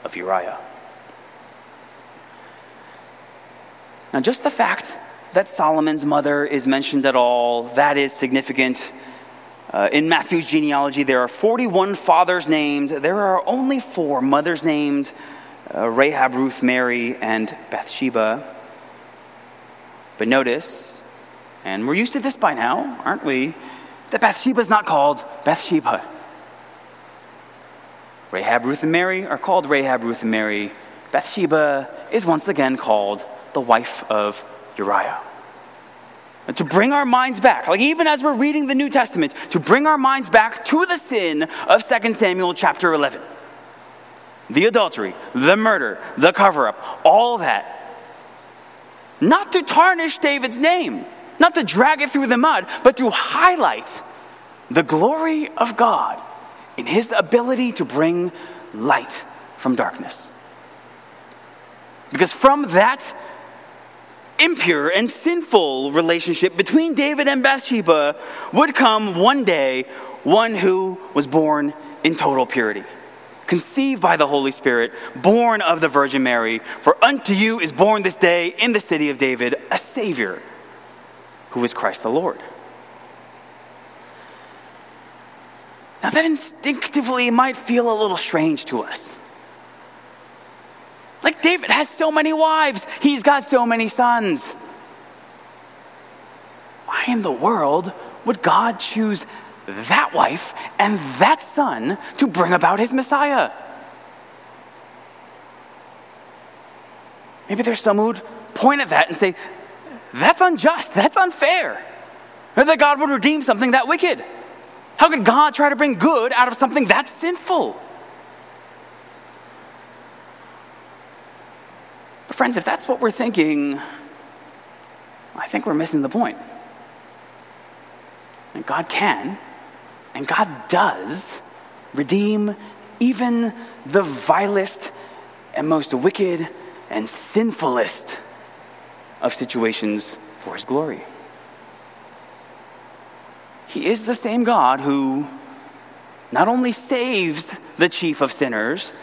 of 0.04 0.16
Uriah. 0.16 0.60
Now, 4.14 4.20
just 4.20 4.44
the 4.44 4.50
fact 4.50 4.98
that 5.34 5.48
Solomon's 5.48 6.06
mother 6.06 6.46
is 6.46 6.68
mentioned 6.68 7.06
at 7.06 7.16
all, 7.16 7.64
that 7.76 7.98
is 7.98 8.12
significant. 8.12 8.92
Uh, 9.72 9.88
in 9.92 10.10
Matthew's 10.10 10.46
genealogy, 10.46 11.04
there 11.04 11.22
are 11.22 11.30
41 11.30 11.96
fathers 11.96 12.50
named. 12.50 12.90
There 12.90 13.18
are 13.18 13.48
only 13.48 13.80
four 13.80 14.22
mothers 14.22 14.66
named 14.66 15.14
uh, 15.74 15.88
Rahab, 15.88 16.34
Ruth, 16.34 16.62
Mary, 16.62 17.16
and 17.16 17.56
Bathsheba. 17.70 18.46
But 20.18 20.28
notice, 20.28 21.04
and 21.64 21.88
we're 21.88 21.94
used 21.94 22.14
to 22.14 22.20
this 22.20 22.36
by 22.36 22.54
now, 22.54 23.00
aren't 23.06 23.24
we? 23.24 23.56
That 24.12 24.22
Bathsheba 24.22 24.62
is 24.62 24.70
not 24.70 24.86
called 24.86 25.24
Bathsheba. 25.44 26.04
Rahab, 28.32 28.66
Ruth, 28.66 28.84
and 28.84 28.92
Mary 28.92 29.26
are 29.26 29.38
called 29.38 29.66
Rahab, 29.66 30.04
Ruth, 30.04 30.22
and 30.22 30.32
Mary. 30.32 30.72
Bathsheba 31.12 31.90
is 32.12 32.26
once 32.26 32.48
again 32.48 32.78
called 32.78 33.26
the 33.54 33.62
wife 33.62 34.10
of 34.10 34.44
Uriah. 34.78 35.20
And 36.48 36.58
to 36.58 36.64
bring 36.64 36.92
our 36.92 37.06
minds 37.06 37.40
back, 37.40 37.68
like 37.68 37.82
even 37.82 38.08
as 38.08 38.24
we're 38.24 38.34
reading 38.34 38.68
the 38.68 38.76
New 38.76 38.90
Testament, 38.90 39.34
to 39.52 39.60
bring 39.60 39.86
our 39.86 39.98
minds 39.98 40.30
back 40.30 40.66
to 40.66 40.86
the 40.86 40.98
sin 40.98 41.44
of 41.68 41.88
2 41.88 42.14
Samuel 42.14 42.54
chapter 42.54 42.94
11. 42.94 43.22
The 44.50 44.66
adultery, 44.66 45.14
the 45.34 45.56
murder, 45.56 46.00
the 46.18 46.34
cover 46.34 46.68
up, 46.68 47.02
all 47.06 47.38
that. 47.38 47.78
Not 49.22 49.52
to 49.54 49.62
tarnish 49.62 50.18
David's 50.18 50.60
name, 50.60 51.06
not 51.42 51.56
to 51.56 51.64
drag 51.66 52.02
it 52.02 52.12
through 52.12 52.28
the 52.28 52.38
mud, 52.38 52.68
but 52.84 52.96
to 52.98 53.10
highlight 53.10 54.02
the 54.70 54.84
glory 54.84 55.50
of 55.58 55.76
God 55.76 56.22
in 56.78 56.86
his 56.86 57.12
ability 57.16 57.74
to 57.74 57.84
bring 57.84 58.32
light 58.74 59.26
from 59.58 59.76
darkness. 59.76 60.32
Because 62.12 62.32
from 62.32 62.68
that 62.70 63.04
impure 64.40 64.90
and 64.90 65.10
sinful 65.10 65.92
relationship 65.92 66.56
between 66.56 66.94
David 66.94 67.28
and 67.28 67.44
Bathsheba 67.44 68.16
would 68.54 68.74
come 68.74 69.20
one 69.20 69.44
day 69.44 69.84
one 70.24 70.54
who 70.54 71.00
was 71.14 71.28
born 71.28 71.74
in 72.04 72.16
total 72.16 72.46
purity, 72.46 72.84
conceived 73.48 74.02
by 74.02 74.18
the 74.18 74.28
Holy 74.28 74.52
Spirit, 74.52 74.94
born 75.16 75.62
of 75.62 75.82
the 75.82 75.90
Virgin 75.90 76.24
Mary. 76.24 76.60
For 76.82 77.04
unto 77.04 77.34
you 77.34 77.60
is 77.60 77.72
born 77.72 78.04
this 78.04 78.16
day 78.16 78.48
in 78.60 78.72
the 78.72 78.80
city 78.80 79.10
of 79.10 79.18
David 79.18 79.56
a 79.72 79.78
Savior, 79.78 80.42
who 81.52 81.64
is 81.64 81.74
Christ 81.74 82.04
the 82.04 82.10
Lord. 82.10 82.40
Now, 86.04 86.10
that 86.10 86.26
instinctively 86.26 87.30
might 87.30 87.56
feel 87.56 87.92
a 87.92 87.96
little 87.96 88.18
strange 88.18 88.66
to 88.66 88.82
us. 88.82 89.16
Like 91.24 91.42
David 91.44 91.70
has 91.70 91.88
so 91.88 92.12
many 92.12 92.34
wives, 92.34 92.88
he's 93.02 93.22
got 93.22 93.48
so 93.48 93.66
many 93.66 93.88
sons. 93.88 94.44
Why 96.88 97.06
in 97.08 97.22
the 97.22 97.32
world 97.32 97.94
would 98.26 98.42
God 98.42 98.80
choose 98.80 99.26
that 99.68 100.12
wife 100.14 100.54
and 100.80 100.98
that 101.20 101.42
son 101.54 101.98
to 102.18 102.28
bring 102.28 102.54
about 102.54 102.80
his 102.80 102.92
Messiah? 102.92 103.52
Maybe 107.48 107.62
there's 107.64 107.82
some 107.82 107.98
who 107.98 108.08
would 108.08 108.22
point 108.54 108.82
at 108.82 108.90
that 108.90 109.10
and 109.10 109.18
say, 109.18 109.36
that's 110.14 110.42
unjust, 110.42 110.94
that's 110.94 111.18
unfair. 111.18 111.84
That 112.56 112.80
God 112.80 113.00
would 113.00 113.10
redeem 113.10 113.44
something 113.44 113.72
that 113.72 113.88
wicked. 113.88 114.24
How 114.98 115.10
could 115.10 115.24
God 115.24 115.54
try 115.54 115.70
to 115.70 115.76
bring 115.76 115.96
good 115.96 116.34
out 116.34 116.48
of 116.48 116.56
something 116.56 116.86
that's 116.86 117.12
sinful? 117.14 117.82
But, 122.28 122.36
friends, 122.36 122.58
if 122.58 122.66
that's 122.66 122.88
what 122.88 123.00
we're 123.00 123.12
thinking, 123.12 123.80
I 125.36 125.48
think 125.48 125.66
we're 125.66 125.74
missing 125.74 126.02
the 126.02 126.10
point. 126.10 126.38
And 128.54 128.66
God 128.66 128.90
can, 128.90 129.38
and 130.14 130.28
God 130.28 130.50
does, 130.68 131.42
redeem 131.94 132.56
even 133.00 133.54
the 133.86 134.04
vilest 134.04 134.92
and 135.54 135.68
most 135.68 135.94
wicked 135.94 136.48
and 136.90 137.08
sinfulest 137.08 138.18
of 139.22 139.34
situations 139.34 140.18
for 140.40 140.56
His 140.56 140.66
glory. 140.66 141.02
He 143.68 143.86
is 143.86 144.04
the 144.04 144.16
same 144.16 144.44
God 144.44 144.82
who 144.82 145.28
not 146.32 146.48
only 146.48 146.72
saves 146.72 147.50
the 147.78 147.90
chief 147.90 148.22
of 148.22 148.32
sinners, 148.32 148.94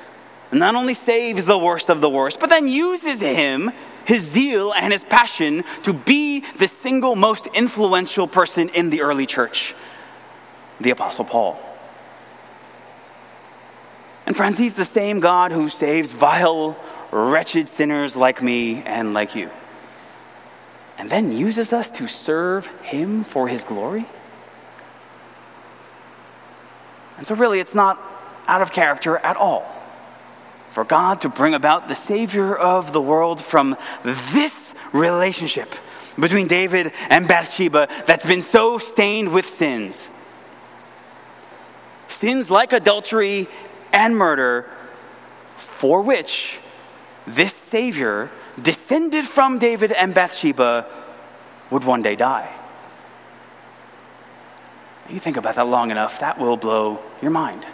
not 0.52 0.74
only 0.74 0.94
saves 0.94 1.44
the 1.44 1.58
worst 1.58 1.88
of 1.90 2.00
the 2.00 2.08
worst, 2.08 2.40
but 2.40 2.48
then 2.48 2.68
uses 2.68 3.20
him, 3.20 3.70
his 4.06 4.22
zeal, 4.22 4.72
and 4.72 4.92
his 4.92 5.04
passion 5.04 5.64
to 5.82 5.92
be 5.92 6.40
the 6.56 6.68
single 6.68 7.16
most 7.16 7.46
influential 7.48 8.26
person 8.26 8.68
in 8.70 8.90
the 8.90 9.02
early 9.02 9.26
church, 9.26 9.74
the 10.80 10.90
Apostle 10.90 11.24
Paul. 11.24 11.60
And 14.24 14.36
friends, 14.36 14.58
he's 14.58 14.74
the 14.74 14.84
same 14.84 15.20
God 15.20 15.52
who 15.52 15.68
saves 15.68 16.12
vile, 16.12 16.76
wretched 17.10 17.68
sinners 17.68 18.16
like 18.16 18.42
me 18.42 18.82
and 18.82 19.14
like 19.14 19.34
you, 19.34 19.50
and 20.98 21.08
then 21.08 21.32
uses 21.32 21.72
us 21.72 21.90
to 21.92 22.08
serve 22.08 22.66
him 22.82 23.24
for 23.24 23.48
his 23.48 23.64
glory. 23.64 24.04
And 27.16 27.26
so, 27.26 27.34
really, 27.34 27.60
it's 27.60 27.74
not 27.74 28.00
out 28.46 28.62
of 28.62 28.72
character 28.72 29.16
at 29.18 29.36
all 29.36 29.78
for 30.70 30.84
God 30.84 31.22
to 31.22 31.28
bring 31.28 31.54
about 31.54 31.88
the 31.88 31.94
Savior 31.94 32.54
of 32.54 32.92
the 32.92 33.00
world 33.00 33.40
from 33.40 33.76
this 34.04 34.52
relationship 34.92 35.74
between 36.18 36.46
David 36.46 36.92
and 37.10 37.26
Bathsheba 37.26 37.88
that's 38.06 38.26
been 38.26 38.42
so 38.42 38.78
stained 38.78 39.32
with 39.32 39.48
sins. 39.48 40.08
Sins 42.08 42.50
like 42.50 42.72
adultery 42.72 43.48
and 43.92 44.16
murder, 44.16 44.68
for 45.56 46.02
which 46.02 46.58
this 47.26 47.52
Savior, 47.52 48.30
descended 48.62 49.26
from 49.26 49.58
David 49.58 49.92
and 49.92 50.14
Bathsheba, 50.14 50.86
would 51.70 51.84
one 51.84 52.02
day 52.02 52.16
die. 52.16 52.52
You 55.08 55.18
think 55.20 55.36
about 55.36 55.54
that 55.54 55.66
long 55.66 55.90
enough, 55.90 56.20
that 56.20 56.38
will 56.38 56.56
blow 56.56 57.00
your 57.22 57.30
mind. 57.30 57.66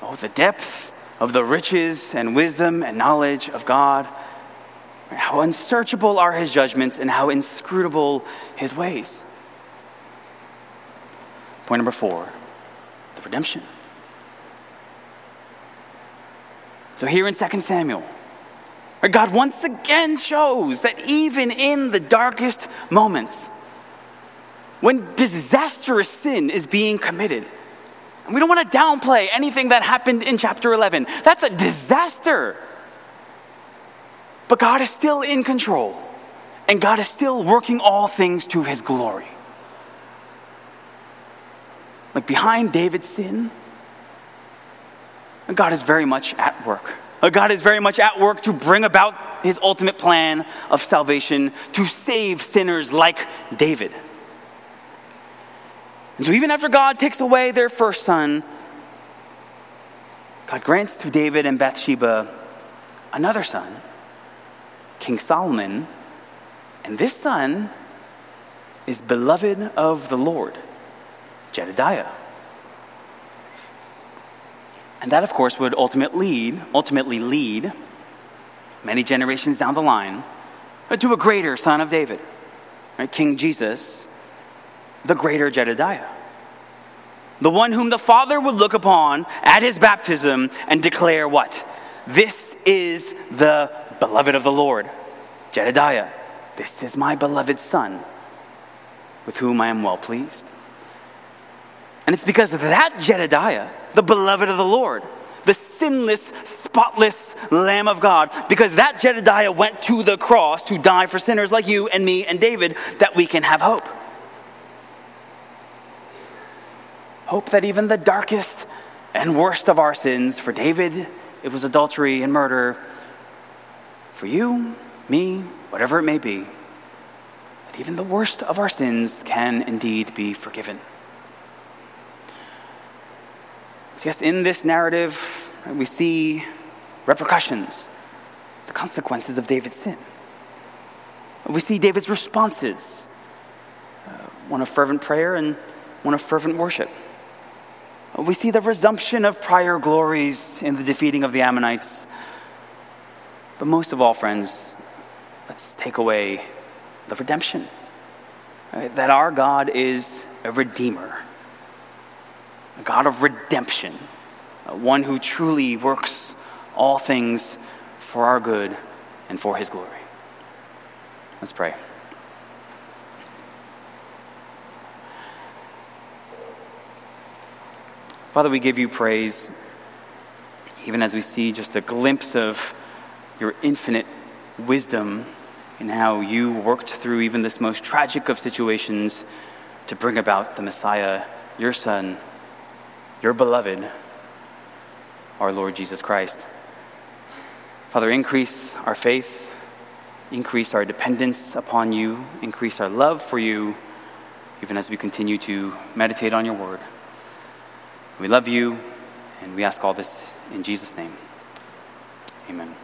Oh, 0.00 0.16
the 0.16 0.28
depth 0.28 0.92
of 1.20 1.32
the 1.32 1.44
riches 1.44 2.14
and 2.14 2.34
wisdom 2.34 2.82
and 2.82 2.98
knowledge 2.98 3.48
of 3.48 3.64
God. 3.64 4.08
How 5.10 5.40
unsearchable 5.40 6.18
are 6.18 6.32
his 6.32 6.50
judgments 6.50 6.98
and 6.98 7.10
how 7.10 7.30
inscrutable 7.30 8.24
his 8.56 8.74
ways. 8.74 9.22
Point 11.66 11.78
number 11.78 11.92
four 11.92 12.28
the 13.14 13.22
redemption. 13.22 13.62
So, 16.96 17.06
here 17.06 17.26
in 17.28 17.34
2 17.34 17.60
Samuel, 17.60 18.04
God 19.10 19.32
once 19.32 19.64
again 19.64 20.16
shows 20.16 20.80
that 20.80 21.06
even 21.06 21.50
in 21.50 21.90
the 21.90 21.98
darkest 21.98 22.68
moments, 22.88 23.46
when 24.80 25.14
disastrous 25.16 26.08
sin 26.08 26.50
is 26.50 26.66
being 26.66 26.98
committed, 26.98 27.44
we 28.32 28.38
don't 28.38 28.48
want 28.48 28.70
to 28.70 28.78
downplay 28.78 29.26
anything 29.32 29.70
that 29.70 29.82
happened 29.82 30.22
in 30.22 30.38
chapter 30.38 30.72
11. 30.72 31.06
That's 31.24 31.42
a 31.42 31.50
disaster. 31.50 32.56
But 34.46 34.60
God 34.60 34.80
is 34.80 34.90
still 34.90 35.22
in 35.22 35.42
control, 35.42 36.00
and 36.68 36.80
God 36.80 36.98
is 36.98 37.08
still 37.08 37.42
working 37.42 37.80
all 37.80 38.06
things 38.06 38.46
to 38.48 38.62
his 38.62 38.80
glory. 38.80 39.26
Like 42.14 42.26
behind 42.26 42.72
David's 42.72 43.08
sin, 43.08 43.50
God 45.52 45.72
is 45.72 45.82
very 45.82 46.04
much 46.04 46.34
at 46.34 46.66
work. 46.66 46.94
Uh, 47.22 47.30
God 47.30 47.52
is 47.52 47.62
very 47.62 47.78
much 47.78 48.00
at 48.00 48.18
work 48.18 48.42
to 48.42 48.52
bring 48.52 48.82
about 48.82 49.14
his 49.44 49.58
ultimate 49.62 49.96
plan 49.96 50.44
of 50.70 50.82
salvation 50.82 51.52
to 51.72 51.86
save 51.86 52.42
sinners 52.42 52.92
like 52.92 53.28
David. 53.56 53.92
And 56.18 56.26
so, 56.26 56.32
even 56.32 56.50
after 56.50 56.68
God 56.68 56.98
takes 56.98 57.20
away 57.20 57.52
their 57.52 57.68
first 57.68 58.02
son, 58.02 58.42
God 60.48 60.64
grants 60.64 60.96
to 60.98 61.10
David 61.10 61.46
and 61.46 61.58
Bathsheba 61.58 62.28
another 63.12 63.42
son, 63.42 63.80
King 64.98 65.18
Solomon. 65.18 65.86
And 66.84 66.98
this 66.98 67.14
son 67.14 67.70
is 68.86 69.00
beloved 69.00 69.70
of 69.76 70.08
the 70.08 70.18
Lord, 70.18 70.58
Jedediah. 71.52 72.08
And 75.02 75.10
that, 75.10 75.24
of 75.24 75.32
course, 75.32 75.58
would 75.58 75.74
ultimately 75.74 76.52
lead, 76.52 76.62
ultimately 76.72 77.18
lead 77.18 77.72
many 78.84 79.02
generations 79.02 79.58
down 79.58 79.74
the 79.74 79.82
line 79.82 80.22
to 80.98 81.12
a 81.12 81.16
greater 81.16 81.56
son 81.56 81.80
of 81.80 81.90
David, 81.90 82.20
right? 82.98 83.10
King 83.10 83.36
Jesus, 83.36 84.06
the 85.04 85.14
greater 85.14 85.50
Jedediah. 85.50 86.06
The 87.40 87.50
one 87.50 87.72
whom 87.72 87.90
the 87.90 87.98
Father 87.98 88.40
would 88.40 88.54
look 88.54 88.74
upon 88.74 89.26
at 89.42 89.62
his 89.62 89.78
baptism 89.78 90.50
and 90.68 90.80
declare 90.82 91.26
what? 91.26 91.66
This 92.06 92.56
is 92.64 93.12
the 93.30 93.72
beloved 93.98 94.36
of 94.36 94.44
the 94.44 94.52
Lord, 94.52 94.88
Jedediah. 95.50 96.08
This 96.56 96.82
is 96.82 96.96
my 96.96 97.16
beloved 97.16 97.58
son, 97.58 98.00
with 99.26 99.38
whom 99.38 99.60
I 99.60 99.68
am 99.68 99.82
well 99.82 99.96
pleased. 99.96 100.46
And 102.06 102.14
it's 102.14 102.24
because 102.24 102.50
that 102.50 102.98
Jedediah, 103.00 103.68
the 103.94 104.02
beloved 104.02 104.48
of 104.48 104.56
the 104.56 104.64
Lord, 104.64 105.02
the 105.44 105.54
sinless, 105.54 106.32
spotless 106.44 107.34
Lamb 107.50 107.88
of 107.88 108.00
God, 108.00 108.30
because 108.48 108.76
that 108.76 109.00
Jedediah 109.00 109.52
went 109.52 109.82
to 109.82 110.02
the 110.02 110.16
cross 110.16 110.64
to 110.64 110.78
die 110.78 111.06
for 111.06 111.18
sinners 111.18 111.52
like 111.52 111.68
you 111.68 111.88
and 111.88 112.04
me 112.04 112.24
and 112.24 112.40
David, 112.40 112.76
that 112.98 113.14
we 113.16 113.26
can 113.26 113.42
have 113.42 113.60
hope. 113.60 113.86
Hope 117.26 117.50
that 117.50 117.64
even 117.64 117.88
the 117.88 117.98
darkest 117.98 118.66
and 119.14 119.36
worst 119.36 119.68
of 119.68 119.78
our 119.78 119.94
sins, 119.94 120.38
for 120.38 120.52
David, 120.52 121.06
it 121.42 121.52
was 121.52 121.64
adultery 121.64 122.22
and 122.22 122.32
murder. 122.32 122.78
For 124.14 124.26
you, 124.26 124.76
me, 125.08 125.40
whatever 125.70 125.98
it 125.98 126.02
may 126.02 126.18
be, 126.18 126.46
that 127.66 127.80
even 127.80 127.96
the 127.96 128.02
worst 128.02 128.42
of 128.42 128.58
our 128.58 128.68
sins 128.68 129.22
can 129.24 129.62
indeed 129.62 130.14
be 130.14 130.32
forgiven. 130.32 130.78
So 134.02 134.08
yes, 134.08 134.20
in 134.20 134.42
this 134.42 134.64
narrative, 134.64 135.52
we 135.64 135.84
see 135.84 136.44
repercussions, 137.06 137.86
the 138.66 138.72
consequences 138.72 139.38
of 139.38 139.46
David's 139.46 139.76
sin. 139.76 139.96
We 141.48 141.60
see 141.60 141.78
David's 141.78 142.08
responses 142.08 143.06
uh, 144.08 144.10
one 144.48 144.60
of 144.60 144.68
fervent 144.68 145.02
prayer 145.02 145.36
and 145.36 145.54
one 146.02 146.14
of 146.14 146.20
fervent 146.20 146.56
worship. 146.56 146.90
We 148.18 148.34
see 148.34 148.50
the 148.50 148.60
resumption 148.60 149.24
of 149.24 149.40
prior 149.40 149.78
glories 149.78 150.60
in 150.60 150.74
the 150.74 150.82
defeating 150.82 151.22
of 151.22 151.32
the 151.32 151.42
Ammonites. 151.42 152.04
But 153.60 153.66
most 153.66 153.92
of 153.92 154.00
all, 154.00 154.14
friends, 154.14 154.74
let's 155.48 155.76
take 155.76 155.98
away 155.98 156.44
the 157.06 157.14
redemption. 157.14 157.68
Right? 158.72 158.92
That 158.96 159.10
our 159.10 159.30
God 159.30 159.70
is 159.70 160.26
a 160.42 160.50
redeemer 160.50 161.21
God 162.84 163.06
of 163.06 163.22
redemption, 163.22 163.94
uh, 164.66 164.74
one 164.74 165.02
who 165.02 165.18
truly 165.18 165.76
works 165.76 166.34
all 166.76 166.98
things 166.98 167.58
for 167.98 168.24
our 168.26 168.40
good 168.40 168.76
and 169.28 169.38
for 169.38 169.56
his 169.56 169.70
glory. 169.70 169.88
Let's 171.40 171.52
pray. 171.52 171.74
Father, 178.32 178.48
we 178.48 178.60
give 178.60 178.78
you 178.78 178.88
praise, 178.88 179.50
even 180.86 181.02
as 181.02 181.12
we 181.12 181.20
see 181.20 181.52
just 181.52 181.76
a 181.76 181.80
glimpse 181.80 182.34
of 182.34 182.74
your 183.38 183.54
infinite 183.62 184.06
wisdom 184.58 185.26
in 185.80 185.88
how 185.88 186.20
you 186.20 186.52
worked 186.52 186.90
through 186.90 187.20
even 187.20 187.42
this 187.42 187.60
most 187.60 187.82
tragic 187.82 188.28
of 188.28 188.38
situations 188.38 189.24
to 189.88 189.96
bring 189.96 190.16
about 190.16 190.56
the 190.56 190.62
Messiah, 190.62 191.24
your 191.58 191.72
Son 191.72 192.16
your 193.22 193.32
beloved, 193.32 193.88
our 195.38 195.52
Lord 195.52 195.76
Jesus 195.76 196.02
Christ. 196.02 196.44
Father, 197.90 198.10
increase 198.10 198.74
our 198.84 198.96
faith, 198.96 199.52
increase 200.32 200.74
our 200.74 200.84
dependence 200.84 201.54
upon 201.54 201.92
you, 201.92 202.26
increase 202.42 202.80
our 202.80 202.88
love 202.88 203.22
for 203.22 203.38
you, 203.38 203.76
even 204.62 204.76
as 204.76 204.90
we 204.90 204.96
continue 204.96 205.38
to 205.38 205.72
meditate 205.94 206.32
on 206.32 206.44
your 206.44 206.54
word. 206.54 206.80
We 208.18 208.26
love 208.26 208.48
you, 208.48 208.78
and 209.40 209.54
we 209.54 209.62
ask 209.62 209.84
all 209.84 209.94
this 209.94 210.34
in 210.52 210.64
Jesus' 210.64 210.96
name. 210.96 211.16
Amen. 212.50 212.74